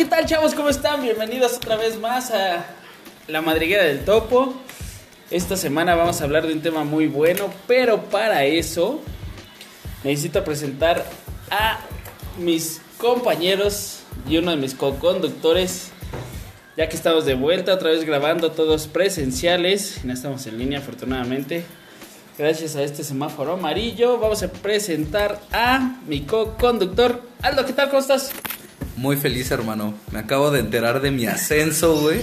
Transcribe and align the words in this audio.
¿qué 0.00 0.06
tal 0.06 0.24
chavos? 0.24 0.54
¿Cómo 0.54 0.70
están? 0.70 1.02
Bienvenidos 1.02 1.56
otra 1.58 1.76
vez 1.76 2.00
más 2.00 2.30
a 2.30 2.64
La 3.28 3.42
Madriguera 3.42 3.84
del 3.84 4.02
Topo. 4.02 4.54
Esta 5.30 5.58
semana 5.58 5.94
vamos 5.94 6.22
a 6.22 6.24
hablar 6.24 6.46
de 6.46 6.54
un 6.54 6.62
tema 6.62 6.84
muy 6.84 7.06
bueno, 7.06 7.52
pero 7.66 8.04
para 8.04 8.46
eso 8.46 9.02
necesito 10.02 10.42
presentar 10.42 11.04
a 11.50 11.80
mis 12.38 12.80
compañeros 12.96 13.98
y 14.26 14.38
uno 14.38 14.52
de 14.52 14.56
mis 14.56 14.72
co-conductores. 14.72 15.90
Ya 16.78 16.88
que 16.88 16.96
estamos 16.96 17.26
de 17.26 17.34
vuelta, 17.34 17.74
otra 17.74 17.90
vez 17.90 18.02
grabando 18.06 18.52
todos 18.52 18.86
presenciales. 18.86 20.02
No 20.06 20.14
estamos 20.14 20.46
en 20.46 20.56
línea, 20.56 20.78
afortunadamente. 20.78 21.62
Gracias 22.38 22.74
a 22.74 22.82
este 22.82 23.04
semáforo 23.04 23.52
amarillo, 23.52 24.18
vamos 24.18 24.42
a 24.42 24.50
presentar 24.50 25.38
a 25.52 25.98
mi 26.06 26.22
co-conductor. 26.22 27.20
Aldo, 27.42 27.66
¿qué 27.66 27.74
tal? 27.74 27.90
¿Cómo 27.90 28.00
estás? 28.00 28.32
Muy 29.00 29.16
feliz, 29.16 29.50
hermano. 29.50 29.94
Me 30.12 30.18
acabo 30.18 30.50
de 30.50 30.60
enterar 30.60 31.00
de 31.00 31.10
mi 31.10 31.24
ascenso, 31.24 31.98
güey. 31.98 32.20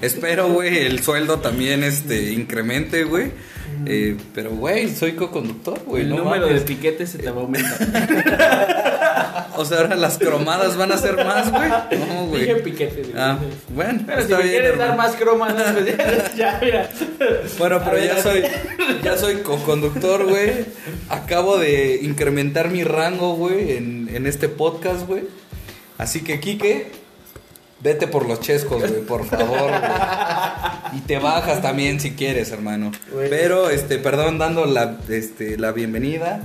Espero, 0.00 0.48
güey, 0.48 0.86
el 0.86 1.02
sueldo 1.02 1.40
también 1.40 1.84
este, 1.84 2.32
incremente, 2.32 3.04
güey. 3.04 3.32
Eh, 3.84 4.16
pero, 4.34 4.48
güey, 4.52 4.94
soy 4.94 5.12
co-conductor, 5.12 5.82
güey. 5.84 6.04
El 6.04 6.08
no 6.08 6.24
número 6.24 6.46
de 6.46 6.58
piquetes 6.62 7.10
se 7.10 7.18
te 7.18 7.30
va 7.30 7.42
a 7.42 7.44
aumentar. 7.44 8.86
O 9.56 9.64
sea, 9.66 9.80
ahora 9.80 9.94
las 9.96 10.16
cromadas 10.16 10.78
van 10.78 10.90
a 10.90 10.96
ser 10.96 11.16
más, 11.22 11.50
güey. 11.50 11.68
No, 11.68 12.26
güey. 12.28 12.42
Dije 12.42 12.54
piquetes. 12.56 13.10
güey. 13.10 13.22
Ah, 13.22 13.38
bueno, 13.74 14.00
Pero 14.06 14.18
si 14.18 14.22
está 14.22 14.36
me 14.38 14.42
bien, 14.44 14.54
quieres 14.54 14.78
dar 14.78 14.96
más 14.96 15.16
cromas, 15.16 15.54
¿no? 15.54 15.62
Pues 15.74 15.84
ya, 15.84 16.34
ya, 16.36 16.58
mira. 16.62 16.88
Bueno, 17.58 17.82
pero 17.84 17.98
ya 18.02 18.22
soy, 18.22 18.42
ya 19.04 19.18
soy 19.18 19.36
co-conductor, 19.42 20.24
güey. 20.26 20.64
Acabo 21.10 21.58
de 21.58 22.00
incrementar 22.02 22.70
mi 22.70 22.84
rango, 22.84 23.34
güey, 23.34 23.72
en, 23.72 24.08
en 24.14 24.26
este 24.26 24.48
podcast, 24.48 25.06
güey. 25.06 25.24
Así 26.00 26.22
que, 26.22 26.40
Quique, 26.40 26.90
vete 27.80 28.06
por 28.06 28.26
los 28.26 28.40
chescos, 28.40 28.80
güey, 28.80 29.02
por 29.02 29.26
favor, 29.26 29.68
güey. 29.68 30.98
Y 30.98 31.00
te 31.00 31.18
bajas 31.18 31.60
también 31.60 32.00
si 32.00 32.12
quieres, 32.12 32.52
hermano. 32.52 32.90
Güey. 33.12 33.28
Pero, 33.28 33.68
este, 33.68 33.98
perdón, 33.98 34.38
dando 34.38 34.64
la, 34.64 34.98
este, 35.10 35.58
la 35.58 35.72
bienvenida. 35.72 36.40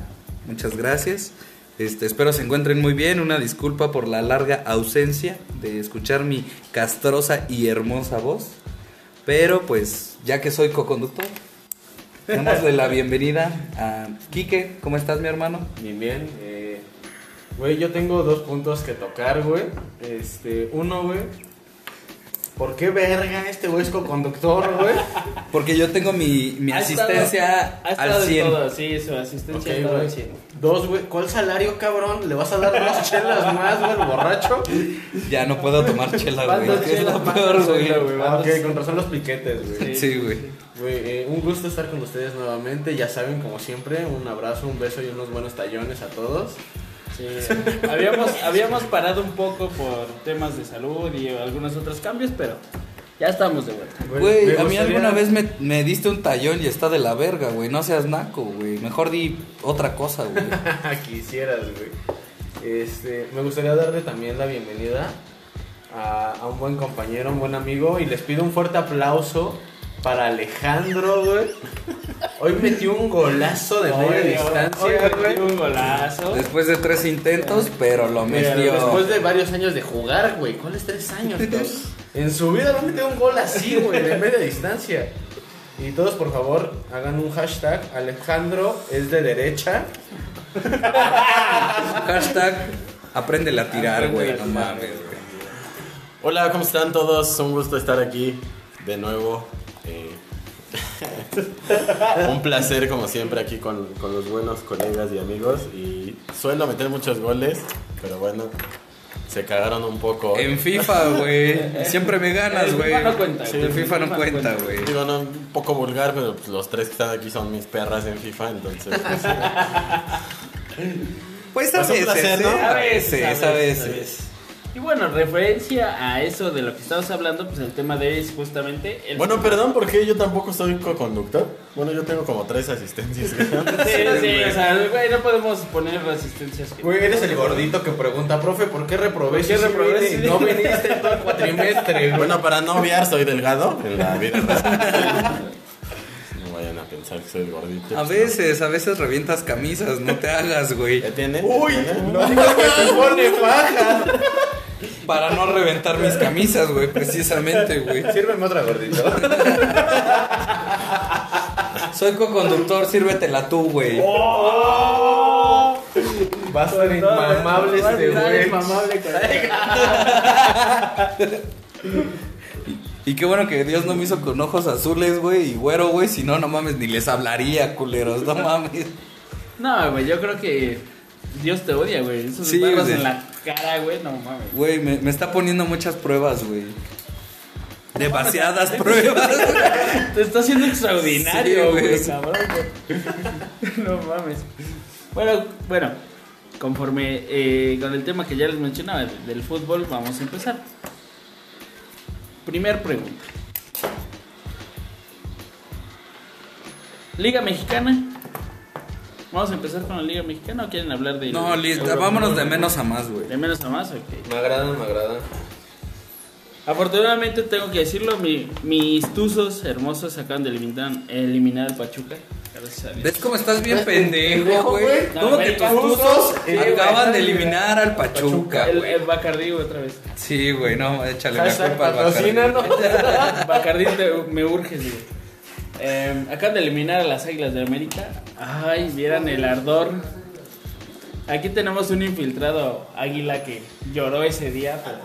Muchas 0.46 0.76
gracias. 0.76 1.32
Este, 1.80 2.06
espero 2.06 2.34
se 2.34 2.42
encuentren 2.44 2.82
muy 2.82 2.94
bien. 2.94 3.22
Una 3.22 3.40
disculpa 3.40 3.94
por 3.94 4.10
la 4.10 4.22
larga 4.22 4.62
ausencia 4.66 5.38
de 5.62 5.80
escuchar 5.80 6.26
mi 6.26 6.44
castrosa 6.74 7.46
y 7.48 7.68
hermosa 7.68 8.18
voz. 8.18 8.50
Pero 9.26 9.62
pues, 9.62 10.18
ya 10.26 10.42
que 10.42 10.52
soy 10.52 10.68
co-conductor, 10.70 11.26
démosle 12.28 12.74
la 12.74 12.90
bienvenida 12.90 13.52
a 13.78 14.08
Quique. 14.32 14.76
¿Cómo 14.82 14.98
estás, 14.98 15.22
mi 15.22 15.30
hermano? 15.30 15.60
Bien, 15.82 15.98
bien. 15.98 16.30
eh, 16.42 16.55
Güey, 17.58 17.78
yo 17.78 17.92
tengo 17.92 18.24
dos 18.24 18.40
puntos 18.42 18.82
que 18.82 18.94
tocar, 18.94 19.42
güey. 19.44 19.64
Este, 20.02 20.70
uno, 20.74 21.04
güey. 21.04 21.20
¿Por 22.58 22.78
qué 22.78 22.90
verga 22.90 23.50
este 23.50 23.68
güey 23.68 23.84
es 23.84 23.90
co-conductor, 23.90 24.78
güey? 24.80 24.96
Porque 25.52 25.76
yo 25.78 25.92
tengo 25.92 26.14
mi, 26.14 26.56
mi 26.58 26.72
Ha 26.72 26.80
estado- 26.80 27.10
asistencia 27.10 27.82
ha 27.84 27.90
estado 27.90 28.16
al 28.16 28.22
en 28.24 28.30
100. 28.30 28.48
todo, 28.50 28.70
sí, 28.70 29.00
su 29.02 29.14
asistencia 29.14 29.60
Ok, 29.60 29.68
ha 29.68 29.80
estado 29.82 29.94
güey. 29.96 30.06
al 30.06 30.12
100. 30.12 30.28
Dos, 30.62 30.88
güey. 30.88 31.02
¿Cuál 31.04 31.30
salario, 31.30 31.78
cabrón? 31.78 32.30
¿Le 32.30 32.36
vas 32.36 32.54
a 32.54 32.58
dar 32.60 32.72
dos 32.72 33.10
chelas 33.10 33.54
más, 33.54 33.80
güey, 33.80 33.92
al 33.92 34.08
borracho? 34.08 34.64
Ya 35.30 35.46
no 35.46 35.60
puedo 35.62 35.84
tomar 35.84 36.10
chela, 36.18 36.46
Van 36.46 36.66
güey. 36.66 36.80
que 36.80 36.92
Es 36.94 36.98
chelas 37.00 37.14
lo 37.26 37.34
peor, 37.34 37.62
güey. 37.66 37.88
chelas. 37.88 38.00
Ah, 38.26 38.38
ok, 38.38 38.62
con 38.64 38.76
razón 38.78 38.96
los 38.96 39.06
piquetes, 39.06 39.78
güey. 39.80 39.96
Sí, 39.96 40.18
güey. 40.20 40.38
Güey, 40.80 40.96
eh, 41.10 41.28
un 41.30 41.42
gusto 41.42 41.68
estar 41.68 41.90
con 41.90 42.02
ustedes 42.02 42.36
nuevamente. 42.36 42.96
Ya 42.96 43.10
saben, 43.10 43.42
como 43.42 43.60
siempre, 43.60 44.06
un 44.06 44.26
abrazo, 44.30 44.68
un 44.68 44.80
beso 44.80 45.02
y 45.02 45.08
unos 45.08 45.30
buenos 45.30 45.56
tallones 45.56 46.02
a 46.02 46.08
todos. 46.08 46.54
Sí, 47.18 47.28
habíamos, 47.90 48.32
habíamos 48.44 48.84
parado 48.84 49.22
un 49.24 49.32
poco 49.32 49.70
por 49.70 50.06
temas 50.24 50.58
de 50.58 50.66
salud 50.66 51.14
y 51.14 51.30
algunos 51.30 51.76
otros 51.78 52.00
cambios, 52.02 52.32
pero 52.38 52.58
ya 53.20 53.28
estamos 53.28 53.66
de 53.66 53.74
vuelta. 53.74 53.96
Güey, 54.20 54.44
a 54.44 54.46
mí 54.46 54.54
gustaría- 54.64 54.82
alguna 54.82 55.12
vez 55.12 55.30
me, 55.32 55.50
me 55.60 55.84
diste 55.84 56.10
un 56.10 56.22
tallón 56.22 56.62
y 56.62 56.68
está 56.68 56.90
de 56.90 57.00
la 57.00 57.14
verga, 57.14 57.50
güey. 57.50 57.70
No 57.70 57.84
seas 57.84 58.06
naco, 58.06 58.42
güey. 58.44 58.78
Mejor 58.80 59.10
di 59.12 59.38
otra 59.64 59.96
cosa, 59.96 60.26
güey. 60.26 60.44
Quisieras, 61.08 61.62
güey. 61.62 61.90
Este, 62.82 63.28
me 63.34 63.42
gustaría 63.42 63.76
darle 63.76 64.02
también 64.02 64.38
la 64.38 64.46
bienvenida 64.48 65.08
a, 65.96 66.34
a 66.34 66.48
un 66.48 66.60
buen 66.60 66.76
compañero, 66.76 67.30
un 67.32 67.40
buen 67.40 67.56
amigo. 67.56 68.00
Y 68.00 68.06
les 68.06 68.22
pido 68.22 68.44
un 68.44 68.52
fuerte 68.52 68.78
aplauso 68.78 69.58
para 70.06 70.28
Alejandro, 70.28 71.26
güey. 71.26 71.48
Hoy 72.40 72.54
metió 72.62 72.94
un 72.94 73.10
golazo 73.10 73.82
de 73.82 73.92
media 73.92 74.22
distancia, 74.22 74.86
hoy 74.86 74.94
güey. 74.98 75.30
metió 75.30 75.46
un 75.48 75.56
golazo. 75.58 76.36
Después 76.36 76.68
de 76.68 76.78
tres 76.78 77.06
intentos, 77.06 77.72
pero 77.80 78.08
lo 78.08 78.24
Mira, 78.24 78.56
metió. 78.56 78.74
Después 78.74 79.08
de 79.08 79.18
varios 79.18 79.52
años 79.52 79.74
de 79.74 79.82
jugar, 79.82 80.36
güey. 80.38 80.54
¿Cuáles 80.58 80.84
tres 80.84 81.10
años, 81.10 81.40
dos? 81.50 81.86
En 82.14 82.32
su 82.32 82.52
vida 82.52 82.72
no 82.80 82.88
metió 82.88 83.08
un 83.08 83.18
gol 83.18 83.36
así, 83.40 83.78
güey, 83.78 84.04
de 84.04 84.16
media 84.18 84.38
distancia. 84.38 85.10
Y 85.80 85.90
todos, 85.90 86.14
por 86.14 86.32
favor, 86.32 86.72
hagan 86.94 87.18
un 87.18 87.32
hashtag. 87.32 87.82
Alejandro 87.96 88.80
es 88.92 89.10
de 89.10 89.24
derecha. 89.24 89.86
Hashtag 92.06 92.68
apréndele 93.16 93.60
a 93.60 93.72
tirar, 93.72 94.10
güey. 94.10 94.38
No 94.38 94.46
mames, 94.46 94.82
güey. 94.82 95.18
Hola, 96.22 96.52
¿cómo 96.52 96.64
están 96.64 96.92
todos? 96.92 97.40
Un 97.40 97.54
gusto 97.54 97.76
estar 97.76 98.00
aquí 98.00 98.40
de 98.86 98.98
nuevo. 98.98 99.48
Eh, 99.88 100.12
un 102.30 102.42
placer, 102.42 102.90
como 102.90 103.08
siempre, 103.08 103.40
aquí 103.40 103.58
con, 103.58 103.86
con 103.96 104.14
los 104.14 104.30
buenos 104.30 104.60
colegas 104.62 105.12
y 105.14 105.20
amigos. 105.20 105.62
Y 105.74 106.16
suelo 106.40 106.68
meter 106.68 106.90
muchos 106.90 107.20
goles, 107.20 107.60
pero 108.02 108.20
bueno, 108.20 108.46
se 109.28 109.46
cagaron 109.46 109.84
un 109.84 110.00
poco. 110.00 110.38
En 110.38 110.58
FIFA, 110.60 111.10
güey. 111.20 111.86
Siempre 111.86 112.20
me 112.20 112.34
ganas, 112.34 112.74
güey. 112.74 112.94
FIFA 112.94 113.02
no 113.12 113.18
cuenta, 113.18 113.46
Sí, 113.46 113.58
el 113.58 113.72
FIFA 113.72 114.00
no 114.00 114.16
cuenta, 114.16 114.56
güey. 114.64 114.84
Digo, 114.86 115.06
no, 115.06 115.20
un 115.22 115.50
poco 115.54 115.74
vulgar, 115.76 116.14
pero 116.14 116.36
pues, 116.36 116.48
los 116.50 116.70
tres 116.70 116.88
que 116.88 116.92
están 116.94 117.18
aquí 117.18 117.30
son 117.30 117.52
mis 117.52 117.66
perras 117.66 118.06
en 118.06 118.18
FIFA, 118.18 118.50
entonces. 118.52 119.00
pues, 119.00 119.22
Pues 121.54 121.74
a 121.76 121.78
Pues 121.86 121.90
un 121.90 121.94
veces, 121.94 122.06
placer, 122.06 122.42
¿eh? 122.42 122.44
¿no? 122.44 122.50
A 122.68 122.74
veces, 122.74 123.44
a 123.44 123.52
veces. 123.52 124.18
Y 124.76 124.80
bueno, 124.80 125.08
referencia 125.08 125.96
a 126.06 126.22
eso 126.22 126.52
de 126.52 126.62
lo 126.62 126.76
que 126.76 126.82
estamos 126.82 127.10
hablando, 127.10 127.48
pues 127.48 127.60
el 127.60 127.72
tema 127.72 127.96
de 127.96 128.20
es 128.20 128.34
justamente 128.36 129.02
el 129.08 129.18
bueno, 129.18 129.42
perdón, 129.42 129.72
porque 129.72 130.06
yo 130.06 130.18
tampoco 130.18 130.52
soy 130.52 130.76
co-conductor. 130.76 131.48
Bueno, 131.76 131.94
yo 131.94 132.04
tengo 132.04 132.26
como 132.26 132.44
tres 132.46 132.68
asistencias. 132.68 133.30
Sí, 133.86 134.04
sí, 134.20 134.44
o 134.44 134.52
sea, 134.54 134.76
güey, 134.92 135.10
no 135.10 135.20
podemos 135.20 135.60
poner 135.72 136.04
resistencias. 136.04 136.74
que- 136.74 136.84
Güey, 136.84 137.06
eres 137.06 137.22
el 137.22 137.36
gordito 137.38 137.82
que 137.84 137.92
pregunta, 137.92 138.42
profe, 138.42 138.66
¿por 138.68 138.86
qué 138.86 138.98
reprobé? 138.98 139.40
¿Por 139.40 139.48
qué 139.48 139.58
Si 139.58 139.64
reprobé? 139.64 140.10
Sí. 140.10 140.18
No 140.28 140.40
viniste 140.40 140.90
todo 141.02 141.14
el 141.14 141.20
cuatrimestre, 141.20 141.94
güey. 142.10 142.18
Bueno, 142.18 142.42
para 142.42 142.60
no 142.60 142.76
obviar, 142.80 143.06
soy 143.06 143.24
delgado 143.24 143.80
en 143.86 143.98
la 143.98 144.18
vida. 144.18 144.40
No 146.46 146.54
vayan 146.54 146.78
a 146.80 146.84
pensar 146.84 147.20
que 147.20 147.30
soy 147.30 147.50
gordito. 147.50 147.98
A 147.98 148.04
veces, 148.04 148.62
a 148.62 148.68
veces 148.68 148.98
revientas 148.98 149.42
camisas, 149.44 150.00
no 150.00 150.16
te 150.16 150.30
hagas, 150.30 150.74
güey. 150.74 151.02
¿Ya 151.02 151.12
tiene? 151.12 151.42
Uy, 151.44 151.74
¿Ya 151.76 151.94
tiene? 151.94 152.12
no 152.14 152.26
digas 152.30 152.56
que 152.56 152.64
te 152.64 152.94
pone 152.94 153.30
baja. 153.42 154.04
Para 155.06 155.30
no 155.32 155.46
reventar 155.48 155.98
mis 156.00 156.14
camisas, 156.16 156.72
güey, 156.72 156.88
precisamente, 156.88 157.80
güey. 157.80 158.04
Sírveme 158.12 158.46
otra 158.46 158.64
gordito. 158.64 159.04
Soy 161.94 162.14
co-conductor, 162.14 162.86
sírvetela 162.86 163.48
tú, 163.48 163.70
güey. 163.70 164.00
Va 166.56 166.64
a 166.64 166.70
ser 166.70 166.96
inmamable 166.96 167.80
este 167.80 168.08
estar 168.10 168.32
güey. 168.32 168.48
inmamable 168.48 169.02
Y 173.06 173.16
qué 173.16 173.26
bueno 173.26 173.48
que 173.48 173.64
Dios 173.64 173.86
no 173.86 173.96
me 173.96 174.04
hizo 174.04 174.20
con 174.22 174.42
ojos 174.42 174.68
azules, 174.68 175.20
güey, 175.20 175.52
y 175.52 175.56
güero, 175.56 175.90
güey, 175.90 176.08
si 176.08 176.24
no, 176.24 176.40
no 176.40 176.48
mames, 176.48 176.78
ni 176.78 176.88
les 176.88 177.08
hablaría, 177.08 177.76
culeros, 177.76 178.24
no 178.24 178.36
mames. 178.36 178.88
No, 179.60 179.92
güey, 179.92 180.06
yo 180.06 180.20
creo 180.20 180.40
que 180.40 180.80
Dios 181.44 181.62
te 181.66 181.74
odia, 181.74 182.02
güey. 182.02 182.28
Esos 182.28 182.48
Sí, 182.48 182.60
barros 182.60 182.90
en 182.90 183.04
la 183.04 183.24
cara, 183.44 183.80
güey, 183.80 184.02
no 184.04 184.12
mames. 184.14 184.54
Güey, 184.54 184.80
me, 184.80 184.98
me 185.00 185.10
está 185.10 185.32
poniendo 185.32 185.66
muchas 185.66 185.96
pruebas, 185.96 186.44
güey. 186.44 186.64
Demasiadas 187.94 188.72
pruebas. 188.78 189.32
Te 190.16 190.22
está 190.22 190.40
haciendo 190.40 190.66
extraordinario, 190.66 191.72
güey. 191.72 191.88
güey, 191.90 192.06
cabrón. 192.06 192.36
güey. 192.88 193.02
No 193.86 193.98
mames. 194.04 194.40
Bueno, 195.14 195.46
bueno, 195.70 195.92
conforme 196.60 197.24
eh, 197.30 197.78
con 197.80 197.94
el 197.94 198.04
tema 198.04 198.28
que 198.28 198.36
ya 198.36 198.48
les 198.48 198.58
mencionaba 198.60 199.06
de- 199.06 199.18
del 199.28 199.42
fútbol, 199.44 199.86
vamos 199.90 200.20
a 200.20 200.24
empezar. 200.24 200.62
Primer 202.46 202.82
pregunta. 202.84 203.12
Liga 207.18 207.42
Mexicana. 207.42 208.15
Vamos 209.36 209.52
a 209.52 209.56
empezar 209.56 209.82
con 209.82 209.98
la 209.98 210.04
Liga 210.04 210.24
Mexicana 210.24 210.64
o 210.64 210.70
quieren 210.70 210.90
hablar 210.94 211.20
de 211.20 211.30
No, 211.34 211.54
listo, 211.58 211.86
vámonos 212.00 212.38
de 212.38 212.46
menos 212.46 212.78
a 212.78 212.84
más, 212.84 213.10
güey. 213.12 213.28
de 213.28 213.36
menos 213.36 213.60
a 213.66 213.70
más, 213.70 213.92
ok. 213.92 214.30
Me 214.30 214.38
agradan, 214.38 214.80
me 214.80 214.86
agradan. 214.86 215.18
Afortunadamente 216.66 217.44
tengo 217.44 217.70
que 217.70 217.80
decirlo, 217.80 218.16
mi- 218.18 218.50
mis 218.64 219.14
tuzos 219.14 219.66
hermosos 219.66 220.18
acaban 220.18 220.44
de 220.44 220.52
eliminar, 220.52 220.92
eliminar 221.10 221.68
al 221.72 221.76
Pachuca. 221.76 222.16
Gracias 222.54 222.86
a 222.86 222.90
Dios. 222.92 223.04
¿Ves 223.04 223.18
cómo 223.22 223.36
estás 223.36 223.62
bien 223.62 223.76
¿Ves 223.76 223.86
pendejo, 223.86 224.72
güey? 224.72 224.86
No, 225.14 225.20
¿Cómo 225.22 225.38
que 225.40 225.52
tus 225.52 225.68
Tuzos, 225.70 226.36
acaban 226.74 227.12
de 227.12 227.20
eliminar 227.20 227.78
al 227.78 227.96
Pachuca, 227.98 228.70
El, 228.70 228.80
güey? 228.80 228.94
el 228.94 229.02
Bacardí 229.04 229.50
güey, 229.52 229.66
otra 229.66 229.82
vez. 229.82 230.00
Sí, 230.16 230.54
güey, 230.54 230.78
no, 230.78 231.04
échale 231.04 231.40
la 231.40 231.54
culpa 231.54 231.88
al 231.90 231.94
patrocínanos. 231.96 232.66
Bacardí 233.50 233.86
te- 233.98 234.14
me 234.32 234.46
urges, 234.46 234.80
güey. 234.82 235.15
Eh, 235.80 236.26
acaban 236.32 236.54
de 236.56 236.62
eliminar 236.62 237.02
a 237.02 237.04
las 237.04 237.26
Águilas 237.26 237.54
de 237.54 237.62
América. 237.64 238.08
Ay, 238.40 238.92
vieran 238.96 239.28
el 239.28 239.44
ardor. 239.44 239.90
Aquí 241.28 241.50
tenemos 241.50 241.90
un 241.90 242.02
infiltrado 242.04 242.88
águila 242.96 243.44
que 243.44 243.62
lloró 243.94 244.24
ese 244.24 244.52
día. 244.52 244.82
pero- 244.84 244.98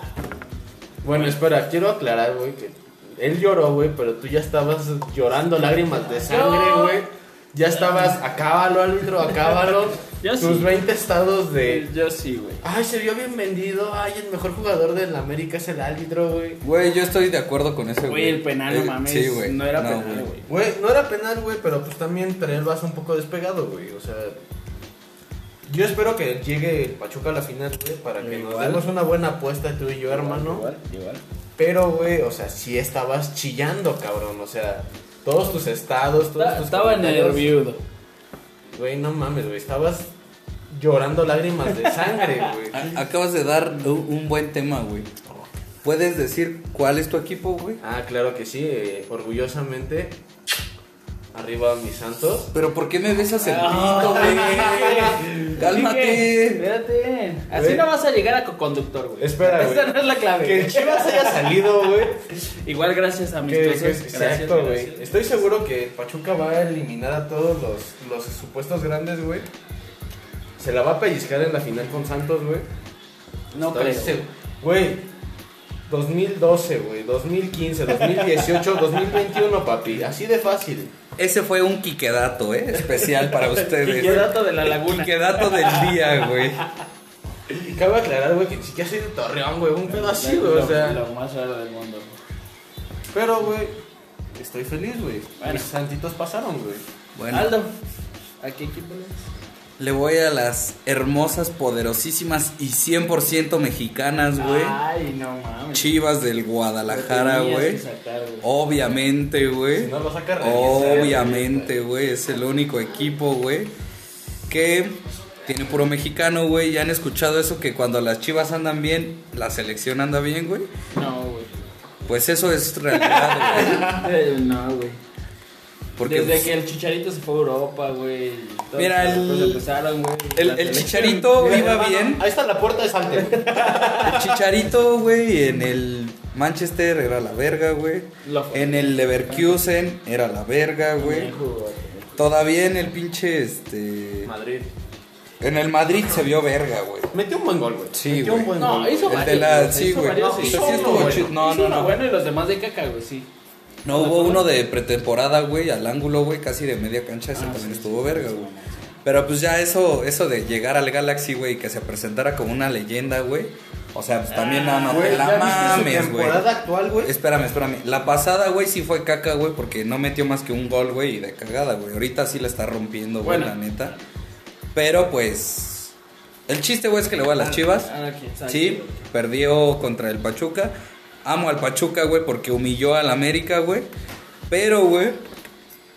Bueno, 1.04 1.26
espera, 1.26 1.68
quiero 1.70 1.90
aclarar, 1.90 2.34
güey, 2.34 2.52
que 2.54 2.70
él 3.18 3.40
lloró, 3.40 3.72
güey, 3.74 3.90
pero 3.96 4.14
tú 4.14 4.26
ya 4.26 4.40
estabas 4.40 4.86
llorando 5.14 5.58
lágrimas 5.58 6.08
de 6.10 6.20
sangre, 6.20 6.72
güey. 6.82 7.19
Ya 7.54 7.66
estabas, 7.66 8.22
acábalo, 8.22 8.82
árbitro, 8.82 9.20
acábalo. 9.20 9.86
Yo 10.22 10.32
Tus 10.32 10.58
sí. 10.58 10.62
20 10.62 10.92
estados 10.92 11.52
de. 11.54 11.88
Yo 11.94 12.10
sí, 12.10 12.36
güey. 12.36 12.54
Ay, 12.62 12.84
se 12.84 12.98
vio 12.98 13.14
bien 13.14 13.34
vendido. 13.36 13.90
Ay, 13.94 14.12
el 14.22 14.30
mejor 14.30 14.54
jugador 14.54 14.92
del 14.94 15.16
América 15.16 15.56
es 15.56 15.66
el 15.68 15.80
árbitro, 15.80 16.32
güey. 16.32 16.56
Güey, 16.62 16.92
yo 16.92 17.02
estoy 17.02 17.30
de 17.30 17.38
acuerdo 17.38 17.74
con 17.74 17.88
ese, 17.88 18.02
güey. 18.02 18.10
Güey, 18.10 18.28
el 18.28 18.42
penal, 18.42 18.74
no 18.74 18.80
Eh, 18.80 18.84
mames. 18.84 19.10
Sí, 19.10 19.28
güey. 19.28 19.50
No 19.50 19.64
era 19.64 19.80
penal, 19.82 20.24
güey. 20.26 20.42
Güey, 20.48 20.74
no 20.82 20.90
era 20.90 21.08
penal, 21.08 21.40
güey, 21.40 21.56
pero 21.62 21.82
pues 21.82 21.96
también 21.96 22.38
traía 22.38 22.58
el 22.58 22.64
vaso 22.64 22.84
un 22.84 22.92
poco 22.92 23.16
despegado, 23.16 23.66
güey. 23.68 23.90
O 23.92 24.00
sea. 24.00 24.14
Yo 25.72 25.84
espero 25.86 26.16
que 26.16 26.42
llegue 26.44 26.84
el 26.84 26.90
Pachuca 26.92 27.30
a 27.30 27.32
la 27.32 27.42
final, 27.42 27.72
güey, 27.82 27.96
para 27.96 28.20
que 28.22 28.38
nos 28.38 28.60
demos 28.60 28.84
una 28.84 29.00
buena 29.02 29.28
apuesta 29.28 29.72
tú 29.78 29.88
y 29.88 30.00
yo, 30.00 30.12
hermano. 30.12 30.56
Igual, 30.58 30.76
igual. 30.92 31.16
Pero, 31.56 31.90
güey, 31.92 32.20
o 32.20 32.30
sea, 32.30 32.50
sí 32.50 32.76
estabas 32.78 33.34
chillando, 33.34 33.96
cabrón. 33.96 34.38
O 34.40 34.46
sea, 34.46 34.82
todos 35.30 35.52
tus 35.52 35.66
estados, 35.66 36.32
todos 36.32 36.46
Esta- 36.46 36.56
tus 36.56 36.64
Estaba 36.66 36.96
nervioso. 36.96 37.74
Güey, 38.78 38.96
no 38.96 39.12
mames, 39.12 39.44
güey. 39.44 39.56
Estabas 39.56 40.00
llorando 40.80 41.24
lágrimas 41.24 41.76
de 41.76 41.90
sangre, 41.90 42.40
güey. 42.54 42.96
Acabas 42.96 43.32
de 43.32 43.44
dar 43.44 43.76
un 43.84 44.06
un 44.08 44.28
buen 44.28 44.52
tema, 44.52 44.80
güey. 44.80 45.02
¿Puedes 45.84 46.16
decir 46.18 46.62
cuál 46.72 46.98
es 46.98 47.08
tu 47.08 47.16
equipo, 47.16 47.52
güey? 47.52 47.76
Ah, 47.82 48.02
claro 48.06 48.34
que 48.34 48.44
sí. 48.44 48.60
eh, 48.62 49.06
orgullosamente. 49.08 50.10
Arriba 51.34 51.74
mis 51.76 51.94
santos. 51.94 52.48
Pero 52.52 52.74
¿por 52.74 52.88
qué 52.88 52.98
me 52.98 53.14
besas 53.14 53.46
el 53.46 53.54
Ah, 53.58 53.98
pito, 54.00 54.14
güey? 54.14 54.30
Dije, 54.34 55.56
Cálmate. 55.60 56.46
Espérate. 56.46 57.32
Así 57.50 57.64
Güey. 57.66 57.76
no 57.76 57.86
vas 57.86 58.04
a 58.04 58.10
llegar 58.10 58.34
a 58.34 58.44
co-conductor, 58.44 59.08
güey. 59.08 59.24
Espera, 59.24 59.62
Esta 59.62 59.82
güey. 59.82 59.92
no 59.94 60.00
es 60.00 60.06
la 60.06 60.14
clave. 60.16 60.46
Que 60.46 60.60
el 60.60 60.66
Chivas 60.72 61.06
haya 61.06 61.30
salido, 61.30 61.84
güey. 61.88 62.06
Igual 62.66 62.94
gracias 62.94 63.32
a 63.34 63.42
mis 63.42 63.52
Que, 63.54 63.70
exacto, 63.70 64.62
güey. 64.64 64.94
Estoy 65.00 65.22
seguro 65.24 65.64
que 65.64 65.92
Pachuca 65.96 66.34
va 66.34 66.50
a 66.50 66.62
eliminar 66.62 67.12
a 67.12 67.28
todos 67.28 67.60
los, 67.62 67.80
los 68.08 68.24
supuestos 68.24 68.82
grandes, 68.82 69.22
güey. 69.24 69.40
Se 70.58 70.72
la 70.72 70.82
va 70.82 70.92
a 70.92 71.00
pellizcar 71.00 71.40
en 71.42 71.52
la 71.52 71.60
final 71.60 71.86
con 71.88 72.04
Santos, 72.06 72.42
güey. 72.44 72.58
No 73.56 73.68
Estoy 73.68 73.82
creo. 73.84 74.00
seguro. 74.02 74.24
Güey. 74.62 75.09
2012, 75.90 76.78
güey. 76.78 77.02
2015, 77.02 77.84
2018, 77.86 78.74
2021, 78.74 79.64
papi. 79.64 80.02
Así 80.02 80.26
de 80.26 80.38
fácil. 80.38 80.88
Ese 81.18 81.42
fue 81.42 81.62
un 81.62 81.82
quiquedato, 81.82 82.54
¿eh? 82.54 82.66
Especial 82.72 83.30
para 83.30 83.50
ustedes. 83.52 84.02
Qué 84.02 84.12
dato 84.12 84.44
de 84.44 84.52
la 84.52 84.64
laguna. 84.64 84.96
Quiquedato 85.04 85.50
del 85.50 85.66
día, 85.90 86.26
güey. 86.26 86.50
Y 87.50 87.72
cabe 87.74 87.98
aclarar, 88.00 88.34
güey, 88.34 88.46
que 88.46 88.56
ni 88.56 88.62
siquiera 88.62 88.88
soy 88.88 89.00
de 89.00 89.08
Torreón, 89.08 89.58
güey. 89.58 89.72
Un 89.72 89.88
pedo 89.88 90.08
así, 90.08 90.36
güey. 90.36 90.54
Lo- 90.54 90.64
O 90.64 90.66
sea. 90.68 90.92
Lo 90.92 91.06
más 91.08 91.34
raro 91.34 91.56
del 91.58 91.70
mundo. 91.70 91.96
güey. 91.98 93.10
Pero, 93.12 93.40
güey. 93.40 93.66
Estoy 94.40 94.64
feliz, 94.64 95.00
güey. 95.02 95.20
Bueno. 95.38 95.52
Mis 95.54 95.62
santitos 95.62 96.12
pasaron, 96.14 96.56
güey. 96.62 96.76
Bueno, 97.18 97.38
Aldo, 97.38 97.62
¿a 98.42 98.50
qué 98.50 98.64
equipo 98.64 98.94
le? 98.94 99.04
Le 99.80 99.92
voy 99.92 100.18
a 100.18 100.30
las 100.30 100.74
hermosas, 100.84 101.48
poderosísimas 101.48 102.52
y 102.58 102.68
100% 102.68 103.58
mexicanas, 103.58 104.38
güey. 104.38 104.62
Ay, 104.66 105.16
no 105.18 105.38
mames. 105.38 105.72
Chivas 105.72 106.20
del 106.20 106.44
Guadalajara, 106.44 107.40
güey. 107.40 107.78
Obviamente, 108.42 109.46
güey. 109.46 109.86
Si 109.86 109.90
no 109.90 110.00
lo 110.00 110.12
saca 110.12 110.38
Obviamente, 110.44 111.80
güey. 111.80 112.10
Es 112.10 112.28
el 112.28 112.44
único 112.44 112.78
equipo, 112.78 113.32
güey. 113.32 113.68
Que 114.50 114.90
tiene 115.46 115.64
puro 115.64 115.86
mexicano, 115.86 116.46
güey. 116.46 116.72
Ya 116.72 116.82
han 116.82 116.90
escuchado 116.90 117.40
eso 117.40 117.58
que 117.58 117.72
cuando 117.72 118.02
las 118.02 118.20
chivas 118.20 118.52
andan 118.52 118.82
bien, 118.82 119.22
la 119.34 119.48
selección 119.48 120.02
anda 120.02 120.20
bien, 120.20 120.46
güey. 120.46 120.60
No, 120.94 121.22
güey. 121.22 121.44
Pues 122.06 122.28
eso 122.28 122.52
es 122.52 122.76
realidad, 122.76 124.02
güey. 124.04 124.40
No, 124.40 124.76
güey. 124.76 125.09
Porque 126.00 126.14
Desde 126.22 126.32
pues, 126.32 126.42
que 126.44 126.52
el 126.54 126.64
Chicharito 126.66 127.12
se 127.12 127.20
fue 127.20 127.34
a 127.34 127.38
Europa, 127.38 127.90
güey. 127.90 128.32
Mira, 128.76 129.14
el- 129.14 129.42
empezaron, 129.42 130.02
güey. 130.02 130.16
el-. 130.36 130.70
Chicharito 130.72 131.42
Mira, 131.44 131.58
iba 131.58 131.70
hermano, 131.72 131.88
bien. 131.90 132.16
Ahí 132.20 132.28
está 132.30 132.46
la 132.46 132.58
puerta 132.58 132.82
de 132.82 132.88
salte. 132.88 133.18
el 133.18 134.18
Chicharito, 134.22 134.98
güey, 134.98 135.44
en 135.48 135.60
el 135.62 136.06
Manchester 136.36 136.96
era 136.96 137.20
la 137.20 137.32
verga, 137.32 137.72
güey. 137.72 138.02
En 138.54 138.74
el 138.74 138.96
Leverkusen 138.96 140.00
era 140.06 140.26
la 140.26 140.42
verga, 140.44 140.94
güey. 140.94 141.30
Todavía 142.16 142.66
en 142.66 142.76
el 142.76 142.86
pinche, 142.88 143.42
este... 143.42 144.24
Madrid. 144.26 144.60
En 145.40 145.56
el 145.56 145.68
Madrid 145.68 146.04
se 146.14 146.22
vio 146.22 146.42
verga, 146.42 146.80
güey. 146.82 147.00
Metió 147.14 147.38
un 147.38 147.44
buen 147.44 147.58
gol, 147.60 147.74
güey. 147.74 147.88
Sí, 147.92 148.22
güey. 148.22 148.58
No, 148.58 148.78
gol. 148.80 148.88
hizo 148.92 149.08
güey. 149.08 149.20
El 149.20 149.26
de 149.26 149.38
varios, 149.46 149.66
la- 149.66 149.72
sí, 149.72 149.92
güey. 149.92 150.08
varios, 150.08 150.28
No, 150.28 150.36
sí. 150.36 150.46
Ese 150.46 150.48
hizo 150.48 150.58
sí 150.58 150.64
uno 150.68 150.76
estuvo 150.76 150.92
bueno. 150.94 151.10
chido. 151.10 151.28
No, 151.30 151.52
Hizo 151.52 151.62
no, 151.68 151.76
no. 151.76 151.82
bueno 151.82 152.04
y 152.06 152.10
los 152.10 152.24
demás 152.24 152.48
de 152.48 152.58
caca, 152.58 152.86
güey, 152.86 153.02
sí. 153.02 153.22
No, 153.84 153.98
hubo 153.98 154.22
uno 154.22 154.44
de 154.44 154.64
pretemporada, 154.64 155.40
güey, 155.40 155.70
al 155.70 155.86
ángulo, 155.86 156.24
güey, 156.24 156.40
casi 156.40 156.66
de 156.66 156.76
media 156.76 157.04
cancha, 157.06 157.32
ese 157.32 157.42
Ah, 157.44 157.52
también 157.52 157.72
sí, 157.72 157.78
estuvo 157.78 158.00
sí, 158.00 158.06
verga, 158.06 158.28
güey. 158.30 158.48
Pero 159.04 159.26
pues 159.26 159.40
ya 159.40 159.58
eso, 159.60 160.04
eso 160.04 160.28
de 160.28 160.44
llegar 160.44 160.76
al 160.76 160.90
Galaxy, 160.90 161.32
güey, 161.34 161.58
que 161.58 161.70
se 161.70 161.80
presentara 161.80 162.36
como 162.36 162.52
una 162.52 162.68
leyenda, 162.68 163.20
güey. 163.20 163.46
O 163.94 164.02
sea, 164.02 164.22
pues 164.22 164.34
también 164.36 164.66
no, 164.66 164.78
no 164.80 164.92
te 165.00 165.16
la 165.16 165.26
¿ya 165.26 165.34
viste 165.34 165.50
su 165.50 165.78
mames, 165.78 166.12
güey. 166.12 166.24
temporada 166.26 166.50
actual, 166.50 166.90
güey? 166.90 167.10
Espérame, 167.10 167.44
espérame. 167.46 167.76
La 167.86 168.04
pasada, 168.04 168.50
güey, 168.50 168.66
sí 168.66 168.82
fue 168.82 169.02
caca, 169.02 169.34
güey, 169.34 169.52
porque 169.54 169.84
no 169.84 169.98
metió 169.98 170.24
más 170.26 170.42
que 170.42 170.52
un 170.52 170.68
gol, 170.68 170.92
güey, 170.92 171.16
y 171.16 171.20
de 171.20 171.32
cagada, 171.32 171.74
güey. 171.74 171.94
Ahorita 171.94 172.26
sí 172.26 172.38
la 172.38 172.46
está 172.48 172.66
rompiendo, 172.66 173.22
güey, 173.24 173.38
Bueno. 173.38 173.46
la 173.54 173.54
neta. 173.60 173.96
Pero 174.74 175.10
pues. 175.10 175.92
El 176.48 176.60
chiste, 176.60 176.88
güey, 176.88 177.02
es 177.02 177.08
que 177.08 177.16
le 177.16 177.22
voy 177.22 177.32
a 177.32 177.36
las 177.36 177.50
chivas. 177.52 177.90
Ah, 177.92 178.08
exacto. 178.08 178.48
Sí, 178.48 178.82
perdió 179.12 179.78
contra 179.78 180.10
el 180.10 180.18
Pachuca. 180.18 180.70
Amo 181.24 181.48
al 181.48 181.58
Pachuca, 181.58 182.04
güey, 182.04 182.24
porque 182.24 182.50
humilló 182.52 182.94
al 182.94 183.10
América, 183.10 183.58
güey. 183.58 183.82
Pero, 184.48 184.84
güey, 184.84 185.10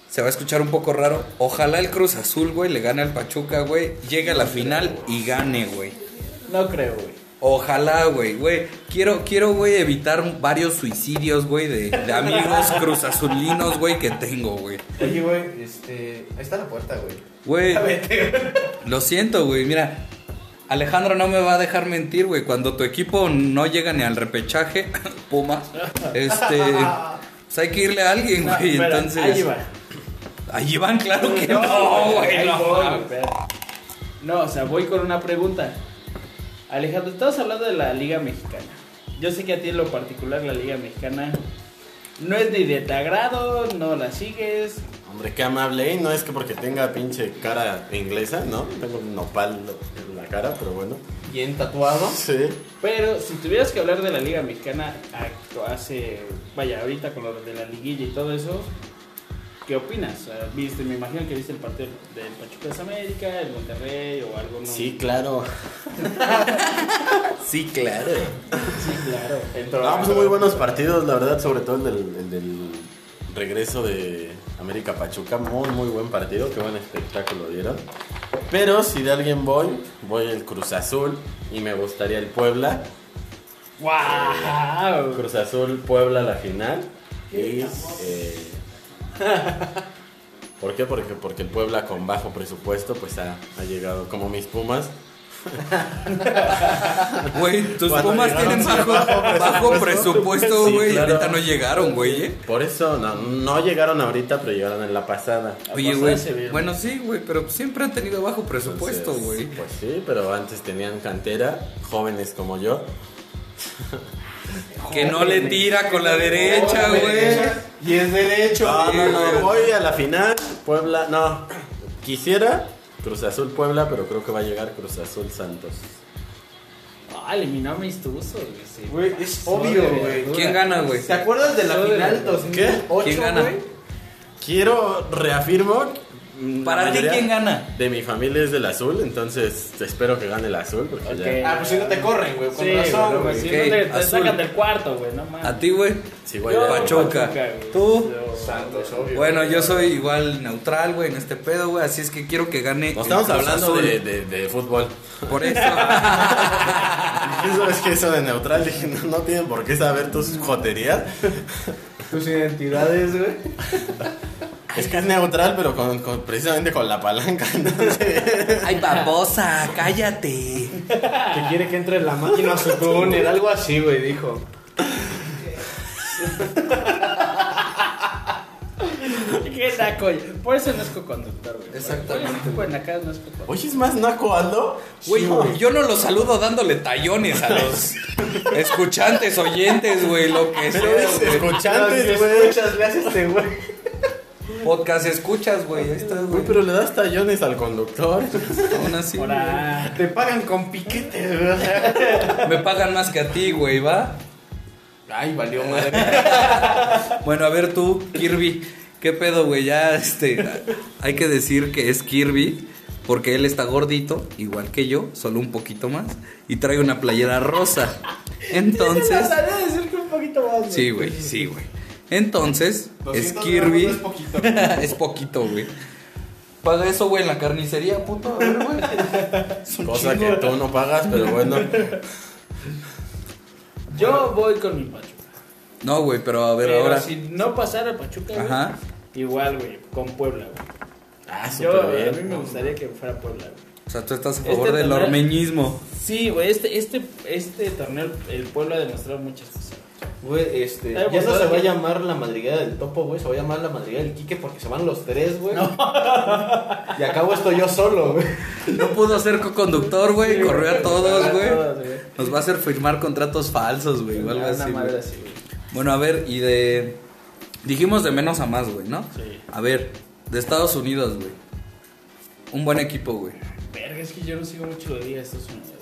se 0.09 0.21
va 0.21 0.27
a 0.27 0.29
escuchar 0.29 0.61
un 0.61 0.67
poco 0.69 0.93
raro. 0.93 1.23
Ojalá 1.39 1.79
el 1.79 1.89
Cruz 1.89 2.15
Azul, 2.15 2.51
güey, 2.51 2.71
le 2.71 2.81
gane 2.81 3.01
al 3.01 3.13
Pachuca, 3.13 3.61
güey. 3.61 3.93
Llegue 4.09 4.31
a 4.31 4.35
la 4.35 4.45
final 4.45 4.95
y 5.07 5.25
gane, 5.25 5.65
güey. 5.65 5.91
No 6.51 6.67
creo, 6.67 6.93
güey. 6.95 7.23
Ojalá, 7.45 8.05
güey, 8.05 8.35
güey. 8.35 8.67
Quiero, 8.89 9.25
quiero, 9.25 9.53
güey, 9.53 9.75
evitar 9.75 10.39
varios 10.39 10.75
suicidios, 10.75 11.45
güey, 11.45 11.67
de, 11.67 11.89
de 11.89 12.13
amigos 12.13 12.71
cruzazulinos, 12.79 13.79
güey, 13.79 13.99
que 13.99 14.11
tengo, 14.11 14.55
güey. 14.55 14.77
Oye, 15.01 15.19
güey, 15.21 15.61
este. 15.61 16.25
Ahí 16.37 16.43
está 16.43 16.57
la 16.57 16.67
puerta, 16.67 16.95
güey. 16.95 17.17
Güey, 17.45 17.75
lo 18.85 19.01
siento, 19.01 19.45
güey. 19.45 19.65
Mira, 19.65 20.07
Alejandro 20.69 21.15
no 21.15 21.27
me 21.27 21.39
va 21.39 21.55
a 21.55 21.57
dejar 21.57 21.85
mentir, 21.85 22.25
güey. 22.25 22.43
Cuando 22.43 22.75
tu 22.75 22.83
equipo 22.83 23.29
no 23.29 23.65
llega 23.65 23.93
ni 23.93 24.03
al 24.03 24.15
repechaje, 24.15 24.87
Pumas, 25.29 25.63
este. 26.13 26.59
Pues 27.47 27.57
hay 27.57 27.69
que 27.69 27.83
irle 27.83 28.01
a 28.01 28.11
alguien, 28.11 28.45
No, 28.45 28.57
güey. 28.57 28.71
espera, 28.71 28.97
Entonces. 28.97 29.23
Ahí 29.23 29.41
va. 29.43 29.57
Ahí 30.51 30.77
van, 30.77 30.97
claro 30.99 31.33
que 31.35 31.47
no, 31.47 32.11
güey. 32.13 32.45
No. 32.45 32.99
No, 34.23 34.39
o 34.41 34.47
sea, 34.47 34.63
voy 34.63 34.85
con 34.85 35.01
una 35.01 35.19
pregunta. 35.19 35.73
Alejandro, 36.69 37.11
estamos 37.11 37.37
hablando 37.39 37.65
de 37.65 37.73
la 37.73 37.93
Liga 37.93 38.19
Mexicana. 38.19 38.63
Yo 39.19 39.31
sé 39.31 39.43
que 39.45 39.53
a 39.53 39.61
ti 39.61 39.69
en 39.69 39.77
lo 39.77 39.85
particular 39.87 40.41
la 40.43 40.53
Liga 40.53 40.77
Mexicana 40.77 41.31
no 42.19 42.35
es 42.35 42.51
ni 42.51 42.63
de 42.63 42.81
tu 42.81 42.93
agrado, 42.93 43.67
no 43.77 43.95
la 43.95 44.11
sigues. 44.11 44.77
Hombre, 45.13 45.31
qué 45.35 45.43
amable, 45.43 45.93
¿eh? 45.93 45.99
No 46.01 46.11
es 46.11 46.23
que 46.23 46.31
porque 46.31 46.55
tenga 46.55 46.91
pinche 46.91 47.33
cara 47.33 47.87
inglesa, 47.91 48.43
¿no? 48.45 48.63
Tengo 48.81 48.97
un 48.97 49.13
nopal 49.13 49.59
en 50.09 50.15
la 50.15 50.25
cara, 50.25 50.55
pero 50.57 50.71
bueno. 50.71 50.97
Bien 51.31 51.55
tatuado. 51.55 52.09
Sí. 52.09 52.47
Pero 52.81 53.19
si 53.21 53.35
tuvieras 53.35 53.71
que 53.71 53.79
hablar 53.79 54.01
de 54.01 54.09
la 54.09 54.19
Liga 54.19 54.41
Mexicana 54.41 54.95
hace, 55.67 56.21
vaya, 56.55 56.81
ahorita 56.81 57.13
con 57.13 57.25
lo 57.25 57.41
de 57.41 57.53
la 57.53 57.65
liguilla 57.65 58.05
y 58.05 58.09
todo 58.09 58.33
eso, 58.33 58.59
¿qué 59.67 59.75
opinas? 59.75 60.29
Viste, 60.55 60.83
me 60.83 60.95
imagino 60.95 61.27
que 61.27 61.35
viste 61.35 61.51
el 61.51 61.59
partido 61.59 61.89
del 62.15 62.33
Pachuca 62.33 62.75
de 62.75 62.81
América, 62.81 63.41
el 63.41 63.51
Monterrey 63.51 64.21
o 64.23 64.35
algo, 64.35 64.61
¿no? 64.61 64.65
Sí, 64.65 64.97
claro. 64.99 65.43
Sí, 67.45 67.69
claro. 67.71 68.09
sí, 68.09 69.09
claro. 69.11 69.37
Entró. 69.53 69.83
No, 69.83 69.97
pues 69.97 70.17
muy 70.17 70.25
buenos 70.25 70.55
partidos, 70.55 71.05
la 71.05 71.15
verdad, 71.15 71.39
sobre 71.39 71.59
todo 71.59 71.75
el 71.75 71.83
del, 71.83 72.15
el 72.15 72.29
del 72.31 72.71
regreso 73.35 73.83
de 73.83 74.31
América 74.63 74.93
Pachuca. 74.95 75.37
Muy, 75.37 75.69
muy 75.69 75.89
buen 75.89 76.07
partido, 76.07 76.49
qué 76.49 76.61
buen 76.61 76.75
espectáculo 76.77 77.49
dieron. 77.49 77.75
Pero 78.49 78.81
si 78.81 79.03
de 79.03 79.11
alguien 79.11 79.43
voy, 79.43 79.67
voy 80.07 80.27
el 80.27 80.45
Cruz 80.45 80.71
Azul 80.71 81.17
y 81.51 81.59
me 81.59 81.73
gustaría 81.73 82.17
el 82.17 82.27
Puebla. 82.27 82.81
¡Wow! 83.79 85.13
Cruz 85.15 85.35
Azul, 85.35 85.79
Puebla 85.85 86.21
la 86.21 86.35
final. 86.35 86.81
Y. 87.31 87.65
eh, 88.01 88.47
¿Por 90.61 90.75
qué? 90.75 90.85
Porque, 90.85 91.13
porque 91.13 91.41
el 91.41 91.49
Puebla 91.49 91.85
con 91.85 92.07
bajo 92.07 92.29
presupuesto 92.29 92.93
pues 92.93 93.17
ha, 93.17 93.35
ha 93.59 93.63
llegado 93.65 94.07
como 94.07 94.29
mis 94.29 94.45
Pumas. 94.45 94.89
Güey, 97.39 97.77
tus 97.77 97.89
Cuando 97.89 98.11
Pumas 98.11 98.27
llegaron 98.29 98.47
tienen 98.49 98.65
bajo, 98.65 98.91
bajo 98.93 99.21
bajo 99.39 99.69
presupuesto. 99.79 99.81
presupuesto, 100.13 100.65
Sí, 100.67 100.71
güey. 100.73 100.89
y 100.89 100.93
claro. 100.93 101.13
ahorita 101.15 101.31
no 101.31 101.37
llegaron, 101.37 101.95
güey, 101.95 102.23
¿eh? 102.25 102.37
Por 102.45 102.61
eso 102.63 102.97
no, 102.97 103.15
no 103.15 103.59
llegaron 103.65 103.99
ahorita, 104.01 104.39
pero 104.39 104.51
llegaron 104.53 104.83
en 104.83 104.93
la 104.93 105.05
pasada. 105.05 105.55
Oye, 105.73 105.93
güey. 105.95 106.15
Bueno, 106.51 106.73
sí, 106.73 107.01
güey, 107.03 107.19
pero 107.25 107.49
siempre 107.49 107.83
han 107.83 107.91
tenido 107.93 108.21
bajo 108.21 108.43
presupuesto, 108.43 109.13
güey. 109.13 109.45
Pues 109.47 109.71
sí, 109.79 110.03
pero 110.05 110.33
antes 110.33 110.61
tenían 110.61 110.99
cantera, 110.99 111.59
jóvenes 111.89 112.33
como 112.35 112.57
yo. 112.57 112.83
Que 114.91 115.05
no 115.05 115.25
le 115.25 115.41
tira 115.41 115.89
con 115.89 116.03
la 116.03 116.15
derecha, 116.17 116.89
güey. 116.89 117.01
Y 117.85 117.93
es 117.95 118.11
derecho. 118.13 118.65
No, 118.93 119.07
no, 119.09 119.39
voy 119.41 119.71
a 119.71 119.79
la 119.79 119.93
final, 119.93 120.35
Puebla, 120.65 121.07
no. 121.09 121.47
Quisiera 122.05 122.67
Cruz 123.03 123.23
Azul 123.23 123.49
Puebla, 123.49 123.89
pero 123.89 124.05
creo 124.07 124.23
que 124.23 124.31
va 124.31 124.39
a 124.39 124.43
llegar 124.43 124.71
Cruz 124.73 124.97
Azul 124.97 125.29
Santos. 125.29 125.71
Ah, 127.25 127.35
eliminó 127.35 127.71
a 127.71 127.75
Mistuso, 127.75 128.37
güey. 128.91 129.11
Güey, 129.11 129.23
es 129.23 129.41
obvio, 129.45 129.89
güey. 129.99 130.23
¿Quién 130.35 130.51
gana, 130.53 130.81
güey? 130.81 131.01
¿Te 131.01 131.13
acuerdas 131.13 131.55
de 131.55 131.63
la 131.65 131.75
Suave. 131.75 131.93
final 131.93 132.25
2008, 132.25 133.03
¿Quién 133.05 133.21
gana? 133.21 133.41
güey? 133.41 133.55
Quiero, 134.45 135.07
reafirmo. 135.11 135.93
Para 136.65 136.91
ti, 136.91 136.99
¿quién 137.09 137.27
gana? 137.29 137.75
De 137.77 137.89
mi 137.89 138.01
familia 138.01 138.43
es 138.43 138.51
del 138.51 138.65
azul, 138.65 138.99
entonces 139.01 139.71
espero 139.79 140.19
que 140.19 140.27
gane 140.27 140.47
el 140.47 140.55
azul. 140.55 140.87
Porque 140.89 141.15
ya. 141.41 141.51
Ah, 141.53 141.55
pues 141.57 141.69
si 141.69 141.75
no 141.77 141.85
te 141.85 142.01
corren, 142.01 142.35
güey. 142.35 142.49
Con 142.49 142.65
Sí, 142.65 142.73
razón, 142.73 143.21
güey. 143.23 143.39
Si 143.39 143.47
Ok, 143.47 143.53
no 143.53 143.99
te, 143.99 144.03
sacan 144.03 144.37
del 144.37 144.49
cuarto, 144.51 144.95
güey. 144.97 145.11
No 145.15 145.23
mames. 145.25 145.45
A 145.45 145.57
ti, 145.59 145.69
güey. 145.69 145.93
Sí, 146.25 146.39
güey. 146.39 146.57
Pachuca. 146.57 147.27
güey. 147.27 147.71
¿Tú? 147.71 148.11
Yo- 148.11 148.22
Santos, 148.39 148.91
obvio. 148.93 149.15
Bueno, 149.15 149.43
yo 149.43 149.61
soy 149.61 149.87
igual 149.93 150.41
neutral, 150.43 150.93
güey, 150.93 151.09
en 151.11 151.17
este 151.17 151.35
pedo, 151.35 151.69
güey. 151.69 151.85
Así 151.85 152.01
es 152.01 152.09
que 152.11 152.25
quiero 152.27 152.49
que 152.49 152.61
gane. 152.61 152.93
No 152.93 153.01
el 153.01 153.03
estamos 153.07 153.25
Cruz 153.25 153.37
hablando 153.39 153.65
Azul. 153.73 153.81
de, 153.83 153.99
de, 153.99 154.25
de 154.25 154.49
fútbol. 154.49 154.87
Por 155.29 155.43
eso. 155.43 155.59
Eso 157.53 157.69
es 157.69 157.77
que 157.81 157.91
eso 157.91 158.09
de 158.11 158.21
neutral, 158.21 158.63
dije, 158.63 158.87
no, 158.87 159.03
no 159.09 159.17
tienen 159.23 159.47
por 159.47 159.63
qué 159.65 159.75
saber 159.75 160.11
tus 160.11 160.37
joterías. 160.37 161.03
Tus 162.09 162.25
identidades, 162.27 163.11
güey. 163.11 163.35
Es 164.77 164.87
que 164.87 164.97
es 164.99 165.03
neutral, 165.03 165.53
pero 165.57 165.75
con, 165.75 165.99
con- 165.99 166.21
precisamente 166.21 166.71
con 166.71 166.87
la 166.87 166.99
palanca. 167.01 167.45
entonces- 167.53 168.61
Ay, 168.65 168.79
babosa, 168.79 169.69
cállate. 169.75 170.69
Que 170.87 171.45
quiere 171.49 171.67
que 171.67 171.77
entre 171.77 171.97
en 171.97 172.05
la 172.05 172.15
máquina 172.15 172.53
a 172.53 172.57
su 172.57 172.71
túnel. 172.75 173.27
Algo 173.27 173.49
así, 173.49 173.79
güey, 173.81 174.01
dijo. 174.01 174.41
Qué 179.71 179.77
naco, 179.77 180.05
oye. 180.07 180.17
Por 180.43 180.55
eso 180.55 180.73
no 180.73 180.83
es 180.83 180.89
co-conductor, 180.89 181.57
güey. 181.57 181.69
Exactamente. 181.75 182.75
Acá 182.75 182.99
no 183.03 183.11
es 183.11 183.17
co-conductor. 183.17 183.45
Oye, 183.47 183.67
es 183.67 183.75
más 183.75 183.95
naco 183.95 184.35
Aldo. 184.35 184.81
Güey, 185.07 185.25
yo 185.57 185.71
no 185.71 185.81
los 185.83 185.99
saludo 186.01 186.37
dándole 186.37 186.75
tallones 186.75 187.41
a 187.41 187.49
los 187.49 187.93
escuchantes, 188.55 189.37
oyentes, 189.37 190.07
güey, 190.07 190.29
lo 190.29 190.51
que 190.51 190.71
sea, 190.71 190.81
Eres 190.81 191.19
güey. 192.19 192.41
le 192.77 192.85
haces 192.85 193.05
este, 193.05 193.27
güey. 193.27 193.45
Podcast 194.63 195.05
escuchas, 195.05 195.65
güey, 195.65 195.85
ahí 195.91 195.97
está, 195.97 196.15
Güey, 196.15 196.27
güey. 196.27 196.43
pero 196.45 196.61
le 196.61 196.71
das 196.73 196.93
tallones 196.95 197.41
al 197.41 197.55
conductor. 197.57 198.23
Aún 198.81 198.95
así, 198.95 199.17
Ahora. 199.17 199.93
Te 199.97 200.07
pagan 200.07 200.41
con 200.43 200.71
piquetes, 200.71 201.37
güey. 201.39 202.47
me 202.49 202.57
pagan 202.59 202.93
más 202.93 203.09
que 203.09 203.19
a 203.19 203.27
ti, 203.29 203.51
güey, 203.51 203.79
¿va? 203.79 204.15
Ay, 205.09 205.35
valió 205.35 205.63
madre. 205.65 205.91
Bueno, 207.25 207.45
a 207.45 207.49
ver 207.49 207.73
tú, 207.73 208.01
Kirby, 208.13 208.63
¿qué 209.03 209.11
pedo, 209.11 209.45
güey? 209.45 209.65
Ya, 209.65 209.95
este, 209.95 210.49
hay 211.01 211.13
que 211.15 211.27
decir 211.27 211.73
que 211.73 211.89
es 211.89 212.03
Kirby, 212.03 212.65
porque 213.05 213.35
él 213.35 213.45
está 213.45 213.65
gordito, 213.65 214.25
igual 214.37 214.71
que 214.71 214.87
yo, 214.87 215.09
solo 215.11 215.41
un 215.41 215.51
poquito 215.51 215.89
más, 215.89 216.05
y 216.47 216.55
trae 216.55 216.79
una 216.79 217.01
playera 217.01 217.41
rosa. 217.41 217.99
Entonces, 218.51 219.27
Sabía 219.27 219.57
decir 219.57 219.89
que 219.89 219.97
un 219.97 220.07
poquito 220.07 220.47
más, 220.47 220.59
güey. 220.59 220.71
sí, 220.71 220.89
güey, 220.91 221.11
sí, 221.11 221.45
güey. 221.47 221.65
Entonces, 222.09 222.91
es 223.13 223.33
200 223.33 223.43
Kirby. 223.43 223.85
es 223.87 223.95
poquito. 223.97 224.37
es 224.81 224.93
poquito, 224.93 225.47
güey. 225.49 225.65
Paga 226.63 226.87
eso, 226.87 227.09
güey, 227.09 227.23
en 227.23 227.27
la 227.27 227.37
carnicería, 227.37 228.05
puto. 228.05 228.35
A 228.35 228.37
ver, 228.37 228.55
güey. 228.55 229.85
Cosa 229.85 230.13
chingo. 230.17 230.29
que 230.29 230.37
tú 230.37 230.55
no 230.55 230.71
pagas, 230.71 231.07
pero 231.11 231.25
bueno. 231.29 231.57
Yo 233.97 234.31
voy 234.33 234.53
con 234.55 234.77
mi 234.77 234.85
Pachuca. 234.85 235.09
No, 235.83 236.03
güey, 236.03 236.23
pero 236.23 236.45
a 236.45 236.55
ver 236.55 236.69
Pero 236.69 236.83
ahora. 236.83 237.01
si 237.01 237.17
no 237.17 237.53
pasara 237.53 237.97
Pachuca, 237.97 238.33
güey, 238.33 238.45
Ajá. 238.45 238.77
Igual, 239.15 239.57
güey, 239.57 239.79
con 239.93 240.05
Puebla, 240.07 240.45
güey. 240.45 240.67
Ah, 241.29 241.49
Yo, 241.59 241.71
súper 241.71 242.07
a 242.07 242.11
mí 242.11 242.17
bien. 242.17 242.29
me 242.29 242.35
gustaría 242.37 242.75
que 242.75 242.87
fuera 242.89 243.19
Puebla, 243.19 243.45
güey. 243.45 243.63
O 243.85 243.89
sea, 243.89 244.05
tú 244.05 244.13
estás 244.13 244.37
a 244.37 244.39
Este 244.41 244.51
favor 244.51 244.71
del 244.71 244.89
torneo- 244.89 245.03
ormeñismo. 245.05 245.79
Sí, 246.03 246.29
güey, 246.29 246.49
este, 246.49 246.77
este, 246.77 247.01
este 247.27 247.69
torneo, 247.71 248.07
el 248.29 248.43
Puebla 248.43 248.75
ha 248.75 248.79
demostrado 248.79 249.19
muchas 249.19 249.47
cosas. 249.49 249.71
Güey, 250.21 250.63
este. 250.63 250.93
Ya 250.93 251.09
pues, 251.09 251.25
no 251.25 251.37
se 251.37 251.45
va 251.47 251.57
a 251.57 251.61
llamar 251.61 252.01
la 252.01 252.15
madriguera 252.15 252.57
del 252.57 252.77
topo, 252.77 253.03
güey. 253.03 253.19
Se 253.19 253.27
va 253.27 253.33
a 253.33 253.37
llamar 253.37 253.59
la 253.59 253.69
madriguera 253.69 254.03
del 254.03 254.13
Quique 254.13 254.35
porque 254.37 254.59
se 254.59 254.69
van 254.69 254.85
los 254.85 255.05
tres, 255.05 255.39
güey. 255.39 255.55
Y 256.99 257.03
acabo 257.03 257.33
esto 257.33 257.51
yo 257.51 257.67
solo, 257.67 258.13
güey. 258.13 258.25
No 258.67 258.87
pudo 258.89 259.19
ser 259.19 259.39
co-conductor, 259.39 260.13
güey. 260.13 260.39
corrió 260.41 260.69
a 260.71 260.77
todos, 260.81 261.31
güey. 261.31 261.49
Nos 262.17 262.31
va 262.33 262.37
a 262.37 262.39
hacer 262.41 262.57
firmar 262.57 262.99
contratos 262.99 263.51
falsos, 263.51 264.03
güey. 264.03 264.19
Algo 264.19 264.45
así, 264.45 264.71
madre 264.71 264.99
así. 264.99 265.15
Bueno, 265.71 265.91
a 265.91 265.97
ver, 265.97 266.25
y 266.27 266.39
de. 266.39 266.95
Dijimos 267.63 268.03
de 268.03 268.11
menos 268.11 268.39
a 268.39 268.45
más, 268.45 268.69
güey, 268.69 268.87
¿no? 268.87 269.03
Sí. 269.15 269.39
A 269.51 269.61
ver, 269.61 269.91
de 270.29 270.39
Estados 270.39 270.75
Unidos, 270.75 271.15
güey. 271.15 271.29
Un 272.51 272.65
buen 272.65 272.79
equipo, 272.79 273.13
güey. 273.13 273.33
Verga, 273.73 273.99
es 273.99 274.11
que 274.11 274.21
yo 274.21 274.35
no 274.35 274.45
sigo 274.45 274.65
mucho 274.65 274.95
de 274.95 275.19
Estados 275.19 275.47
Unidos. 275.49 275.72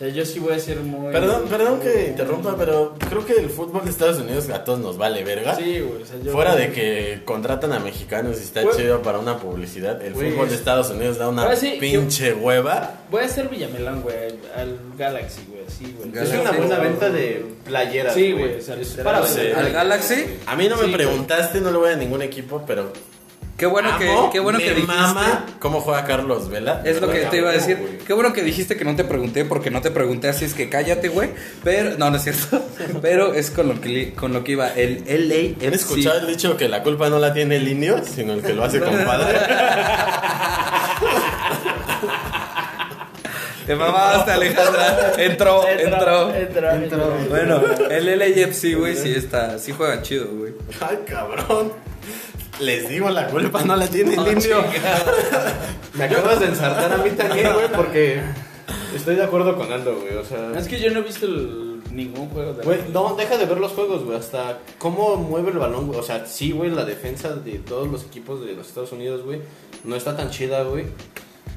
Sea, 0.00 0.08
yo 0.08 0.24
sí 0.24 0.38
voy 0.38 0.54
a 0.54 0.58
ser 0.58 0.78
muy. 0.80 1.12
Perdón, 1.12 1.42
perdón 1.48 1.78
que 1.80 2.08
interrumpa, 2.08 2.56
pero 2.56 2.94
creo 3.08 3.24
que 3.24 3.34
el 3.34 3.50
fútbol 3.50 3.84
de 3.84 3.90
Estados 3.90 4.18
Unidos 4.18 4.48
a 4.50 4.64
todos 4.64 4.80
nos 4.80 4.96
vale 4.98 5.22
verga. 5.24 5.54
Sí, 5.54 5.80
güey. 5.80 6.02
O 6.02 6.06
sea, 6.06 6.16
yo. 6.24 6.32
Fuera 6.32 6.56
de 6.56 6.72
que 6.72 7.20
contratan 7.24 7.72
a 7.72 7.78
mexicanos 7.80 8.38
y 8.40 8.42
está 8.44 8.62
Güey. 8.62 8.76
chido 8.76 9.02
para 9.02 9.18
una 9.18 9.36
publicidad, 9.38 10.02
el 10.02 10.14
Güey, 10.14 10.32
fútbol 10.32 10.48
de 10.48 10.54
es- 10.54 10.60
Estados 10.60 10.90
Unidos 10.90 11.18
da 11.18 11.28
una 11.28 11.42
Ahora 11.42 11.56
sí, 11.56 11.76
pinche 11.78 12.32
hueva. 12.32 13.00
Voy 13.10 13.24
a 13.24 13.28
ser 13.28 13.48
Villamelón, 13.48 14.02
güey. 14.02 14.16
Al 14.56 14.78
Galaxy, 14.96 15.42
güey. 15.48 15.60
Sí, 15.68 15.94
güey. 15.96 16.24
Es 16.24 16.32
una 16.32 16.52
buena 16.52 16.78
venta 16.78 17.10
de 17.10 17.44
playeras. 17.64 18.14
Sí, 18.14 18.32
güey, 18.32 18.58
o 18.58 18.62
sea, 18.62 18.76
para 19.04 19.20
vender. 19.20 19.54
Al 19.54 19.70
Galaxy. 19.72 20.24
A 20.46 20.56
mí 20.56 20.68
no 20.68 20.76
me 20.76 20.86
Sí, 20.86 20.92
preguntaste, 20.92 21.60
no 21.60 21.70
le 21.70 21.78
voy 21.78 21.90
a 21.90 21.96
ningún 21.96 22.22
equipo, 22.22 22.64
pero 22.66 22.92
Qué 23.60 23.66
bueno 23.66 23.98
que, 23.98 24.10
qué 24.32 24.40
bueno 24.40 24.58
me 24.58 24.64
que 24.64 24.70
dijiste. 24.70 24.90
mama 24.90 25.44
cómo 25.58 25.82
juega 25.82 26.06
Carlos 26.06 26.48
Vela. 26.48 26.80
Es 26.82 26.98
lo 26.98 27.10
que 27.10 27.26
te 27.26 27.36
iba 27.36 27.50
a 27.50 27.52
decir. 27.52 28.00
Qué 28.06 28.14
bueno 28.14 28.32
que 28.32 28.42
dijiste 28.42 28.74
que 28.74 28.86
no 28.86 28.96
te 28.96 29.04
pregunté 29.04 29.44
porque 29.44 29.70
no 29.70 29.82
te 29.82 29.90
pregunté 29.90 30.30
así 30.30 30.46
es 30.46 30.54
que 30.54 30.70
cállate, 30.70 31.10
güey. 31.10 31.28
Pero 31.62 31.98
no, 31.98 32.10
no 32.10 32.16
es 32.16 32.22
cierto. 32.22 32.64
Pero 33.02 33.34
es 33.34 33.50
con 33.50 33.68
lo 33.68 33.78
que 33.78 34.14
con 34.14 34.32
lo 34.32 34.44
que 34.44 34.52
iba 34.52 34.68
el 34.70 35.04
LA 35.06 35.66
¿Han 35.66 35.74
escuchado 35.74 36.20
el 36.20 36.28
dicho 36.28 36.56
que 36.56 36.70
la 36.70 36.82
culpa 36.82 37.10
no 37.10 37.18
la 37.18 37.34
tiene 37.34 37.56
el 37.56 37.68
indio, 37.68 38.02
sino 38.02 38.32
el 38.32 38.40
que 38.40 38.54
lo 38.54 38.64
hace 38.64 38.80
compadre? 38.80 39.38
Te 43.66 43.76
mamaste, 43.76 44.30
Alejandra. 44.32 45.12
Entró, 45.18 45.68
entró. 45.68 46.34
Entró, 46.34 46.70
entró. 46.70 47.14
Bueno, 47.28 47.60
el 47.90 48.18
LAFC, 48.18 48.74
güey, 48.74 48.96
sí 48.96 49.12
está, 49.14 49.58
sí 49.58 49.72
juega 49.76 50.00
chido, 50.00 50.28
güey. 50.32 50.54
Ay, 50.80 51.00
cabrón. 51.06 51.89
Les 52.60 52.88
digo, 52.88 53.08
la 53.10 53.26
culpa 53.28 53.62
no 53.64 53.74
la 53.76 53.86
tiene 53.86 54.14
el 54.14 54.20
Oh, 54.20 54.30
indio. 54.32 54.62
Me 55.94 56.04
acabas 56.04 56.40
de 56.40 56.46
ensartar 56.46 56.92
a 56.92 56.96
mí 56.98 57.10
también, 57.10 57.52
güey, 57.54 57.68
porque 57.74 58.20
estoy 58.94 59.16
de 59.16 59.24
acuerdo 59.24 59.56
con 59.56 59.72
Aldo, 59.72 59.96
güey. 60.00 60.16
O 60.16 60.24
sea. 60.24 60.52
Es 60.58 60.68
que 60.68 60.78
yo 60.80 60.90
no 60.90 61.00
he 61.00 61.02
visto 61.02 61.26
el- 61.26 61.80
ningún 61.90 62.28
juego 62.28 62.52
de. 62.54 62.62
Güey, 62.62 62.78
no, 62.92 63.14
deja 63.16 63.36
de 63.38 63.46
ver 63.46 63.58
los 63.58 63.72
juegos, 63.72 64.04
güey. 64.04 64.16
Hasta 64.18 64.58
cómo 64.78 65.16
mueve 65.16 65.50
el 65.50 65.58
balón, 65.58 65.86
güey. 65.88 65.98
O 65.98 66.02
sea, 66.02 66.26
sí, 66.26 66.52
güey, 66.52 66.70
la 66.70 66.84
defensa 66.84 67.34
de 67.34 67.58
todos 67.58 67.88
los 67.88 68.04
equipos 68.04 68.44
de 68.44 68.52
los 68.52 68.68
Estados 68.68 68.92
Unidos, 68.92 69.22
güey, 69.24 69.40
no 69.84 69.96
está 69.96 70.16
tan 70.16 70.30
chida, 70.30 70.62
güey. 70.62 70.84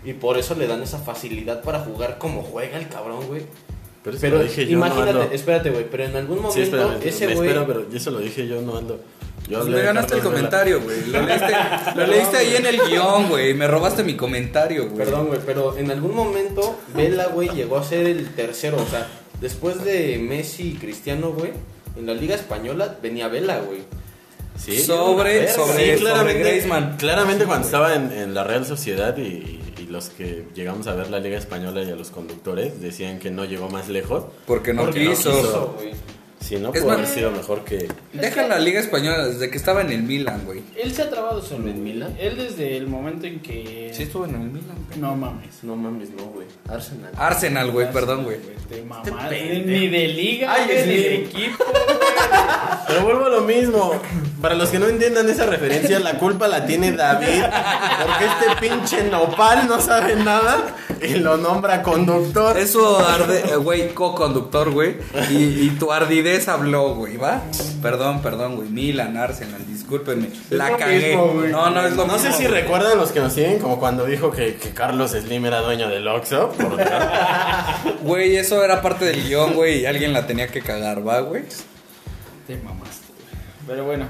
Y 0.06 0.14
por 0.14 0.38
eso 0.38 0.56
le 0.56 0.68
dan 0.68 0.82
esa 0.84 0.98
facilidad 1.00 1.62
para 1.62 1.80
jugar 1.80 2.18
como 2.18 2.42
juega 2.44 2.78
el 2.78 2.90
cabrón, 2.90 3.28
güey. 3.28 3.44
Pero, 4.04 4.18
eso 4.18 4.22
Pero 4.22 4.38
lo 4.40 4.44
dije 4.44 4.66
yo, 4.66 4.78
no 4.78 4.86
imagínate, 4.86 5.10
ando. 5.12 5.24
espérate, 5.34 5.70
güey, 5.70 5.86
pero 5.90 6.04
en 6.04 6.16
algún 6.18 6.38
momento 6.38 6.56
Sí, 6.56 6.62
espérame, 6.64 6.98
ese 7.06 7.26
me 7.28 7.36
güey. 7.36 7.48
espero, 7.48 7.66
pero 7.68 7.86
eso 7.94 8.12
lo 8.12 8.20
dije 8.20 8.46
yo, 8.48 8.62
no 8.62 8.76
ando. 8.78 9.00
Yo 9.50 9.60
Pues 9.60 9.70
me 9.70 9.82
ganaste 9.82 10.16
el 10.16 10.22
comentario, 10.22 10.82
güey. 10.82 11.06
Lo 11.08 11.22
leíste, 11.22 11.52
lo 11.96 12.08
leíste 12.08 12.38
ahí 12.38 12.56
en 12.56 12.66
el 12.66 12.80
guion, 12.82 13.30
güey. 13.30 13.54
Me 13.54 13.68
robaste 13.68 14.04
mi 14.04 14.16
comentario, 14.16 14.86
güey. 14.86 14.98
Perdón, 14.98 15.28
güey, 15.28 15.40
pero 15.46 15.78
en 15.78 15.92
algún 15.92 16.16
momento 16.16 16.80
Vela, 16.96 17.28
güey, 17.28 17.50
llegó 17.50 17.78
a 17.78 17.84
ser 17.84 18.08
el 18.08 18.30
tercero. 18.36 18.78
O 18.82 18.86
sea, 18.90 19.08
después 19.42 19.84
de 19.84 20.18
Messi 20.18 20.70
y 20.70 20.74
Cristiano, 20.76 21.32
güey, 21.32 21.52
en 21.98 22.06
la 22.08 22.14
Liga 22.14 22.36
Española 22.36 22.98
venía 23.02 23.28
Vela, 23.28 23.60
güey. 23.60 23.82
Sí, 24.58 24.78
Sobre- 24.84 25.52
sobre- 25.52 25.96
claramente, 25.98 26.40
sobre 26.40 26.52
Griezmann. 26.52 26.96
Claramente 26.98 27.46
cuando 27.46 27.66
estaba 27.66 27.96
en, 27.96 28.12
en 28.12 28.34
la 28.36 28.44
Real 28.44 28.66
Sociedad 28.66 29.18
y, 29.18 29.60
y 29.78 29.88
los 29.90 30.10
que 30.10 30.46
llegamos 30.56 30.86
a 30.88 30.94
ver 30.94 31.10
la 31.10 31.20
Liga 31.20 31.38
Española 31.38 31.82
y 31.82 31.90
a 31.92 31.96
los 31.96 32.12
conductores 32.12 32.80
decían 32.80 33.18
que 33.20 33.32
no 33.32 33.46
llegó 33.46 33.68
más 33.70 33.90
lejos. 33.90 34.26
Porque 34.46 34.72
no 34.74 34.84
Porque 34.84 35.04
no 35.06 35.10
quiso. 35.12 35.76
Si 36.44 36.58
no, 36.58 36.74
pudo 36.74 36.92
haber 36.92 37.08
sido 37.08 37.32
mejor 37.32 37.64
que. 37.64 37.88
Deja 38.12 38.46
la 38.48 38.60
Liga 38.60 38.80
Española 38.82 39.28
desde 39.28 39.50
que 39.50 39.58
estaba 39.58 39.82
en 39.82 39.92
el 39.92 40.04
Milan, 40.04 40.44
güey. 40.46 40.62
Él 40.76 40.94
se 40.94 41.04
ha 41.04 41.10
trabado 41.10 41.42
solo. 41.42 41.70
¿En. 41.70 41.82
Milan? 41.84 42.16
Él 42.20 42.36
desde 42.36 42.76
el 42.76 42.88
momento 42.88 43.26
en 43.28 43.40
que. 43.40 43.92
Sí, 43.94 44.04
estuvo 44.04 44.26
en 44.26 44.36
el 44.36 44.40
Milan. 44.50 44.76
güey. 44.88 45.00
No 45.00 45.16
mames. 45.16 45.64
No 45.64 45.76
mames, 45.78 46.10
no, 46.10 46.26
güey. 46.26 46.48
Arsenal. 46.68 47.12
Arsenal, 47.16 47.72
güey, 47.72 47.92
perdón, 47.92 48.26
güey. 48.26 48.38
Te 48.70 48.82
mamaste. 48.84 49.12
pendejo. 49.12 49.68
Ni 49.68 49.88
de 49.88 50.08
liga, 50.10 50.54
Ay, 50.54 50.70
es 50.70 50.88
ni 50.88 50.94
de 50.96 51.16
equipo. 51.16 51.64
Vuelvo 53.04 53.26
a 53.26 53.30
lo 53.30 53.42
mismo. 53.42 53.94
Para 54.42 54.56
los 54.56 54.70
que 54.70 54.80
no 54.80 54.88
entiendan 54.88 55.30
esa 55.30 55.46
referencia, 55.46 56.00
la 56.00 56.18
culpa 56.18 56.48
la 56.48 56.66
tiene 56.66 56.92
David. 56.92 57.44
Porque 58.06 58.26
este 58.26 58.56
pinche 58.60 59.04
nopal 59.04 59.68
no 59.68 59.80
sabe 59.80 60.16
nada 60.16 60.76
y 61.02 61.16
lo 61.16 61.38
nombra 61.38 61.82
conductor. 61.82 62.58
Eso 62.58 63.00
arde, 63.00 63.44
eh, 63.52 63.56
güey, 63.56 63.94
co-conductor, 63.94 64.72
güey. 64.72 64.98
Y, 65.30 65.36
y 65.66 65.76
tu 65.80 65.92
ardidez 65.92 66.48
habló, 66.48 66.96
güey, 66.96 67.18
¿va? 67.18 67.42
Perdón, 67.82 68.22
perdón, 68.22 68.56
güey. 68.56 68.70
Milan, 68.70 69.18
Arsenal, 69.18 69.62
discúlpenme. 69.68 70.30
La 70.50 70.76
cagué. 70.78 71.16
mismo, 71.16 71.44
no, 71.50 71.70
no 71.70 71.86
es 71.86 71.96
lo 71.96 72.06
No 72.06 72.18
sé 72.18 72.32
si 72.34 72.46
güey. 72.46 72.62
recuerdan 72.62 72.98
los 72.98 73.12
que 73.12 73.20
nos 73.20 73.34
siguen, 73.34 73.60
como 73.60 73.80
cuando 73.80 74.06
dijo 74.06 74.32
que, 74.32 74.56
que 74.56 74.70
Carlos 74.72 75.12
Slim 75.12 75.46
era 75.46 75.62
dueño 75.62 75.90
del 75.90 76.08
Oxxo. 76.08 76.52
Güey, 78.04 78.36
eso 78.36 78.64
era 78.64 78.82
parte 78.82 79.06
del 79.06 79.24
guion, 79.24 79.54
güey, 79.54 79.82
y 79.82 79.86
alguien 79.86 80.12
la 80.12 80.28
tenía 80.28 80.48
que 80.48 80.62
cagar, 80.62 81.08
¿va, 81.08 81.22
güey? 81.22 81.44
Te 82.48 82.58
mamaste, 82.58 83.08
güey. 83.14 83.44
Pero 83.68 83.86
bueno. 83.86 84.08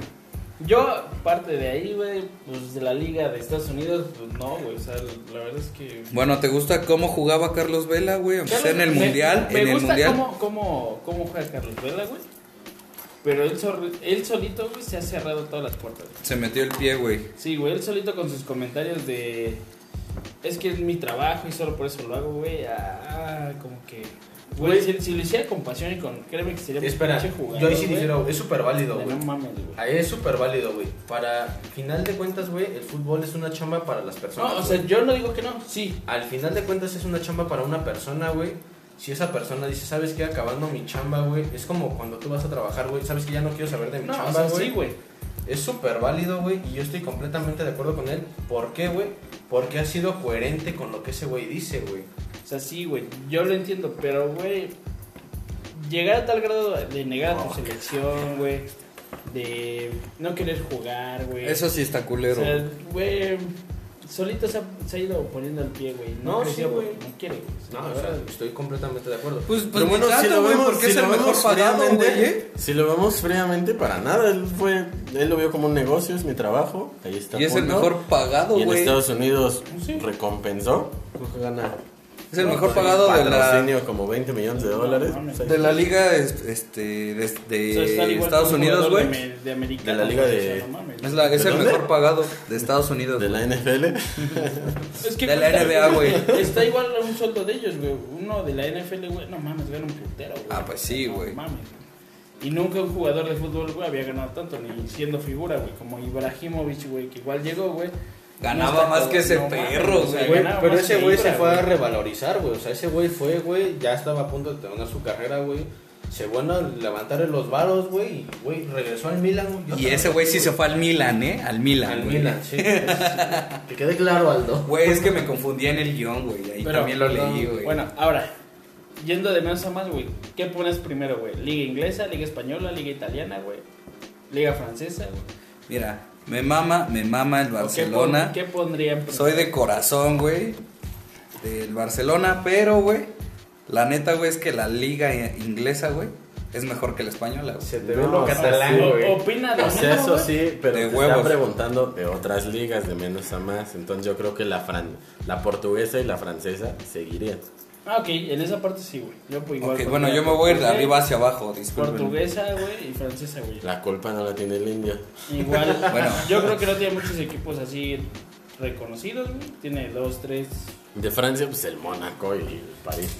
Yo, 0.65 1.03
parte 1.23 1.57
de 1.57 1.67
ahí, 1.69 1.93
güey, 1.93 2.23
pues 2.45 2.73
de 2.73 2.81
la 2.81 2.93
liga 2.93 3.27
de 3.29 3.39
Estados 3.39 3.69
Unidos, 3.69 4.05
pues 4.17 4.31
no, 4.39 4.57
güey. 4.57 4.75
O 4.75 4.79
sea, 4.79 4.95
la 5.33 5.39
verdad 5.39 5.57
es 5.59 5.67
que. 5.77 6.03
Bueno, 6.11 6.39
¿te 6.39 6.47
gusta 6.47 6.81
cómo 6.81 7.07
jugaba 7.09 7.53
Carlos 7.53 7.87
Vela, 7.87 8.17
güey? 8.17 8.37
Aunque 8.39 8.55
sea 8.55 8.71
en 8.71 8.79
el 8.81 8.91
Me- 8.91 9.05
mundial, 9.05 9.47
Me, 9.51 9.61
en 9.61 9.67
el 9.67 9.73
gusta 9.73 9.87
mundial. 9.89 10.11
Cómo, 10.11 10.37
cómo, 10.39 11.01
cómo 11.03 11.25
juega 11.25 11.51
Carlos 11.51 11.75
Vela, 11.83 12.05
güey. 12.05 12.21
Pero 13.23 13.43
él, 13.43 13.57
sol- 13.59 13.91
él 14.01 14.25
solito, 14.25 14.69
güey, 14.69 14.83
se 14.83 14.97
ha 14.97 15.01
cerrado 15.01 15.43
todas 15.45 15.63
las 15.63 15.75
puertas. 15.75 16.03
güey. 16.03 16.15
Se 16.23 16.35
metió 16.35 16.63
el 16.63 16.69
pie, 16.69 16.95
güey. 16.95 17.19
Sí, 17.37 17.55
güey, 17.57 17.73
él 17.73 17.81
solito 17.83 18.15
con 18.15 18.29
sus 18.29 18.43
comentarios 18.43 19.05
de. 19.05 19.57
Es 20.43 20.57
que 20.57 20.69
es 20.69 20.79
mi 20.79 20.95
trabajo 20.97 21.47
y 21.47 21.51
solo 21.51 21.75
por 21.75 21.87
eso 21.87 22.07
lo 22.07 22.15
hago, 22.15 22.33
güey. 22.35 22.65
Ah, 22.65 23.51
como 23.61 23.77
que. 23.85 24.03
Güey, 24.57 24.81
si, 24.81 24.93
si 24.99 25.15
lo 25.15 25.23
hiciera 25.23 25.47
con 25.47 25.61
pasión 25.61 25.91
y 25.91 25.97
con. 25.97 26.19
Créeme 26.29 26.51
que 26.53 26.59
sería 26.59 26.81
Espera, 26.87 27.19
jugador, 27.35 27.59
yo 27.61 27.67
ahí 27.67 27.75
sí 27.75 27.87
difiero, 27.87 28.27
es 28.27 28.37
súper 28.37 28.61
válido, 28.61 28.95
güey. 28.95 29.07
No 29.07 29.25
mames, 29.25 29.51
güey. 29.53 29.65
Ahí 29.77 29.97
es 29.97 30.07
súper 30.07 30.37
válido, 30.37 30.73
güey. 30.73 30.87
Para 31.07 31.47
final 31.73 32.03
de 32.03 32.13
cuentas, 32.13 32.49
güey, 32.49 32.65
el 32.65 32.83
fútbol 32.83 33.23
es 33.23 33.33
una 33.33 33.51
chamba 33.51 33.83
para 33.83 34.03
las 34.03 34.15
personas. 34.17 34.51
No, 34.53 34.59
o 34.59 34.63
güey. 34.63 34.77
sea, 34.77 34.85
yo 34.85 35.05
no 35.05 35.13
digo 35.13 35.33
que 35.33 35.41
no, 35.41 35.53
sí. 35.67 35.99
al 36.05 36.23
final 36.23 36.53
de 36.53 36.61
cuentas 36.63 36.95
es 36.95 37.03
una 37.05 37.19
chamba 37.19 37.47
para 37.47 37.63
una 37.63 37.83
persona, 37.83 38.29
güey. 38.29 38.51
Si 38.97 39.11
esa 39.11 39.31
persona 39.31 39.65
dice, 39.65 39.85
¿sabes 39.87 40.13
qué? 40.13 40.23
Acabando 40.23 40.67
mi 40.67 40.85
chamba, 40.85 41.21
güey. 41.21 41.43
Es 41.55 41.65
como 41.65 41.97
cuando 41.97 42.17
tú 42.17 42.29
vas 42.29 42.45
a 42.45 42.49
trabajar, 42.49 42.87
güey. 42.89 43.03
¿Sabes 43.03 43.25
que 43.25 43.33
ya 43.33 43.41
no 43.41 43.49
quiero 43.49 43.67
saber 43.67 43.89
de 43.91 43.99
mi 43.99 44.05
No, 44.05 44.13
o 44.13 44.15
chamba, 44.17 44.33
sea, 44.33 44.49
güey? 44.49 44.65
sí, 44.67 44.71
güey. 44.71 44.89
Es 45.47 45.59
súper 45.59 45.99
válido, 45.99 46.41
güey. 46.41 46.61
Y 46.71 46.75
yo 46.75 46.83
estoy 46.83 47.01
completamente 47.01 47.63
de 47.63 47.71
acuerdo 47.71 47.95
con 47.95 48.07
él. 48.07 48.21
¿Por 48.47 48.71
qué, 48.73 48.87
güey? 48.87 49.07
Porque 49.49 49.79
ha 49.79 49.85
sido 49.85 50.21
coherente 50.21 50.75
con 50.75 50.91
lo 50.91 51.01
que 51.03 51.11
ese 51.11 51.25
güey 51.25 51.47
dice, 51.47 51.81
güey. 51.81 52.03
O 52.43 52.47
sea, 52.47 52.59
sí, 52.59 52.85
güey. 52.85 53.05
Yo 53.29 53.43
lo 53.43 53.53
entiendo, 53.53 53.95
pero, 54.01 54.29
güey. 54.33 54.69
Llegar 55.89 56.17
a 56.23 56.25
tal 56.25 56.41
grado 56.41 56.71
de 56.71 57.05
negar 57.05 57.37
a 57.37 57.43
tu 57.47 57.53
selección, 57.55 58.37
güey. 58.37 58.61
De 59.33 59.91
no 60.19 60.33
querer 60.35 60.61
jugar, 60.69 61.25
güey. 61.25 61.45
Eso 61.45 61.69
sí 61.69 61.81
está 61.81 61.99
O 61.99 62.05
culero. 62.05 62.35
sea, 62.35 62.65
güey. 62.91 63.37
Solito 64.09 64.47
se 64.47 64.59
ha, 64.59 64.61
se 64.85 64.97
ha 64.97 64.99
ido 64.99 65.23
poniendo 65.29 65.61
al 65.61 65.69
pie, 65.69 65.93
güey. 65.93 66.09
No, 66.23 66.33
No, 66.33 66.41
creció 66.41 66.67
sí, 66.67 66.73
güey. 66.75 66.87
no 66.87 67.17
quiere, 67.17 67.35
güey. 67.35 67.83
No, 67.83 67.91
o 67.91 67.99
sea, 67.99 68.15
estoy 68.27 68.49
completamente 68.49 69.09
de 69.09 69.15
acuerdo. 69.15 69.41
Pues, 69.47 69.61
pues 69.61 69.73
Pero 69.73 69.87
bueno, 69.87 70.05
si 70.05 70.11
tanto, 70.11 70.29
lo 70.35 70.41
güey, 70.41 70.53
vemos, 70.53 70.65
porque 70.67 70.85
si 70.85 70.89
es 70.91 70.95
lo 70.97 71.01
el 71.03 71.07
mejor 71.07 71.25
vemos 71.25 71.43
pagado, 71.43 71.77
fríamente, 71.77 72.15
güey. 72.15 72.45
Si 72.55 72.73
lo 72.73 72.87
vemos 72.87 73.15
fríamente, 73.21 73.73
para 73.73 73.97
nada. 73.99 74.29
Él 74.29 74.45
fue, 74.45 74.85
él 75.15 75.29
lo 75.29 75.37
vio 75.37 75.49
como 75.51 75.67
un 75.67 75.73
negocio, 75.73 76.15
es 76.15 76.25
mi 76.25 76.33
trabajo. 76.33 76.93
Ahí 77.03 77.17
está. 77.17 77.39
Y 77.41 77.45
es 77.45 77.55
el 77.55 77.63
mejor 77.63 77.97
pagado, 78.09 78.57
Y 78.57 78.61
en 78.61 78.67
güey. 78.67 78.79
Estados 78.79 79.09
Unidos 79.09 79.63
Sí. 79.83 79.97
recompensó. 79.99 80.91
Gana. 81.41 81.73
Es 82.33 82.39
el 82.39 82.47
mejor 82.47 82.73
pagado 82.73 83.13
de 83.13 83.29
la, 83.29 83.79
como 83.85 84.07
20 84.07 84.33
millones 84.33 84.63
de 84.63 84.69
dólares. 84.69 85.09
No, 85.11 85.15
mames. 85.17 85.37
de 85.37 85.57
la 85.59 85.71
liga 85.71 86.15
es- 86.15 86.41
este, 86.45 87.13
de, 87.13 87.25
O 87.25 87.87
sea, 87.87 88.07
de 88.07 88.15
Estados 88.19 88.51
Unidos, 88.51 88.89
güey. 88.89 89.07
De, 89.43 89.55
la 89.93 90.03
liga 90.03 90.25
de- 90.25 90.63
no 90.67 90.79
mames. 90.79 91.03
Es, 91.03 91.13
la- 91.13 91.31
es 91.31 91.43
¿De 91.43 91.49
el 91.51 91.55
dónde? 91.57 91.71
mejor 91.71 91.87
pagado 91.87 92.25
de 92.49 92.55
Estados 92.55 92.89
Unidos. 92.95 93.21
De 93.21 93.29
la 93.29 93.45
NFL. 93.45 93.85
Es 95.07 95.15
que 95.15 95.27
de 95.27 95.35
la 95.35 95.49
NBA, 95.63 95.87
güey. 95.89 96.13
Está 96.39 96.65
igual 96.65 96.87
a 96.99 97.05
un 97.05 97.15
sueldo 97.15 97.43
de 97.45 97.53
ellos, 97.53 97.77
güey. 97.77 97.93
Uno 98.19 98.43
de 98.43 98.53
la 98.55 98.67
NFL, 98.67 99.07
güey. 99.09 99.27
No 99.29 99.37
mames, 99.39 99.69
gana 99.69 99.85
un 99.85 99.91
putero, 99.93 100.33
güey. 100.33 100.45
Ah, 100.49 100.63
pues 100.65 100.81
sí, 100.81 101.07
No 101.07 101.13
güey. 101.15 101.33
mames. 101.33 101.59
Y 102.41 102.49
nunca 102.49 102.81
un 102.81 102.93
jugador 102.93 103.29
de 103.29 103.35
fútbol, 103.35 103.71
güey, 103.73 103.87
había 103.87 104.03
ganado 104.03 104.31
tanto, 104.31 104.57
ni 104.59 104.87
siendo 104.89 105.19
figura, 105.19 105.57
güey. 105.57 105.71
Como 105.77 105.99
Ibrahimovic, 105.99 106.89
güey, 106.89 107.07
que 107.09 107.19
igual 107.19 107.41
llegó, 107.43 107.69
güey. 107.73 107.89
Ganaba 108.43 108.83
No 108.83 108.89
más 108.89 109.03
que 109.03 109.19
ese 109.19 109.35
no 109.37 109.47
perro, 109.47 110.01
o 110.01 110.07
sea, 110.07 110.27
güey. 110.27 110.43
Pero 110.59 110.77
ese 110.77 110.97
güey 110.97 111.17
se 111.17 111.31
fue 111.31 111.49
a 111.49 111.61
revalorizar, 111.61 112.39
güey. 112.39 112.57
O 112.57 112.59
sea, 112.59 112.73
ese 112.73 112.87
güey 112.87 113.07
fue, 113.07 113.39
güey, 113.39 113.79
ya 113.79 113.93
estaba 113.93 114.21
a 114.21 114.27
punto 114.27 114.53
de 114.53 114.61
terminar 114.61 114.87
su 114.87 115.01
carrera, 115.01 115.39
güey. 115.39 115.59
Se 116.11 116.27
bueno 116.27 116.61
levantar 116.61 117.21
los 117.21 117.49
varos, 117.49 117.89
güey. 117.89 118.17
Y, 118.17 118.27
güey, 118.43 118.67
regresó 118.67 119.07
al 119.07 119.19
Milan, 119.19 119.47
güey. 119.65 119.81
Y 119.81 119.87
ese 119.87 120.09
güey 120.09 120.27
sí 120.27 120.41
se 120.41 120.51
fue 120.51 120.65
al 120.65 120.75
Milan, 120.75 121.23
¿eh? 121.23 121.41
Al 121.41 121.59
Milan. 121.59 121.91
Al 121.91 122.03
güey. 122.03 122.17
Milan, 122.17 122.41
sí. 122.43 122.57
Que 123.69 123.75
quede 123.75 123.95
claro, 123.95 124.29
Aldo. 124.29 124.65
Güey, 124.67 124.91
es 124.91 124.99
que 124.99 125.09
me 125.09 125.25
confundía 125.25 125.71
en 125.71 125.79
el 125.79 125.95
guion, 125.95 126.27
güey. 126.27 126.51
Ahí 126.51 126.63
Pero, 126.65 126.79
también 126.79 126.99
lo 126.99 127.07
no, 127.07 127.13
leí, 127.13 127.45
güey. 127.45 127.63
Bueno, 127.63 127.87
ahora, 127.97 128.29
yendo 129.05 129.31
de 129.31 129.39
menos 129.41 129.65
a 129.65 129.69
más, 129.69 129.89
güey. 129.89 130.05
¿Qué 130.35 130.47
pones 130.47 130.77
primero, 130.77 131.17
güey? 131.17 131.33
¿Liga 131.37 131.63
inglesa, 131.63 132.07
liga 132.07 132.25
española, 132.25 132.73
liga 132.73 132.91
italiana, 132.91 133.39
güey? 133.39 133.59
¿Liga 134.31 134.53
francesa, 134.53 135.05
güey? 135.05 135.21
Mira, 135.69 136.01
me 136.27 136.41
mama, 136.41 136.87
me 136.91 137.03
mama 137.03 137.41
el 137.41 137.47
¿O 137.47 137.49
qué 137.49 137.53
pon- 137.53 137.61
Barcelona. 137.65 138.31
¿Qué, 138.33 138.43
pondrían 138.45 138.97
primero? 138.99 139.17
Soy 139.17 139.33
de 139.33 139.51
corazón, 139.51 140.17
güey. 140.17 140.55
Del 141.43 141.73
Barcelona, 141.73 142.41
pero, 142.43 142.81
güey. 142.81 143.05
La 143.67 143.85
neta, 143.85 144.13
güey, 144.13 144.29
es 144.29 144.37
que 144.37 144.51
la 144.51 144.67
liga 144.67 145.13
inglesa, 145.37 145.89
güey, 145.89 146.09
es 146.53 146.63
mejor 146.65 146.95
que 146.95 147.03
la 147.03 147.09
española, 147.09 147.53
güey. 147.53 147.65
Se 147.65 147.79
te 147.79 147.93
ve 147.95 148.03
No, 148.03 148.11
lo 148.11 148.25
catalán, 148.25 148.77
güey. 148.77 149.11
Opina 149.11 149.55
de 149.55 149.63
O 149.63 149.71
sea, 149.71 149.95
mismo, 149.95 150.15
eso 150.15 150.23
güey. 150.23 150.25
sí, 150.49 150.59
pero 150.61 150.77
De 150.77 150.87
te 150.89 150.95
huevos. 150.95 151.17
están 151.17 151.23
preguntando 151.27 151.85
de 151.87 152.05
otras 152.05 152.45
ligas 152.45 152.87
de 152.87 152.95
menos 152.95 153.31
a 153.33 153.39
más. 153.39 153.75
Entonces 153.75 154.05
yo 154.05 154.15
creo 154.17 154.35
que 154.35 154.45
la 154.45 154.59
fran 154.59 154.89
la 155.27 155.41
portuguesa 155.41 155.99
y 155.99 156.03
la 156.03 156.17
francesa 156.17 156.75
seguirían. 156.91 157.39
Ah, 157.85 157.97
ok, 157.99 158.07
en 158.07 158.41
esa 158.41 158.61
parte 158.61 158.81
sí, 158.81 158.99
güey. 158.99 159.13
Yo 159.29 159.43
pues 159.43 159.59
igual. 159.59 159.75
Ok, 159.75 159.83
pondría 159.83 159.89
bueno, 159.89 160.15
yo 160.15 160.23
me 160.23 160.31
voy 160.31 160.51
a 160.51 160.53
ir 160.53 160.59
de 160.59 160.67
arriba 160.67 160.97
hacia 160.99 161.17
abajo, 161.17 161.53
disculpen. 161.53 161.95
Portuguesa, 161.97 162.45
güey, 162.53 162.89
y 162.89 162.93
francesa, 162.93 163.41
güey. 163.41 163.59
La 163.61 163.81
culpa 163.81 164.13
no 164.13 164.23
la 164.23 164.33
tiene 164.33 164.55
el 164.55 164.67
indio. 164.69 164.97
Igual, 165.31 165.77
Bueno. 165.91 166.09
yo 166.29 166.41
creo 166.41 166.57
que 166.57 166.65
no 166.65 166.75
tiene 166.75 166.93
muchos 166.93 167.17
equipos 167.17 167.57
así 167.59 167.97
reconocidos, 168.59 169.27
güey. 169.27 169.49
Tiene 169.61 169.89
dos, 169.89 170.21
tres. 170.21 170.47
De 170.95 171.11
Francia, 171.11 171.45
pues 171.47 171.65
el 171.65 171.77
Mónaco 171.77 172.35
y 172.35 172.39
el 172.39 172.61
París. 172.85 173.15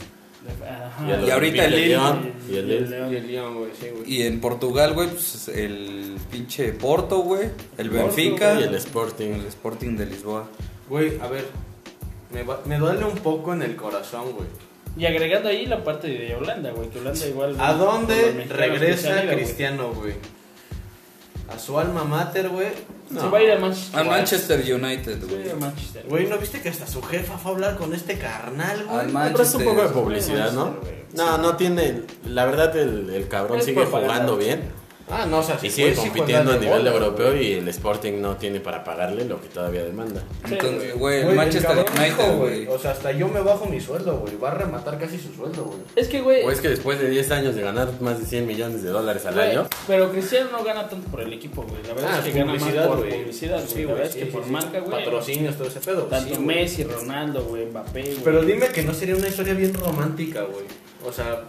Ajá. 0.62 1.08
Y 1.08 1.12
el 1.12 1.28
Y 1.28 1.32
ahorita 1.32 1.66
el. 1.66 1.88
Lyon, 1.90 2.34
y 2.50 2.56
el 2.56 2.72
el 2.72 2.94
el 2.94 3.28
León, 3.28 3.58
güey, 3.58 3.72
sí, 3.80 3.88
güey. 3.90 4.14
Y 4.14 4.22
en 4.24 4.40
Portugal, 4.42 4.94
güey, 4.94 5.10
pues 5.10 5.48
el 5.50 6.18
pinche 6.32 6.72
Porto, 6.74 7.20
güey. 7.20 7.50
El 7.78 7.90
Porto, 7.90 8.06
Benfica. 8.06 8.60
Y 8.60 8.64
el 8.64 8.70
el 8.70 8.76
Sporting. 8.76 9.32
Sporting 9.48 9.96
de 9.98 10.06
Lisboa. 10.06 10.48
Güey, 10.90 11.20
a 11.20 11.28
ver. 11.28 11.46
Me, 12.34 12.44
va- 12.44 12.62
me 12.66 12.78
duele 12.78 13.06
un 13.06 13.16
poco 13.18 13.54
en 13.54 13.62
el 13.62 13.76
corazón, 13.76 14.32
güey. 14.34 14.48
Y 14.98 15.06
agregando 15.06 15.50
ahí 15.50 15.66
la 15.66 15.84
parte 15.84 16.08
de 16.08 16.36
Holanda, 16.36 16.72
güey. 16.72 16.90
Que 16.90 17.00
Holanda 17.00 17.26
igual. 17.28 17.56
¿A 17.60 17.74
dónde 17.74 18.46
regresa. 18.50 19.22
Cristiano, 19.28 19.92
güey? 19.94 20.14
A 21.54 21.60
su 21.60 21.78
alma 21.80 22.04
mater, 22.04 22.50
güey. 22.50 22.70
Se 23.14 23.28
va 23.28 23.38
a 23.38 23.44
ir 23.44 23.52
a 23.52 23.60
Manchester. 23.60 24.00
Al 24.00 24.06
Manchester 24.08 24.60
United, 24.74 25.20
Se 25.20 25.26
va 25.26 25.32
a 25.32 25.42
ir 25.42 25.46
a 25.46 25.50
güey. 25.50 25.60
Manchester. 25.60 26.06
Güey, 26.10 26.28
¿no 26.28 26.38
viste 26.38 26.62
que 26.62 26.70
hasta 26.70 26.88
su 26.88 27.02
jefa 27.04 27.38
fue 27.38 27.52
a 27.52 27.54
hablar 27.56 27.76
con 27.78 27.94
este 27.94 28.18
carnal, 28.18 28.86
güey? 28.86 29.00
Al 29.00 29.06
Pero 29.08 29.08
es 29.08 29.10
un 29.10 29.14
Manchester. 29.14 29.66
poco 29.66 29.82
de 29.84 29.90
publicidad, 29.90 30.52
¿no? 30.54 30.66
Manchester. 30.72 31.06
No, 31.16 31.38
no 31.38 31.56
tiene. 31.58 32.02
La 32.26 32.46
verdad, 32.46 32.76
el, 32.78 33.10
el 33.12 33.28
cabrón 33.28 33.62
sigue 33.62 33.86
jugando 33.86 34.38
bien. 34.38 34.62
Ah, 35.16 35.26
no, 35.28 35.40
o 35.40 35.44
sea, 35.44 35.58
Y 35.62 35.70
sí, 35.70 35.76
sigue 35.76 35.94
compitiendo 35.96 36.54
a 36.54 36.58
nivel 36.58 36.80
bola, 36.80 36.92
europeo 36.92 37.28
güey. 37.32 37.48
y 37.48 37.54
el 37.54 37.68
Sporting 37.68 38.14
no 38.22 38.36
tiene 38.38 38.60
para 38.60 38.84
pagarle 38.84 39.26
lo 39.26 39.40
que 39.40 39.48
todavía 39.48 39.84
demanda. 39.84 40.24
Entonces, 40.44 40.96
güey, 40.98 41.20
el 41.20 41.26
Güey, 41.26 41.38
Manchester 41.38 41.78
United, 41.78 42.04
dijo, 42.06 42.34
güey. 42.38 42.68
O 42.68 42.80
sea, 42.80 42.92
hasta 42.92 43.12
yo 43.12 43.28
me 43.28 43.42
bajo 43.42 43.66
mi 43.68 43.80
sueldo, 43.80 44.18
güey. 44.18 44.36
Va 44.38 44.50
a 44.52 44.56
rematar 44.56 44.98
casi 44.98 45.18
su 45.20 45.32
sueldo, 45.34 45.64
güey. 45.66 45.80
Es 45.96 46.08
que, 46.08 46.22
güey. 46.22 46.44
O 46.44 46.52
es 46.52 46.60
que 46.62 46.70
después 46.70 47.00
de 47.00 47.10
10 47.10 47.32
años 47.32 47.56
de 47.56 47.62
ganar 47.62 47.90
más 48.02 48.20
de 48.20 48.26
100 48.26 48.48
millones 48.48 48.82
de 48.84 48.90
dólares 48.90 49.26
al 49.26 49.36
güey, 49.36 49.50
año, 49.52 49.68
Pero 49.88 50.12
Cristiano 50.12 50.50
no 50.52 50.64
gana 50.64 50.90
tanto 50.90 51.08
por 51.10 51.22
el 51.22 51.32
equipo, 51.32 51.62
güey. 51.64 51.84
La 51.88 51.94
verdad 51.94 52.10
Ah, 52.16 52.20
es 52.20 52.26
que 52.34 52.40
gana 52.40 52.54
más 52.54 52.64
por 52.64 52.98
güey. 52.98 53.12
publicidad, 53.22 53.58
güey. 53.60 53.68
Sí, 53.70 53.84
la 53.86 54.04
es 54.04 54.12
sí, 54.14 54.20
que 54.20 54.26
sí, 54.26 54.32
por 54.32 54.44
sí. 54.46 54.50
marca, 54.52 54.80
güey. 54.80 55.04
Patrocinios, 55.04 55.56
todo 55.56 55.68
ese 55.68 55.80
pedo. 55.80 56.04
Tanto. 56.04 56.40
Messi, 56.42 56.84
Ronaldo, 56.84 57.44
güey, 57.46 57.66
Mbappé, 57.68 58.02
güey. 58.02 58.18
Pero 58.24 58.42
dime 58.44 58.68
que 58.70 58.84
no 58.84 58.94
sería 58.94 59.16
una 59.16 59.28
historia 59.28 59.54
bien 59.54 59.74
romántica, 59.74 60.42
güey. 60.42 60.66
O 61.06 61.12
sea, 61.12 61.42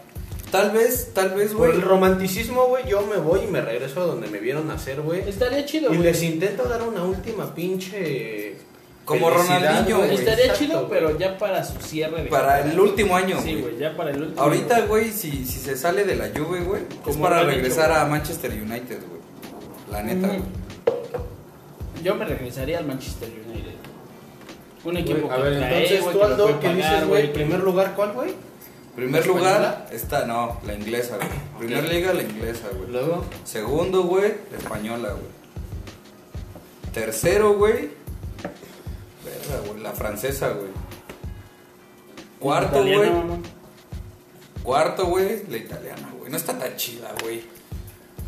Tal 0.54 0.70
vez, 0.70 1.10
tal 1.12 1.30
vez, 1.30 1.48
por 1.50 1.66
güey. 1.66 1.72
el 1.72 1.82
romanticismo, 1.82 2.66
güey, 2.66 2.86
yo 2.88 3.02
me 3.02 3.16
voy 3.16 3.40
y 3.42 3.50
me 3.50 3.60
regreso 3.60 4.00
a 4.02 4.04
donde 4.04 4.28
me 4.28 4.38
vieron 4.38 4.68
nacer, 4.68 5.00
güey. 5.00 5.28
Estaría 5.28 5.64
chido, 5.64 5.92
Y 5.92 5.96
güey. 5.96 6.02
les 6.12 6.22
intento 6.22 6.62
dar 6.68 6.80
una 6.82 7.02
última 7.02 7.52
pinche 7.54 8.54
Como 9.04 9.30
felicidad, 9.30 9.58
Ronaldinho, 9.58 9.96
güey. 9.98 10.14
Estaría 10.14 10.44
Exacto, 10.44 10.64
chido, 10.64 10.78
güey. 10.86 10.90
pero 10.90 11.18
ya 11.18 11.36
para 11.38 11.64
su 11.64 11.80
cierre 11.80 12.22
de 12.22 12.28
Para 12.28 12.60
el 12.60 12.78
último 12.78 13.16
año, 13.16 13.36
Sí, 13.42 13.50
güey. 13.52 13.62
güey, 13.62 13.78
ya 13.78 13.96
para 13.96 14.10
el 14.12 14.22
último. 14.22 14.40
Ahorita, 14.40 14.82
güey, 14.82 15.10
si, 15.10 15.44
si 15.44 15.58
se 15.58 15.76
sale 15.76 16.04
de 16.04 16.14
la 16.14 16.28
Juve, 16.28 16.60
güey, 16.60 16.82
es 16.82 16.98
Como 17.02 17.24
para 17.24 17.42
regresar 17.42 17.90
hecho, 17.90 18.00
a 18.00 18.04
Manchester 18.06 18.52
United, 18.52 18.98
güey. 19.08 19.20
La 19.90 20.02
neta, 20.04 20.28
Ujú. 20.28 20.36
güey. 20.36 22.02
Yo 22.04 22.14
me 22.14 22.24
regresaría 22.26 22.78
al 22.78 22.86
Manchester 22.86 23.28
United. 23.28 23.72
Un 24.84 24.96
equipo 24.98 25.26
Güey, 25.26 25.32
a 25.32 25.36
que 25.36 25.42
ver, 25.50 25.58
trae, 25.58 25.74
entonces 25.74 26.00
güey, 26.02 26.12
tú, 26.12 26.18
que 26.20 26.24
lo 26.26 26.30
Aldo, 26.32 26.44
puede 26.46 26.58
¿qué 26.60 26.66
pagar, 26.68 26.92
dices, 26.92 27.08
güey? 27.08 27.32
¿Primer 27.32 27.60
lugar 27.60 27.92
cuál, 27.96 28.12
güey? 28.12 28.30
Primer 28.96 29.26
lugar 29.26 29.88
está, 29.90 30.24
no, 30.24 30.60
la 30.64 30.74
inglesa, 30.74 31.16
güey. 31.16 31.28
Primer 31.58 31.84
Ok. 31.84 31.90
liga, 31.90 32.12
la 32.14 32.22
inglesa, 32.22 32.68
güey. 32.76 32.90
Luego, 32.90 33.24
Segundo, 33.44 34.04
güey, 34.04 34.34
la 34.52 34.58
española, 34.58 35.10
güey. 35.10 35.34
Tercero, 36.92 37.54
güey. 37.54 37.90
Verga, 39.24 39.66
güey, 39.66 39.82
la 39.82 39.92
francesa, 39.92 40.50
güey. 40.50 40.68
Cuarto, 42.38 42.82
güey. 42.84 43.10
Cuarto, 44.62 45.06
güey, 45.06 45.42
la 45.48 45.56
italiana, 45.56 46.12
güey. 46.18 46.30
No 46.30 46.36
está 46.36 46.56
tan 46.58 46.76
chida, 46.76 47.12
güey. 47.22 47.42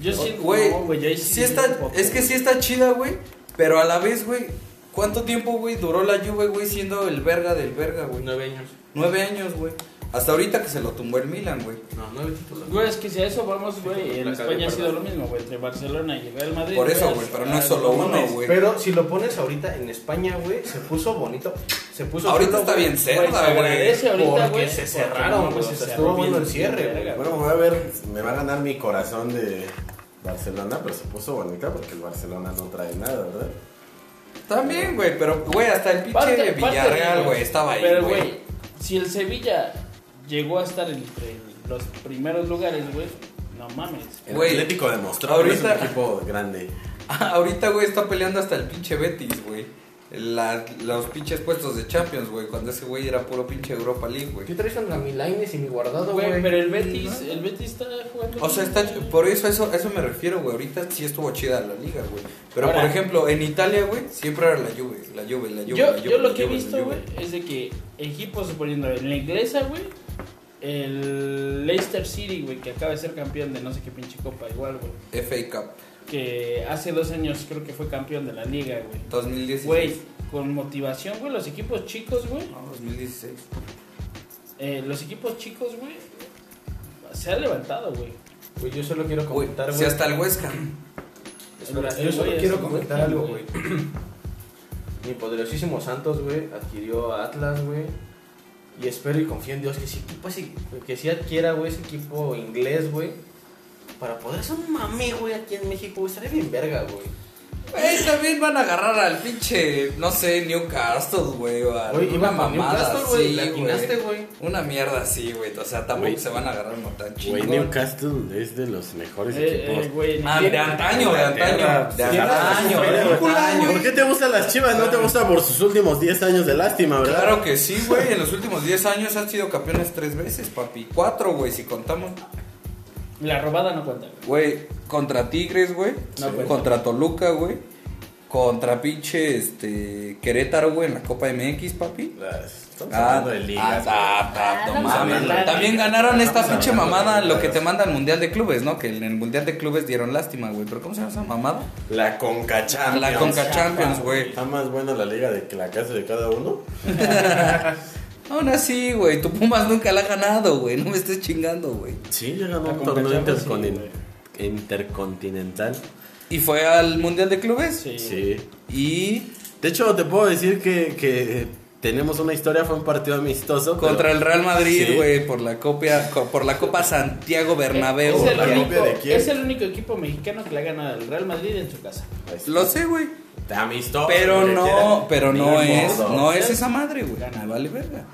Yo 0.00 0.12
sí, 0.12 0.36
Güey, 0.38 0.70
no, 0.70 0.80
güey, 0.80 1.00
yo 1.00 1.08
ahí 1.08 1.16
sí 1.16 1.42
está, 1.42 1.62
es 1.94 2.10
que 2.10 2.20
sí 2.20 2.34
está 2.34 2.58
chida, 2.58 2.90
güey. 2.92 3.16
Pero 3.56 3.80
a 3.80 3.84
la 3.84 3.98
vez, 3.98 4.26
güey, 4.26 4.46
¿cuánto 4.92 5.22
tiempo, 5.22 5.52
güey, 5.52 5.76
duró 5.76 6.02
la 6.04 6.18
Juve, 6.18 6.48
güey, 6.48 6.66
siendo 6.66 7.08
el 7.08 7.22
verga 7.22 7.54
del 7.54 7.72
verga, 7.72 8.04
güey? 8.04 8.22
nueve 8.22 8.44
años. 8.44 8.68
Nueve 8.92 9.22
años, 9.22 9.54
güey. 9.54 9.72
Hasta 10.16 10.32
ahorita 10.32 10.62
que 10.62 10.68
se 10.70 10.80
lo 10.80 10.92
tumbó 10.92 11.18
el 11.18 11.26
Milan, 11.26 11.62
güey. 11.62 11.76
No, 11.94 12.04
nueve 12.14 12.32
títulos. 12.32 12.70
Güey, 12.70 12.88
es 12.88 12.96
que 12.96 13.10
si 13.10 13.20
a 13.20 13.26
eso 13.26 13.44
vamos, 13.44 13.82
güey, 13.84 14.20
en 14.20 14.28
España 14.28 14.68
ha 14.68 14.70
sido 14.70 14.90
lo 14.90 15.00
mismo, 15.00 15.26
güey, 15.26 15.42
entre 15.42 15.58
Barcelona 15.58 16.16
y 16.16 16.30
Real 16.30 16.54
Madrid. 16.54 16.74
Por 16.74 16.90
eso, 16.90 17.14
güey, 17.14 17.26
pero 17.30 17.44
no 17.44 17.58
es 17.58 17.64
solo 17.66 17.90
uno, 17.90 18.26
güey. 18.28 18.48
Pero 18.48 18.78
si 18.78 18.92
lo 18.92 19.06
pones 19.06 19.36
ahorita 19.36 19.76
en 19.76 19.90
España, 19.90 20.38
güey, 20.42 20.64
se 20.64 20.78
puso 20.78 21.12
bonito. 21.12 21.52
Se 21.94 22.06
puso 22.06 22.30
Ahorita 22.30 22.60
está 22.60 22.74
bien 22.74 22.96
cerda, 22.96 23.52
güey. 23.52 23.94
Porque 24.50 24.68
se 24.70 24.86
cerraron, 24.86 25.50
güey, 25.50 25.62
se 25.62 25.84
estuvo 25.84 26.14
bueno 26.14 26.38
el 26.38 26.46
cierre, 26.46 27.14
Bueno, 27.14 27.32
voy 27.32 27.50
a 27.50 27.54
ver, 27.54 27.92
me 28.14 28.22
va 28.22 28.30
a 28.30 28.36
ganar 28.36 28.60
mi 28.60 28.76
corazón 28.76 29.34
de 29.34 29.66
Barcelona, 30.24 30.80
pero 30.82 30.94
se 30.94 31.04
puso 31.04 31.34
bonita 31.34 31.70
porque 31.70 31.92
el 31.92 32.00
Barcelona 32.00 32.52
no 32.56 32.62
trae 32.64 32.94
nada, 32.94 33.22
¿verdad? 33.22 33.48
También, 34.48 34.96
güey, 34.96 35.18
pero, 35.18 35.44
güey, 35.52 35.66
hasta 35.66 35.90
el 35.90 36.04
pinche 36.04 36.52
Villarreal, 36.52 37.24
güey, 37.24 37.42
estaba 37.42 37.72
ahí, 37.72 37.82
Pero, 37.82 38.02
güey. 38.04 38.20
güey, 38.20 38.40
si 38.80 38.96
el 38.96 39.10
Sevilla 39.10 39.72
llegó 40.28 40.58
a 40.58 40.64
estar 40.64 40.88
entre 40.90 41.36
los 41.68 41.82
primeros 42.04 42.48
lugares, 42.48 42.84
güey, 42.94 43.06
no 43.58 43.68
mames. 43.76 44.02
El 44.26 44.34
Güey, 44.36 44.50
Atlético 44.52 44.90
demostró 44.90 45.42
que 45.42 45.52
es 45.52 45.60
un 45.60 45.66
ahorita- 45.66 45.84
equipo 45.84 46.22
grande. 46.26 46.70
Ahorita, 47.08 47.68
güey, 47.70 47.86
está 47.86 48.08
peleando 48.08 48.40
hasta 48.40 48.56
el 48.56 48.64
pinche 48.64 48.96
Betis, 48.96 49.44
güey. 49.46 49.64
La- 50.12 50.64
los 50.84 51.06
pinches 51.06 51.40
puestos 51.40 51.76
de 51.76 51.86
Champions, 51.88 52.30
güey, 52.30 52.46
cuando 52.46 52.70
ese 52.70 52.84
güey 52.84 53.08
era 53.08 53.26
puro 53.26 53.44
pinche 53.46 53.72
Europa 53.72 54.08
League, 54.08 54.30
güey. 54.32 54.46
¿Qué 54.46 54.54
traes 54.54 54.76
a 54.76 54.80
mi 54.80 55.12
Lainez 55.12 55.52
y 55.54 55.58
mi 55.58 55.66
guardado, 55.66 56.12
Güey, 56.12 56.28
güey? 56.28 56.42
pero 56.42 56.56
el 56.58 56.70
Betis, 56.70 57.22
el 57.28 57.40
Betis 57.40 57.72
está 57.72 57.86
jugando. 58.12 58.38
O 58.40 58.48
sea, 58.48 58.62
está, 58.62 58.84
por 59.10 59.26
eso, 59.26 59.48
eso, 59.48 59.72
eso 59.74 59.90
me 59.94 60.00
refiero, 60.00 60.40
güey. 60.40 60.52
Ahorita 60.52 60.88
sí 60.90 61.04
estuvo 61.04 61.32
chida 61.32 61.60
la 61.60 61.74
liga, 61.74 62.02
güey. 62.10 62.22
Pero, 62.54 62.68
Ahora- 62.68 62.82
por 62.82 62.90
ejemplo, 62.90 63.28
en 63.28 63.42
Italia, 63.42 63.84
güey, 63.84 64.02
siempre 64.10 64.46
era 64.46 64.58
la 64.58 64.68
Juve, 64.70 64.98
la 65.16 65.22
Juve, 65.24 65.50
la 65.50 65.62
Juve, 65.62 65.74
yo, 65.74 65.76
la 65.92 65.98
Juve, 65.98 66.10
yo 66.10 66.18
lo 66.18 66.34
que 66.34 66.44
he 66.44 66.46
visto, 66.46 66.84
güey, 66.84 66.98
es 67.20 67.32
de 67.32 67.40
que 67.42 67.70
equipos, 67.98 68.46
suponiendo 68.46 68.88
en 68.88 69.08
la 69.10 69.16
inglesa, 69.16 69.62
güey, 69.64 69.82
el 70.60 71.66
Leicester 71.66 72.06
City, 72.06 72.42
güey, 72.42 72.58
que 72.60 72.70
acaba 72.70 72.92
de 72.92 72.98
ser 72.98 73.14
campeón 73.14 73.52
de 73.52 73.60
no 73.60 73.72
sé 73.72 73.80
qué 73.82 73.90
pinche 73.90 74.16
copa, 74.22 74.46
igual, 74.48 74.78
güey, 74.78 74.92
FA 75.22 75.36
Cup, 75.50 75.70
que 76.06 76.64
hace 76.68 76.92
dos 76.92 77.10
años 77.10 77.44
creo 77.48 77.64
que 77.64 77.72
fue 77.72 77.88
campeón 77.88 78.26
de 78.26 78.32
la 78.32 78.44
liga, 78.44 78.80
güey. 78.88 79.00
2016. 79.10 79.64
Güey, 79.66 79.94
con 80.30 80.52
motivación, 80.54 81.18
güey, 81.20 81.32
los 81.32 81.46
equipos 81.46 81.84
chicos, 81.86 82.26
güey, 82.28 82.48
No, 82.50 82.60
2016. 82.70 83.32
eh, 84.58 84.82
los 84.86 85.02
equipos 85.02 85.36
chicos, 85.38 85.68
güey, 85.80 85.94
se 87.12 87.32
han 87.32 87.40
levantado, 87.40 87.92
güey. 87.92 88.12
Güey, 88.60 88.72
yo 88.72 88.82
solo 88.82 89.04
quiero 89.04 89.22
Güey, 89.24 89.48
comentar, 89.48 89.70
si 89.72 89.78
güey. 89.78 89.88
hasta 89.88 90.06
el 90.06 90.18
Huesca. 90.18 90.52
Espera, 91.62 91.98
yo 92.00 92.12
solo 92.12 92.32
quiero 92.38 92.60
comentar 92.60 93.00
algo, 93.00 93.26
güey. 93.26 93.42
Mi 95.06 95.12
poderosísimo 95.14 95.80
Santos, 95.80 96.20
güey, 96.22 96.48
adquirió 96.52 97.12
a 97.12 97.24
Atlas, 97.26 97.64
güey. 97.64 97.82
Y 98.82 98.88
espero 98.88 99.18
y 99.20 99.24
confío 99.24 99.54
en 99.54 99.62
Dios 99.62 99.76
que 99.78 99.84
ese 99.84 99.98
equipo, 100.00 100.28
así- 100.28 100.52
que 100.86 100.96
sí 100.96 101.08
adquiera, 101.08 101.52
güey, 101.52 101.72
ese 101.72 101.80
equipo 101.80 102.34
inglés, 102.36 102.90
güey. 102.90 103.10
Para 104.00 104.18
poder 104.18 104.40
hacer 104.40 104.56
un 104.56 104.72
mame, 104.72 105.12
güey, 105.14 105.34
aquí 105.34 105.54
en 105.54 105.68
México, 105.68 106.00
güey. 106.00 106.08
Estaría 106.12 106.30
bien 106.30 106.50
verga, 106.50 106.82
güey. 106.82 107.06
Güey, 107.72 108.04
también 108.06 108.40
van 108.40 108.56
a 108.56 108.60
agarrar 108.60 108.96
al 108.96 109.18
pinche, 109.18 109.90
no 109.98 110.12
sé, 110.12 110.46
Newcastle, 110.46 111.18
güey, 111.36 111.64
o 111.64 111.76
a 111.76 111.90
Güey, 111.90 112.06
una 112.06 112.14
iba 112.16 112.28
con 112.28 112.36
mamada 112.36 112.72
Newcastle, 112.72 113.04
güey. 113.08 113.24
así, 113.26 113.32
Le 113.34 113.42
atinaste, 113.42 113.96
güey. 113.96 114.26
Una 114.40 114.62
mierda 114.62 115.00
así, 115.00 115.32
güey. 115.32 115.50
O 115.58 115.64
sea, 115.64 115.80
tampoco 115.84 116.10
Güey. 116.12 116.16
se 116.22 116.28
van 116.28 116.46
a 116.46 116.52
agarrar 116.52 116.74
uno 116.78 116.90
tan 116.90 117.08
Güey, 117.08 117.18
chingón. 117.42 117.50
Newcastle 117.50 118.40
es 118.40 118.54
de 118.56 118.66
los 118.68 118.94
mejores 118.94 119.34
Eh, 119.36 119.64
equipos. 119.64 119.84
eh, 119.84 119.90
güey, 119.92 120.22
Ah, 120.24 120.40
de 120.40 120.56
antaño, 120.58 121.12
de 121.12 121.20
antaño. 121.24 121.56
De 121.96 122.04
antaño, 122.04 122.80
de 122.82 123.00
antaño. 123.00 123.72
¿Por 123.72 123.82
qué 123.82 123.90
te 123.90 124.02
gustan 124.04 124.30
las 124.32 124.52
chivas? 124.52 124.78
No 124.78 124.84
te 124.88 124.96
gusta 124.98 125.26
por 125.26 125.42
sus 125.42 125.60
últimos 125.60 125.98
10 126.00 126.22
años 126.22 126.46
de 126.46 126.54
lástima, 126.54 127.00
¿verdad? 127.00 127.20
Claro 127.22 127.42
que 127.42 127.56
sí, 127.56 127.84
güey. 127.88 128.12
En 128.12 128.20
los 128.20 128.32
últimos 128.32 128.64
10 128.64 128.86
años 128.86 129.16
han 129.16 129.28
sido 129.28 129.48
campeones 129.50 129.92
tres 129.92 130.14
veces, 130.16 130.48
papi. 130.50 130.86
Cuatro, 130.94 131.32
güey, 131.34 131.50
si 131.50 131.64
contamos. 131.64 132.12
La 133.20 133.40
robada 133.40 133.72
no 133.74 133.84
cuenta, 133.84 134.06
güey. 134.26 134.26
Güey, 134.54 134.66
contra 134.88 135.30
Tigres, 135.30 135.74
güey. 135.74 135.92
No 136.20 136.28
cuenta. 136.30 136.44
contra 136.44 136.82
Toluca, 136.82 137.30
güey. 137.30 137.56
Contra 138.28 138.82
pinche 138.82 139.36
este, 139.36 140.18
Querétaro, 140.20 140.72
güey, 140.72 140.88
en 140.88 140.94
la 140.94 141.00
Copa 141.02 141.28
MX, 141.32 141.72
papi. 141.74 142.16
Las- 142.18 142.64
Estamos 142.76 142.92
Ah, 142.94 143.08
hablando 143.08 143.30
de 143.30 143.40
ligas. 143.40 143.84
ah, 143.88 144.32
ah, 144.36 144.64
no 144.66 144.90
Ah, 144.90 145.04
mames. 145.06 145.46
También 145.46 145.78
ganaron 145.78 146.20
esta 146.20 146.46
pinche 146.46 146.72
mamada, 146.72 147.22
lo 147.22 147.40
que 147.40 147.48
te 147.48 147.62
manda 147.62 147.84
al 147.84 147.92
Mundial 147.94 148.20
de 148.20 148.30
Clubes, 148.30 148.60
¿no? 148.64 148.78
Que 148.78 148.94
en 148.94 149.02
el 149.02 149.14
Mundial 149.14 149.46
de 149.46 149.56
Clubes 149.56 149.86
dieron 149.86 150.12
lástima, 150.12 150.50
güey. 150.50 150.66
Pero 150.66 150.82
¿cómo 150.82 150.94
se 150.94 151.00
llama 151.00 151.10
esa 151.10 151.22
mamada? 151.22 151.62
La 151.88 152.18
Conca 152.18 152.66
Champions. 152.66 153.00
La 153.00 153.18
Conca 153.18 153.50
Champions, 153.50 154.00
güey. 154.00 154.28
Está 154.28 154.44
más 154.44 154.70
buena 154.70 154.92
la 154.92 155.06
liga 155.06 155.30
de 155.30 155.46
que 155.48 155.56
la 155.56 155.70
casa 155.70 155.94
de 155.94 156.04
cada 156.04 156.28
uno. 156.28 156.58
Aún 158.30 158.48
así, 158.48 158.92
güey, 158.92 159.20
tu 159.20 159.30
Pumas 159.30 159.68
nunca 159.68 159.92
la 159.92 160.00
ha 160.00 160.06
ganado, 160.06 160.58
güey. 160.58 160.76
No 160.76 160.90
me 160.90 160.96
estés 160.96 161.20
chingando, 161.20 161.68
güey. 161.74 161.94
Sí, 162.10 162.36
ya 162.38 162.46
ganó 162.48 162.70
un 162.70 162.82
torneo 162.84 163.08
sí, 163.10 163.16
intercontinental. 164.44 165.74
¿Y 166.28 166.38
fue 166.38 166.66
al 166.66 166.98
Mundial 166.98 167.28
de 167.30 167.38
Clubes? 167.40 167.76
Sí. 167.76 167.98
Sí. 167.98 168.36
Y 168.68 169.22
De 169.62 169.68
hecho, 169.68 169.94
te 169.94 170.04
puedo 170.04 170.26
decir 170.26 170.60
que, 170.60 170.94
que 170.98 171.46
tenemos 171.80 172.18
una 172.20 172.34
historia, 172.34 172.64
fue 172.64 172.76
un 172.76 172.84
partido 172.84 173.16
amistoso. 173.16 173.78
contra 173.78 174.10
el 174.12 174.20
Real 174.20 174.42
Madrid, 174.42 174.86
Sí. 174.88 174.94
güey, 174.96 175.26
por 175.26 175.40
la 175.40 175.58
copia, 175.58 176.10
co- 176.10 176.26
por 176.26 176.44
la 176.44 176.58
Copa 176.58 176.82
Santiago 176.82 177.56
Bernabéu. 177.56 178.16
Es 178.16 178.30
el, 178.32 178.36
¿La 178.36 178.44
güey. 178.46 178.58
único, 178.58 178.74
copia 178.76 178.92
de 178.92 179.00
quién? 179.00 179.16
es 179.16 179.28
el 179.28 179.40
único 179.40 179.64
equipo 179.64 179.96
mexicano 179.96 180.44
que 180.44 180.50
le 180.50 180.58
ha 180.58 180.62
ganado 180.62 180.94
al 180.94 181.06
Real 181.06 181.26
Madrid 181.26 181.56
en 181.56 181.70
su 181.70 181.80
casa. 181.80 182.04
Lo 182.46 182.64
sé, 182.66 182.84
güey. 182.84 183.06
Amistoso. 183.54 184.08
Pero 184.08 184.40
lo 184.46 184.46
que 184.64 184.70
no, 184.70 185.06
pero 185.08 185.32
no 185.32 185.60
es, 185.62 185.98
no 185.98 186.32
es 186.32 186.50
esa 186.50 186.68
madre, 186.68 187.02
güey. 187.04 187.22
Vale 187.46 187.68
verga. 187.68 188.04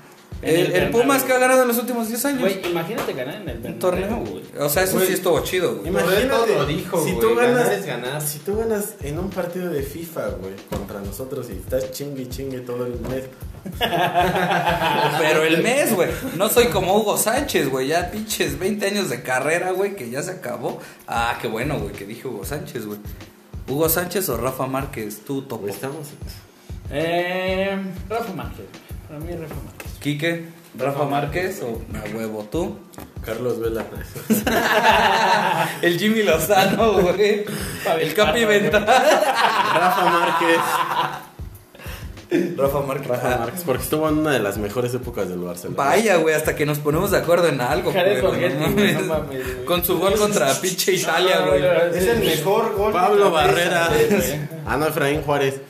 En 0.43 0.59
El, 0.59 0.71
el. 0.73 0.91
Pumas 0.91 1.23
que 1.23 1.31
ha 1.33 1.39
ganado 1.39 1.61
en 1.61 1.67
los 1.69 1.77
últimos 1.77 2.07
10 2.09 2.25
años. 2.25 2.41
Güey, 2.41 2.61
imagínate 2.69 3.13
ganar 3.13 3.35
en 3.41 3.49
el 3.49 3.55
un 3.57 3.63
Bernabéu, 3.63 3.79
torneo, 3.79 4.17
güey. 4.25 4.43
O 4.59 4.69
sea, 4.69 4.83
eso 4.83 4.99
sí 4.99 5.13
estuvo 5.13 5.39
chido, 5.43 5.75
güey. 5.75 5.87
Imagínate, 5.87 6.27
Todo 6.27 6.45
lo 6.47 6.65
dijo, 6.65 7.03
si 7.03 7.11
güey, 7.13 7.19
tú 7.29 7.35
ganas, 7.35 7.55
ganar 7.55 7.73
es 7.73 7.85
ganar. 7.85 8.21
si 8.21 8.39
tú 8.39 8.57
ganas 8.57 8.93
en 9.01 9.19
un 9.19 9.29
partido 9.29 9.69
de 9.69 9.81
FIFA, 9.83 10.27
güey, 10.41 10.53
contra 10.69 10.99
nosotros 11.01 11.47
y 11.49 11.53
estás 11.53 11.91
chingue 11.91 12.23
y 12.23 12.29
chingue 12.29 12.59
todo 12.59 12.85
el 12.85 12.99
mes. 12.99 13.23
Pero 13.79 15.43
el 15.43 15.63
mes, 15.63 15.95
güey. 15.95 16.09
No 16.37 16.49
soy 16.49 16.65
como 16.67 16.97
Hugo 16.97 17.17
Sánchez, 17.17 17.69
güey. 17.69 17.87
Ya 17.87 18.11
pinches 18.11 18.59
20 18.59 18.85
años 18.85 19.09
de 19.09 19.21
carrera, 19.23 19.71
güey, 19.71 19.95
que 19.95 20.09
ya 20.09 20.21
se 20.21 20.31
acabó. 20.31 20.79
Ah, 21.07 21.37
qué 21.41 21.47
bueno, 21.47 21.79
güey, 21.79 21.93
que 21.93 22.05
dije 22.05 22.27
Hugo 22.27 22.45
Sánchez, 22.45 22.85
güey. 22.85 22.99
Hugo 23.67 23.87
Sánchez 23.87 24.27
o 24.29 24.37
Rafa 24.37 24.67
Márquez, 24.67 25.21
tú 25.25 25.43
topo. 25.43 25.61
Güey, 25.61 25.73
estamos. 25.73 26.07
Eh, 26.91 27.77
Rafa 28.09 28.33
Márquez. 28.33 28.65
Para 29.13 29.25
mí 29.25 29.31
Rafa 29.35 29.55
Márquez. 29.63 29.91
Quique, 29.99 30.45
Rafa 30.75 31.05
Márquez 31.05 31.61
o 31.61 31.81
a 31.95 32.15
huevo 32.17 32.47
tú. 32.51 32.77
Carlos 33.23 33.59
Vela. 33.59 33.85
El 35.83 35.99
Jimmy 35.99 36.23
Lozano, 36.23 36.93
güey. 36.93 37.45
El 37.99 38.13
Capi 38.15 38.43
Ventana. 38.45 38.85
Rafa 39.75 40.05
Márquez. 40.09 40.57
Rafa 42.57 42.79
Márquez. 42.81 43.07
Rafa 43.07 43.37
Márquez, 43.37 43.61
porque 43.63 43.83
estuvo 43.83 44.09
en 44.09 44.17
una 44.17 44.31
de 44.31 44.39
las 44.39 44.57
mejores 44.57 44.91
épocas 44.95 45.29
del 45.29 45.37
Barcelona. 45.39 45.77
Vaya, 45.77 46.15
güey, 46.17 46.33
hasta 46.33 46.55
que 46.55 46.65
nos 46.65 46.79
ponemos 46.79 47.11
de 47.11 47.17
acuerdo 47.19 47.47
en 47.49 47.61
algo, 47.61 47.93
Jared 47.93 48.21
güey. 48.21 48.31
Borghetti, 48.33 48.55
no 48.57 48.71
güey, 48.71 48.93
mames. 48.93 49.07
no 49.07 49.13
mames, 49.13 49.53
güey. 49.53 49.65
Con 49.65 49.85
su 49.85 49.99
gol 49.99 50.15
contra 50.15 50.51
pinche 50.61 50.93
Italia, 50.93 51.41
No, 51.41 51.47
güey. 51.49 51.61
no, 51.61 51.67
no, 51.71 51.79
Es 51.95 52.07
el 52.07 52.19
mejor 52.19 52.73
gol. 52.75 52.91
Pablo. 52.91 53.29
Barrera. 53.29 53.89
Güey. 53.89 54.39
Ah, 54.65 54.75
no, 54.77 54.87
Efraín 54.87 55.21
Juárez. 55.21 55.61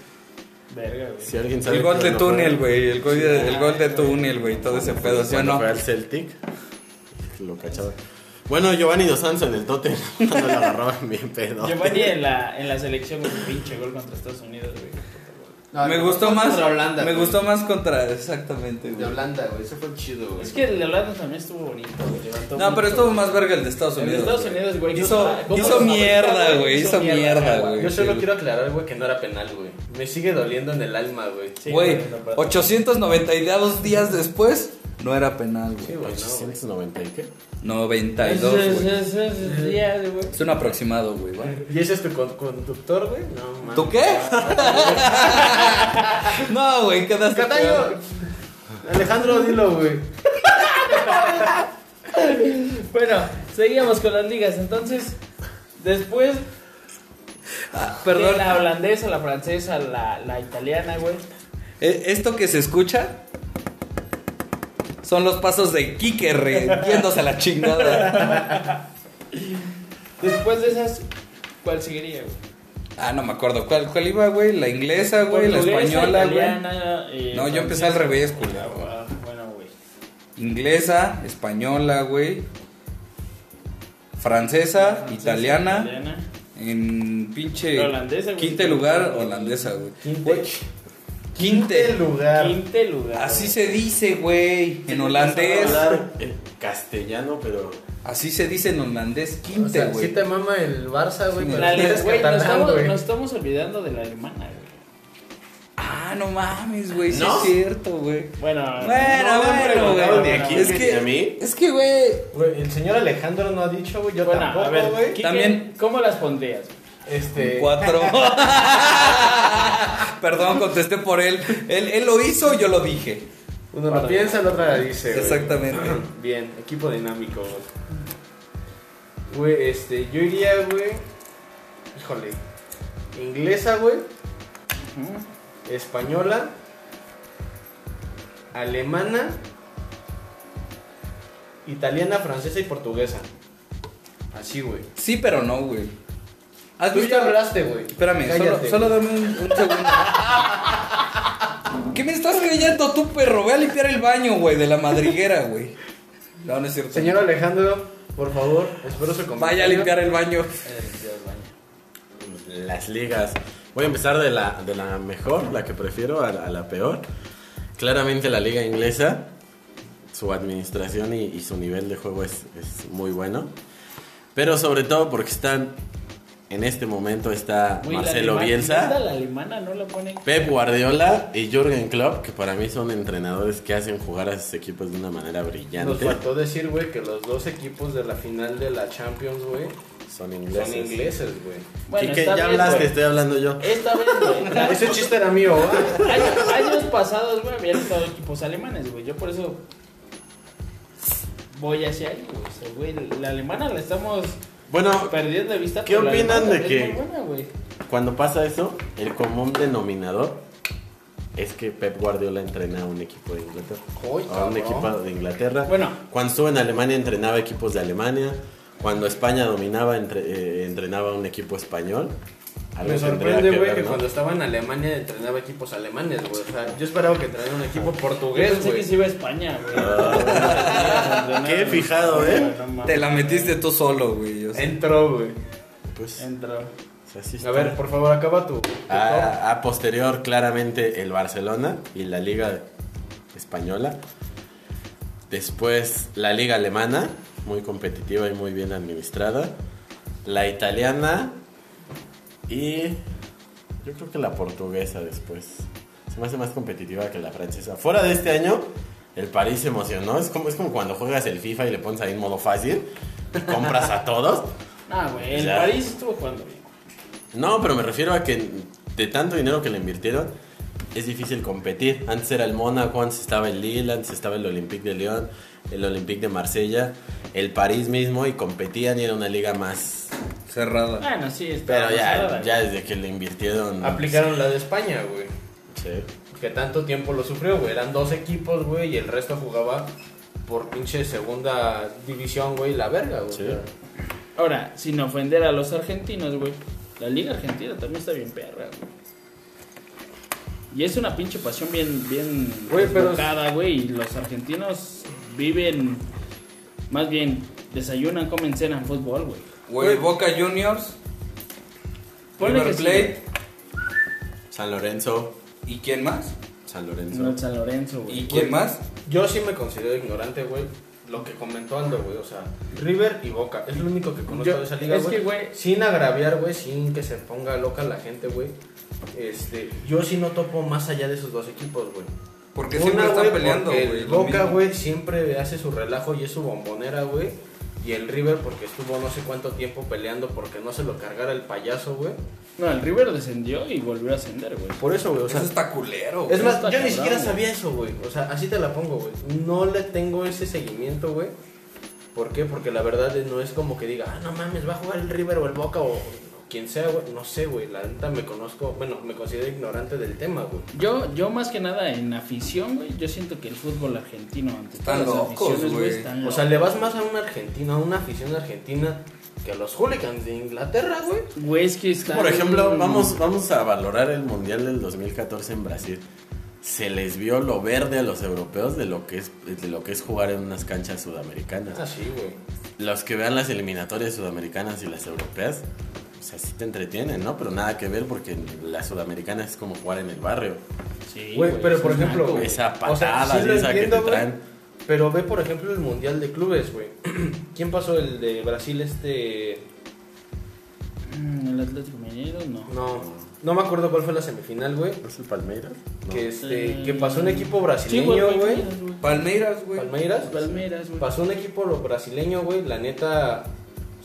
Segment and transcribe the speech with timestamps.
[0.75, 1.25] Verga, güey.
[1.25, 1.77] Si alguien sabe.
[1.77, 2.89] El gol de no túnel, güey.
[2.89, 4.62] El gol de, el gol de túnel, güey.
[4.62, 5.57] Todo ese pedo, ¿sí o no?
[5.57, 6.29] fue al Celtic.
[7.39, 7.91] Lo cachaba.
[8.49, 9.99] Bueno, Giovanni Dos Santos en el Tottenham.
[10.17, 11.67] Cuando lo agarraban bien pedo.
[11.67, 15.03] Giovanni en la, en la selección con un pinche gol contra Estados Unidos, güey.
[15.73, 16.49] No, me gustó más.
[16.49, 17.25] contra Holanda, me güey.
[17.25, 18.07] gustó más contra.
[18.12, 19.05] Exactamente, De güey.
[19.07, 19.63] Holanda, güey.
[19.63, 20.41] Ese fue chido, güey.
[20.43, 22.23] Es que el de Holanda también estuvo bonito, güey.
[22.23, 24.27] levantó No, pero estuvo más verga el de Estados El de Unidos.
[24.41, 24.99] Estados Unidos, güey.
[24.99, 26.75] Hizo, ¿cómo hizo mierda, güey.
[26.81, 27.71] Hizo mierda, güey.
[27.71, 27.83] güey.
[27.83, 28.17] Yo solo Sí.
[28.19, 29.69] quiero aclarar, güey, que no era penal, güey.
[29.97, 31.51] Me sigue doliendo en el alma, güey.
[31.62, 34.73] Sí, Güey, güey, no, 892 días después,
[35.04, 35.98] no era penal, Sí, güey.
[35.98, 36.13] güey.
[36.13, 37.26] 890 y qué?
[37.62, 40.42] 92, Es- güey.
[40.42, 41.36] un aproximado, güey.
[41.38, 41.46] ¿va?
[41.74, 43.22] ¿Y ese es tu con- conductor, güey?
[43.36, 43.76] No, mames.
[43.76, 44.04] ¿Tú qué?
[46.52, 47.42] no, güey, quedaste.
[47.42, 47.74] Cataño.
[48.94, 50.00] Alejandro, dilo, güey.
[52.92, 53.22] Bueno,
[53.56, 54.56] seguíamos con las ligas.
[54.58, 55.13] Entonces,
[55.84, 56.36] después
[57.74, 58.38] Ah, de perdón.
[58.38, 61.16] la holandesa, la francesa, la, la italiana, güey.
[61.82, 63.08] Eh, Esto que se escucha
[65.04, 66.34] son los pasos de Kike
[66.88, 68.89] yéndose a la chingada.
[70.22, 71.02] Después de esas,
[71.63, 72.34] ¿cuál seguiría, güey?
[72.98, 73.66] Ah, no me acuerdo.
[73.68, 74.54] ¿Cuál, cuál iba, güey?
[74.56, 75.48] La inglesa, güey.
[75.50, 76.38] La Portuguesa, española, güey.
[77.12, 77.98] eh, No, yo empecé al francesa.
[78.00, 78.88] revés, culero.
[78.88, 79.68] Ah, Bueno, güey.
[80.38, 82.44] Inglesa, española, güey.
[84.22, 86.20] Francesa, Francesa, italiana.
[86.60, 87.74] En pinche.
[87.78, 88.38] La holandesa, güey.
[88.38, 89.92] Quinte lugar, holandesa, güey.
[90.02, 90.22] Quinte.
[90.22, 90.42] Güey,
[91.38, 91.93] Quinte.
[91.96, 92.48] lugar.
[92.48, 93.24] Quinte lugar.
[93.24, 94.82] Así se dice, güey.
[94.88, 95.65] En Voy a holandés.
[95.67, 97.72] hablar en castellano, pero
[98.04, 99.39] Así se dice en holandés.
[99.41, 100.08] O Quinte, sea, güey.
[100.08, 102.88] sí te mama el Barça, güey, Sí, pero güey, nos, estamos, güey.
[102.88, 104.63] nos estamos olvidando de la alemana, güey.
[105.78, 107.12] Ah, no mames, güey.
[107.13, 107.38] Sí ¿No?
[107.38, 108.26] es cierto, güey.
[108.39, 110.32] Bueno, Bueno, no bueno, güey.
[110.34, 111.38] aquí Es que, a mí.
[111.41, 112.12] es que, güey.
[112.58, 115.13] El señor Alejandro no ha dicho, güey, yo bueno, tampoco, güey.
[115.22, 116.62] También- ¿cómo las pondrías?
[117.10, 118.02] Este, Cuatro.
[120.22, 121.39] Perdón, contesté por él.
[121.68, 121.89] él.
[121.89, 123.24] Él lo hizo, yo lo dije.
[123.74, 125.24] uno lo piensa, el otro la dice, güey.
[125.24, 125.80] Exactamente.
[126.22, 127.84] Bien, equipo dinámico, güey.
[129.36, 130.92] Güey, este, yo iría, güey,
[132.00, 132.30] híjole,
[133.20, 133.96] inglesa, güey,
[135.72, 136.50] española,
[138.54, 139.30] alemana,
[141.66, 143.18] italiana, francesa y portuguesa.
[144.39, 144.82] Así, güey.
[144.96, 145.89] Sí, pero no, güey.
[146.84, 147.15] ¿Has Tú visto?
[147.15, 147.86] ya hablaste, güey.
[147.86, 149.00] Espérame, solo, Cállate, solo güey.
[149.02, 149.76] dame un, un segundo.
[151.96, 153.46] ¿Qué me estás creyendo tú, perro?
[153.46, 155.76] Ve a limpiar el baño, güey, de la madriguera, güey.
[156.46, 156.91] No, no es cierto.
[156.93, 159.39] Señor Alejandro, por favor, espero su comentario.
[159.39, 160.43] Vaya a limpiar el baño.
[162.48, 163.32] las ligas.
[163.76, 166.67] Voy a empezar de la, de la mejor, la que prefiero, a la, a la
[166.67, 167.02] peor.
[167.78, 169.28] Claramente la liga inglesa,
[170.13, 173.48] su administración y, y su nivel de juego es, es muy bueno.
[174.36, 175.69] Pero sobre todo porque están,
[176.54, 178.82] en este momento está Güey, la Marcelo alemana- Bielsa.
[178.88, 180.16] ¿neta La alemana no la ponen.
[180.24, 184.54] Pep Guardiola y Jürgen Klopp, que para mí son entrenadores que hacen jugar a sus
[184.54, 188.16] equipos de una manera Nos brillante, faltó decir, güey, que los dos equipos de la
[188.16, 189.66] final de la Champions, güey,
[190.16, 190.68] son ingleses.
[190.68, 191.58] son ingleses, güey.
[191.89, 192.88] Bueno, ya bien, hablaste, güey.
[192.88, 193.58] estoy hablando yo.
[193.62, 194.50] Esta vez, güey.
[194.54, 196.13] la- Ese chiste era mío, ¿va?
[196.13, 199.04] años, años pasados, güey, habían estado equipos alemanes, güey.
[199.06, 199.56] Yo por eso
[201.60, 202.44] voy hacia ahí, güey.
[202.46, 204.26] O sea, güey, la alemana la estamos
[204.73, 205.86] Bueno, perdiendo de vista.
[205.86, 206.93] ¿Qué opinan de que-
[207.27, 207.43] buena.
[207.91, 210.33] Cuando pasa eso, el común denominador
[211.38, 213.81] es que Pep Guardiola entrena a un equipo de Inglaterra.
[214.12, 215.65] Uy, a un equipo de Inglaterra.
[215.69, 215.89] Bueno.
[216.09, 218.33] Cuando estuvo en Alemania entrenaba equipos de Alemania.
[218.81, 222.09] Cuando España dominaba, entre- eh, entrenaba a un equipo español.
[222.75, 223.88] Algo Me sorprende, güey, que ¿no?
[223.88, 226.41] cuando estaba en Alemania entrenaba equipos alemanes, güey.
[226.41, 228.83] O sea, yo esperaba que entrenara un equipo portugués, pensé que güey.
[228.83, 229.75] se iba a España, güey.
[229.77, 231.43] Ah.
[231.47, 232.51] Qué fijado, ¿eh?
[232.86, 234.51] Te la metiste tú solo, güey.
[234.53, 234.63] sé.
[234.63, 235.29] Entró, güey.
[235.95, 236.62] Pues, Entró.
[236.62, 238.69] o A ver, por favor, acaba tu, tu.
[238.89, 242.59] A, a posterior, claramente el Barcelona y la Liga
[243.36, 243.97] Española.
[245.29, 247.07] Después la Liga Alemana,
[247.45, 249.49] muy competitiva y muy bien administrada.
[250.25, 251.33] La italiana
[252.49, 252.84] y
[253.86, 255.45] yo creo que la portuguesa después.
[256.13, 257.75] Se me hace más competitiva que la francesa.
[257.75, 258.62] Fuera de este año,
[259.15, 260.17] el París se emocionó.
[260.19, 262.84] Es como, es como cuando juegas el FIFA y le pones ahí en modo fácil
[263.36, 264.43] y compras a todos.
[264.91, 265.58] Ah, güey, el Ya.
[265.58, 266.60] París estuvo jugando bien.
[267.34, 268.47] No, pero me refiero a que
[268.95, 270.27] de tanto dinero que le invirtieron,
[270.93, 272.06] es difícil competir.
[272.08, 275.29] Antes era el Mónaco, antes estaba el Lille, antes estaba el Olympique de Lyon,
[275.73, 276.93] el Olympique de Marsella,
[277.33, 280.09] el París mismo y competían y era una liga más...
[280.49, 280.99] Cerrada.
[280.99, 283.83] Bueno, sí, Pero ya, ya desde que le invirtieron...
[283.83, 285.25] Aplicaron la de España, güey.
[285.81, 286.03] Sí.
[286.39, 287.71] Que tanto tiempo lo sufrió, güey.
[287.71, 289.88] Eran dos equipos, güey, y el resto jugaba
[290.47, 293.33] por pinche segunda división, güey, la verga, güey.
[293.33, 293.45] Sí.
[294.38, 296.53] Ahora, sin ofender a los argentinos, güey.
[296.99, 298.93] La liga argentina también está bien perra, güey.
[300.75, 303.15] Y es una pinche pasión bien, bien Güey, pero-
[303.53, 303.73] güey.
[303.86, 305.03] Y los argentinos
[305.38, 305.98] viven,
[306.91, 307.41] más bien,
[307.74, 309.39] desayunan, comen, cenan fútbol, güey.
[309.69, 310.96] Güey, Boca Juniors.
[312.39, 313.22] Ponle River que sí, Plate.
[314.50, 315.34] San Lorenzo,
[315.65, 316.34] ¿Y quién más?
[316.65, 317.28] San Lorenzo.
[317.30, 318.19] el San Lorenzo, güey.
[318.19, 318.80] ¿Y quién más?
[319.10, 320.63] Yo sí me considero ignorante, güey.
[321.10, 322.17] Lo que comentó Aldo, güey.
[322.17, 322.43] O sea,
[322.82, 323.65] River y Boca.
[323.67, 325.15] Es lo único que conozco Yo- de esa liga, es güey.
[325.17, 326.54] que, güey- Sin agraviar, güey.
[326.54, 328.48] Sin que se ponga loca la gente, güey.
[329.17, 332.06] Este, yo sí no topo más allá de esos dos equipos, güey.
[332.54, 334.04] Porque Una, siempre están peleando, güey.
[334.06, 337.30] Boca, güey, siempre hace su relajo y es su bombonera, güey.
[337.86, 341.32] Y el River porque estuvo no sé cuánto tiempo peleando porque no se lo cargara
[341.34, 342.13] el payaso, güey.
[342.58, 344.72] No, el River descendió y volvió a ascender, güey.
[344.80, 346.28] Por eso, güey, o sea, Eso está culero.
[346.30, 346.44] es güey.
[346.44, 347.92] más, está yo ni siquiera sabía eso, güey.
[348.08, 349.12] O sea, así te la pongo, güey.
[349.46, 351.28] No le tengo ese seguimiento, güey.
[352.16, 352.46] ¿Por qué?
[352.46, 355.10] Porque la verdad no es como que diga, ah, no mames, va a jugar el
[355.10, 355.98] River o el Boca o
[356.54, 357.12] quien sea, güey.
[357.16, 357.68] No sé, güey.
[357.68, 360.62] La neta me conozco, bueno, me considero ignorante del tema, güey.
[360.78, 364.78] Yo, yo más que nada en afición, güey, yo siento que el fútbol argentino ante
[364.78, 365.89] Están todas las locos, aficiones, güey.
[365.89, 369.02] están O sea, le vas más a un argentino, a una afición argentina
[369.44, 371.22] que a los hooligans de Inglaterra, güey.
[371.38, 372.16] Güey, es que está.
[372.16, 376.00] Por ejemplo, vamos, vamos a valorar el Mundial del 2014 en Brasil.
[376.62, 379.92] Se les vio lo verde a los europeos de lo que es, de lo que
[379.92, 381.80] es jugar en unas canchas sudamericanas.
[381.80, 382.36] Ah, sí, güey.
[382.78, 385.62] Los que vean las eliminatorias sudamericanas y las europeas,
[386.23, 387.36] o sea, sí te entretienen, ¿no?
[387.38, 390.55] Pero nada que ver porque la sudamericana es como jugar en el barrio.
[391.13, 392.39] Sí, Güey, pero por es ejemplo, naco.
[392.39, 394.36] Esa O sea, patada, sí esa entiendo, que te traen.
[394.88, 396.88] Pero ve, por ejemplo, el Mundial de Clubes, güey.
[397.55, 399.59] ¿Quién pasó el de Brasil este...?
[401.19, 402.65] Mm, El Atlético Mineiro, no.
[402.73, 403.01] No,
[403.43, 404.93] no me acuerdo cuál fue la semifinal, güey.
[405.01, 405.73] ¿No es el Palmeiras?
[406.07, 406.13] No.
[406.13, 408.55] Que, este, Eh, que pasó un equipo brasileño, güey, güey.
[408.55, 409.01] Palmeiras, güey.
[409.01, 409.79] Palmeiras, güey.
[409.79, 410.21] Palmeiras.
[410.31, 410.99] Palmeiras, güey.
[410.99, 412.63] Pasó un equipo brasileño, güey.
[412.63, 413.43] La neta,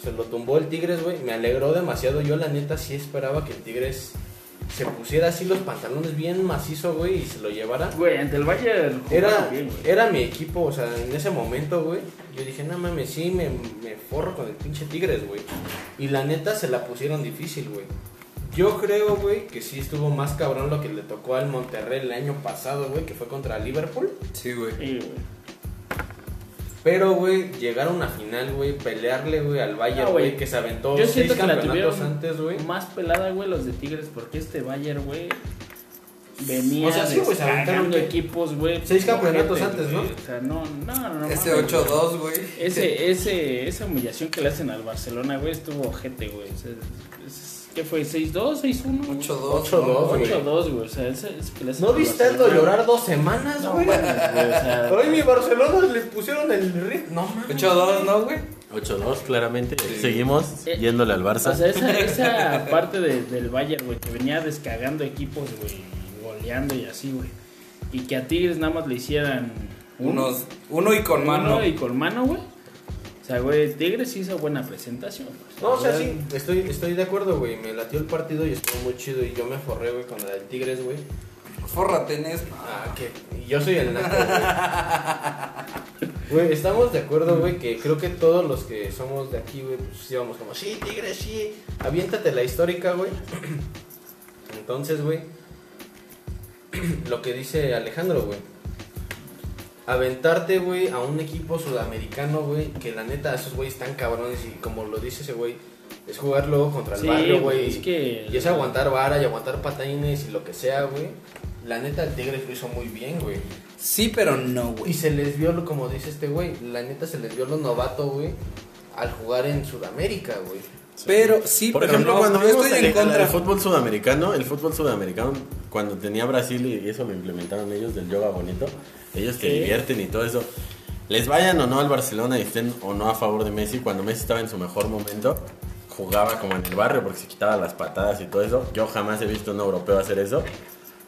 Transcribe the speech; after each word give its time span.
se 0.03 0.13
lo 0.13 0.25
tumbó 0.25 0.59
el 0.59 0.69
Tigres, 0.69 1.03
güey. 1.03 1.19
Me 1.25 1.33
alegró 1.33 1.73
demasiado. 1.73 2.21
Yo, 2.21 2.37
la 2.37 2.49
neta, 2.49 2.79
sí 2.79 2.95
esperaba 2.95 3.45
que 3.45 3.53
el 3.53 3.63
Tigres 3.63 4.13
se 4.75 4.85
pusiera 4.85 5.29
así 5.29 5.45
los 5.45 5.59
pantalones 5.59 6.17
bien 6.17 6.45
macizo, 6.45 6.95
güey, 6.95 7.23
y 7.23 7.27
se 7.27 7.41
lo 7.41 7.49
llevara. 7.49 7.91
Güey, 7.97 8.19
ante 8.19 8.37
el 8.37 8.45
Bayern 8.45 9.03
Era, 9.11 9.29
jugaron 9.31 9.51
bien, 9.51 9.67
güey. 9.69 9.91
era 9.91 10.11
mi 10.11 10.23
equipo, 10.23 10.63
o 10.63 10.73
sea, 10.73 10.87
en 10.97 11.15
ese 11.15 11.31
momento, 11.31 11.83
güey. 11.85 12.01
Yo 12.37 12.45
dije, 12.45 12.65
no 12.65 12.79
mames, 12.79 13.11
sí, 13.11 13.31
me, 13.31 13.49
me 13.83 13.97
forro 13.97 14.37
con 14.37 14.47
el 14.47 14.55
pinche 14.55 14.85
Tigres, 14.85 15.27
güey. 15.27 15.41
Y 15.99 16.09
la 16.09 16.25
neta 16.25 16.55
se 16.55 16.69
la 16.69 16.87
pusieron 16.87 17.23
difícil, 17.23 17.69
güey. 17.71 17.87
Yo 18.55 18.79
creo, 18.79 19.17
güey, 19.17 19.47
que 19.47 19.63
sí 19.63 19.79
estuvo 19.79 20.11
más 20.11 20.33
cabrón 20.33 20.71
lo 20.71 20.81
que 20.81 20.89
le 20.89 21.03
tocó 21.03 21.37
al 21.37 21.49
Monterrey 21.49 22.01
el 22.01 22.13
año 22.13 22.35
pasado, 22.43 22.89
güey, 22.89 23.05
que 23.05 23.15
fue 23.15 23.29
contra 23.29 23.59
Liverpool. 23.59 24.11
Sí, 24.33 24.53
güey. 24.53 24.73
Sí, 24.73 24.99
güey. 24.99 25.38
Pero, 26.85 27.13
güey, 27.15 27.51
llegar 27.59 27.89
a 27.89 27.91
una 27.91 28.09
final, 28.09 28.53
güey, 28.55 28.77
pelearle, 28.79 29.41
güey, 29.43 29.61
al 29.61 29.75
Bayern, 29.77 30.13
güey. 30.13 30.37
que 30.37 30.47
se 30.47 30.57
aventó 30.57 30.97
Yo 30.97 31.05
seis 31.05 31.15
siento 31.15 31.35
que 31.35 31.47
la 31.47 31.55
campeonatos 31.61 32.01
antes, 32.01 32.41
güey. 32.41 32.59
más 32.61 32.85
pelada, 32.87 33.31
güey, 33.31 33.49
los 33.49 33.65
de 33.67 33.73
Tigres, 33.73 34.07
porque 34.15 34.39
este 34.39 34.63
Bayern, 34.63 35.05
güey, 35.05 35.29
venía 36.41 36.89
O 36.89 36.93
sea, 36.93 37.07
sí, 37.07 37.21
se 37.37 37.43
aventaron, 37.43 37.91
¿qué? 37.91 38.05
equipos, 38.05 38.55
güey. 38.55 38.81
Seis 38.85 39.05
campeonatos 39.05 39.61
antes. 39.61 39.89
¿no? 39.91 40.03
O 40.03 40.07
sea, 40.25 40.41
no, 40.41 40.65
no, 40.87 40.95
no. 40.95 41.15
no 41.15 41.27
Ese 41.27 41.51
mames, 41.53 41.73
8-2, 41.73 42.19
güey. 42.21 42.35
Ese, 42.61 43.11
ese, 43.11 43.67
esa 43.69 43.87
humillación 43.87 44.31
que 44.31 44.41
le 44.41 44.49
hacen 44.49 44.71
al 44.71 44.83
Barcelona, 44.83 45.37
güey, 45.39 45.53
estuvo 45.53 45.89
ojete, 45.89 46.29
güey. 46.29 46.49
O 46.49 46.59
sea, 46.59 46.71
es- 47.27 47.48
¿Qué 47.79 47.85
fue? 47.85 48.03
¿6-2? 48.03 48.61
¿6-1? 48.61 49.07
8-2. 49.21 49.63
8-2, 49.71 50.09
güey. 50.09 50.25
8-2, 50.25 50.71
güey. 50.73 50.87
O 50.87 50.89
sea, 50.89 51.07
ese, 51.07 51.29
ese 51.39 51.53
que 51.53 51.65
le 51.65 51.73
¿No 51.79 51.93
viste 51.93 52.25
a 52.25 52.27
Aldo 52.31 52.43
Barcelona, 52.45 52.71
llorar 52.73 52.87
dos 52.87 53.05
semanas, 53.05 53.61
No, 53.63 53.73
güey? 53.75 53.87
güey, 53.87 53.99
o 53.99 54.03
sea, 54.03 54.91
Hoy 54.99 55.07
mi 55.11 55.23
Barcelona 55.23 55.87
le 55.93 56.01
pusieron 56.01 56.51
el 56.51 56.73
ritmo. 56.73 57.23
No 57.23 57.41
mames. 57.41 57.57
8-2, 57.57 58.05
¿no, 58.05 58.23
güey? 58.23 58.39
8-2, 58.75 59.19
claramente. 59.25 59.77
Seguimos 60.01 60.67
Eh, 60.67 60.77
yéndole 60.81 61.15
al 61.15 61.23
Barça. 61.23 61.53
O 61.53 61.55
sea, 61.55 61.69
esa, 61.69 61.91
esa 62.01 62.67
parte 62.69 62.99
de- 63.01 63.23
del 63.23 63.49
Bayern, 63.49 63.87
güey, 63.87 63.99
que 64.01 64.11
venía 64.11 64.41
descargando 64.41 65.05
equipos, 65.05 65.45
güey, 65.61 65.77
goleando 66.21 66.75
y 66.75 66.85
así, 66.87 67.13
güey. 67.13 67.29
Y 67.93 68.01
que 68.09 68.17
a 68.17 68.27
Tigres 68.27 68.59
nada 68.59 68.75
más 68.75 68.89
le 68.89 68.97
hicieran 68.97 69.53
un- 70.01 70.09
Unos, 70.19 70.45
uno 70.69 70.93
y 70.95 71.03
con 71.05 71.25
mano. 71.25 71.55
uno 71.59 71.65
y 71.65 71.75
con 71.77 71.97
mano, 71.97 72.27
güey. 72.27 72.41
O 73.29 73.31
sea, 73.31 73.41
güey, 73.41 73.75
Tigres 73.75 74.17
hizo 74.17 74.39
buena 74.39 74.67
presentación. 74.67 75.29
pues. 75.29 75.63
No, 75.63 75.73
o 75.73 75.79
sea, 75.79 75.99
sí, 75.99 76.19
estoy, 76.33 76.61
estoy 76.61 76.95
de 76.95 77.03
acuerdo, 77.03 77.39
güey. 77.39 77.59
Me 77.59 77.75
latió 77.75 77.99
el 77.99 78.07
partido 78.07 78.47
y 78.47 78.53
estuvo 78.53 78.81
muy 78.85 78.97
chido. 78.97 79.23
Y 79.23 79.35
yo 79.35 79.45
me 79.45 79.59
forré, 79.59 79.91
güey, 79.91 80.05
con 80.05 80.19
la 80.21 80.31
del 80.31 80.45
Tigres, 80.45 80.83
güey. 80.83 80.97
Fórrate 81.67 82.15
en 82.15 82.25
eso. 82.25 82.45
Ah, 82.55 82.95
que 82.97 83.11
y 83.37 83.47
yo 83.47 83.61
soy 83.61 83.77
el 83.77 83.93
naco, 83.93 84.17
güey. 84.17 86.09
Güey, 86.31 86.53
estamos 86.53 86.93
de 86.93 87.01
acuerdo, 87.01 87.39
güey, 87.39 87.59
que 87.59 87.79
creo 87.79 87.97
que 87.97 88.11
todos 88.11 88.47
los 88.47 88.65
que 88.65 88.93
somos 88.93 89.33
de 89.33 89.39
aquí, 89.39 89.63
güey, 89.63 89.77
pues 89.79 90.11
íbamos 90.11 90.37
como, 90.37 90.55
sí, 90.55 90.79
Tigres, 90.85 91.17
sí, 91.17 91.55
aviéntate 91.79 92.33
la 92.33 92.43
histórica, 92.43 92.93
güey. 92.93 93.11
Entonces, 94.59 95.01
güey, 95.01 95.21
lo 97.09 97.23
que 97.23 97.33
dice 97.33 97.75
Alejandro, 97.75 98.23
güey. 98.23 98.39
Aventarte, 99.89 100.59
güey, 100.59 100.89
a 100.89 100.99
un 100.99 101.19
equipo 101.19 101.59
sudamericano, 101.59 102.43
güey, 102.43 102.67
que 102.75 102.93
la 102.93 103.05
neta, 103.05 103.35
esos 103.35 103.55
güeyes 103.55 103.73
están 103.73 103.95
cabrones 103.95 104.39
y 104.45 104.51
como 104.61 104.85
lo 104.85 104.99
dice 104.99 105.23
ese 105.23 105.33
güey, 105.33 105.55
es 106.07 106.19
jugar 106.19 106.47
luego 106.47 106.71
contra 106.71 106.95
el 106.97 107.01
Sí, 107.01 107.07
barrio, 107.07 107.41
güey, 107.41 107.57
güey. 107.59 107.71
es 107.71 107.79
que- 107.79 108.27
Y 108.31 108.37
es 108.37 108.45
aguantar 108.45 108.91
vara 108.91 109.21
y 109.21 109.25
aguantar 109.25 109.63
patines 109.63 110.27
y 110.29 110.31
lo 110.31 110.45
que 110.45 110.53
sea, 110.53 110.83
güey. 110.83 111.09
La 111.67 111.79
neta, 111.79 112.05
el 112.05 112.15
Tigres 112.15 112.43
lo 112.47 112.53
hizo 112.53 112.69
muy 112.69 112.87
bien, 112.89 113.19
güey. 113.21 113.37
Sí, 113.79 114.13
pero 114.15 114.37
no, 114.37 114.75
Y 114.77 114.81
güey. 114.81 114.93
se 114.93 115.11
les 115.11 115.39
vio, 115.39 115.65
como 115.65 115.89
dice 115.89 116.11
este 116.11 116.29
güey, 116.29 116.53
la 116.61 116.83
neta 116.83 117.07
se 117.07 117.19
les 117.19 117.35
vio 117.35 117.47
lo 117.47 117.57
novato, 117.57 118.09
güey, 118.09 118.33
al 118.95 119.11
jugar 119.13 119.47
en 119.47 119.65
Sudamérica, 119.65 120.35
güey. 120.47 120.61
Pero 121.07 121.41
sí, 121.45 121.71
Por 121.73 121.81
pero 121.83 121.93
ejemplo, 121.93 122.15
no, 122.15 122.19
cuando 122.21 122.41
yo 122.43 122.49
estoy 122.63 122.73
el, 122.79 122.85
en 122.87 122.93
contra. 122.93 123.23
el 123.23 123.29
fútbol 123.29 123.61
sudamericano, 123.61 124.35
el 124.35 124.45
fútbol 124.45 124.75
sudamericano, 124.75 125.33
cuando 125.71 125.97
tenía 125.97 126.25
Brasil 126.27 126.65
y 126.67 126.89
eso 126.89 127.05
lo 127.05 127.13
implementaron 127.13 127.73
ellos 127.73 127.95
del 127.95 128.09
yoga 128.09 128.31
bonito, 128.31 128.67
ellos 129.15 129.37
te 129.39 129.49
Sí. 129.49 129.59
divierten 129.61 130.01
y 130.01 130.07
todo 130.07 130.25
eso. 130.25 130.43
Les 131.09 131.27
vayan 131.27 131.61
o 131.61 131.67
no 131.67 131.81
al 131.81 131.89
Barcelona 131.89 132.39
y 132.39 132.43
estén 132.43 132.75
o 132.83 132.93
no 132.95 133.09
a 133.09 133.15
favor 133.15 133.45
de 133.45 133.51
Messi, 133.51 133.79
cuando 133.79 134.03
Messi 134.03 134.21
estaba 134.23 134.41
en 134.41 134.49
su 134.49 134.59
mejor 134.59 134.89
momento, 134.89 135.37
jugaba 135.89 136.39
como 136.41 136.55
en 136.57 136.65
el 136.67 136.75
barrio 136.75 137.03
porque 137.03 137.19
se 137.19 137.27
quitaba 137.27 137.57
las 137.57 137.75
patadas 137.75 138.21
y 138.21 138.27
todo 138.27 138.43
eso. 138.43 138.65
Yo 138.75 138.87
jamás 138.87 139.21
he 139.23 139.27
visto 139.27 139.51
a 139.51 139.55
un 139.55 139.61
europeo 139.61 139.99
hacer 139.99 140.19
eso. 140.19 140.43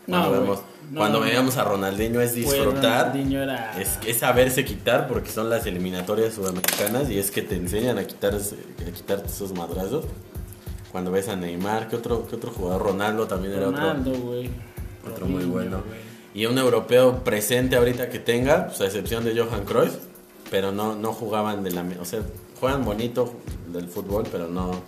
No, 0.07 0.31
vemos, 0.31 0.61
No, 0.91 1.01
cuando 1.01 1.21
veíamos 1.21 1.57
a 1.57 1.65
Ronaldinho 1.65 2.21
es 2.21 2.35
disfrutar. 2.35 3.09
Ronaldinho 3.09 3.43
era... 3.43 3.81
Es, 3.81 3.99
es 4.07 4.19
saberse 4.19 4.65
quitar 4.65 5.07
porque 5.07 5.31
son 5.31 5.51
las 5.51 5.67
eliminatorias 5.67 6.35
sudamericanas 6.35 7.11
y 7.11 7.19
es 7.19 7.31
que 7.31 7.43
te 7.43 7.57
enseñan 7.57 7.99
a, 7.99 8.05
quitarse, 8.05 8.57
a 8.87 8.91
quitarte 8.91 9.27
esos 9.27 9.53
madrazos. 9.53 10.05
Cuando 10.91 11.13
ves 11.13 11.29
a 11.29 11.37
Neymar, 11.37 11.89
¿qué 11.89 11.97
otro, 11.97 12.27
qué 12.27 12.37
otro 12.37 12.51
jugador? 12.51 12.83
Ronaldo 12.83 13.27
también 13.27 13.55
era 13.55 13.69
otro. 13.69 13.81
Ronaldo, 13.81 14.13
güey. 14.13 14.51
otro 15.09 15.27
muy 15.27 15.45
bueno. 15.45 15.83
güey. 15.87 16.01
Y 16.35 16.47
un 16.47 16.59
europeo 16.59 17.25
presente 17.25 17.77
ahorita 17.77 18.09
que 18.09 18.19
tenga, 18.19 18.69
pues 18.69 18.81
a 18.81 18.87
excepción 18.87 19.25
de 19.25 19.39
Johan 19.39 19.65
Cruyff, 19.65 19.95
pero 20.51 20.73
no, 20.73 20.95
no 20.97 21.13
jugaban 21.13 21.63
de 21.63 21.71
la... 21.73 21.85
O 22.01 22.05
sea, 22.05 22.21
juegan 22.59 22.85
bonito 22.85 23.35
del 23.73 23.89
fútbol, 23.89 24.25
pero 24.31 24.49
no, 24.49 24.83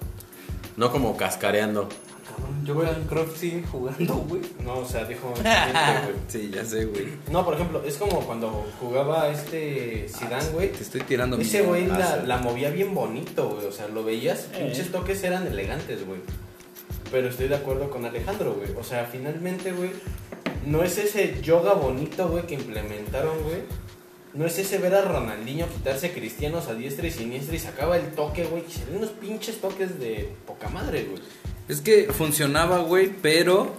no 0.76 0.92
como 0.92 1.16
cascareando. 1.16 1.88
Cabrón, 2.36 2.64
Yo 2.64 3.06
Croft 3.08 3.36
sigue 3.36 3.62
jugando, 3.70 4.14
güey. 4.28 4.42
No, 4.64 4.78
o 4.78 4.84
sea, 4.84 5.04
dijo. 5.04 5.32
Sí, 6.28 6.50
ya 6.54 6.64
sé, 6.64 6.86
güey. 6.86 7.08
No, 7.30 7.44
por 7.44 7.54
ejemplo, 7.54 7.82
es 7.84 7.96
como 7.96 8.20
cuando 8.20 8.66
jugaba 8.80 9.28
este 9.30 10.06
Zidane, 10.08 10.48
güey. 10.50 10.72
Te 10.72 10.82
estoy 10.82 11.02
tirando 11.02 11.36
Ese 11.38 11.62
güey 11.62 11.86
la, 11.86 12.38
movía 12.42 12.70
bien 12.70 12.94
bonito, 12.94 13.50
güey. 13.50 13.66
O 13.66 13.72
sea, 13.72 13.88
lo 13.88 14.04
veías, 14.04 14.48
Eh. 14.54 14.64
pinches 14.64 14.90
toques 14.90 15.22
eran 15.24 15.46
elegantes, 15.46 16.06
güey. 16.06 16.20
Pero 17.10 17.28
estoy 17.28 17.48
de 17.48 17.56
acuerdo 17.56 17.90
con 17.90 18.04
Alejandro, 18.04 18.54
güey. 18.54 18.70
O 18.78 18.82
sea, 18.82 19.04
finalmente, 19.10 19.72
güey, 19.72 19.90
no 20.66 20.82
es 20.82 20.96
ese 20.98 21.40
yoga 21.42 21.74
bonito, 21.74 22.28
güey, 22.28 22.46
que 22.46 22.54
implementaron, 22.54 23.42
güey. 23.42 23.62
No 24.34 24.46
es 24.46 24.58
ese 24.58 24.78
ver 24.78 24.94
a 24.94 25.02
Ronaldinho 25.02 25.66
quitarse 25.68 26.10
cristianos 26.12 26.68
a 26.68 26.74
diestra 26.74 27.06
y 27.06 27.10
siniestra 27.10 27.54
y 27.54 27.58
sacaba 27.58 27.98
el 27.98 28.12
toque, 28.12 28.44
güey. 28.44 28.64
Y 28.66 28.70
se 28.72 28.96
unos 28.96 29.10
pinches 29.10 29.60
toques 29.60 30.00
de 30.00 30.32
poca 30.46 30.70
madre, 30.70 31.04
güey. 31.04 31.20
Es 31.72 31.80
que 31.80 32.08
funcionaba, 32.12 32.78
güey, 32.80 33.10
pero 33.22 33.74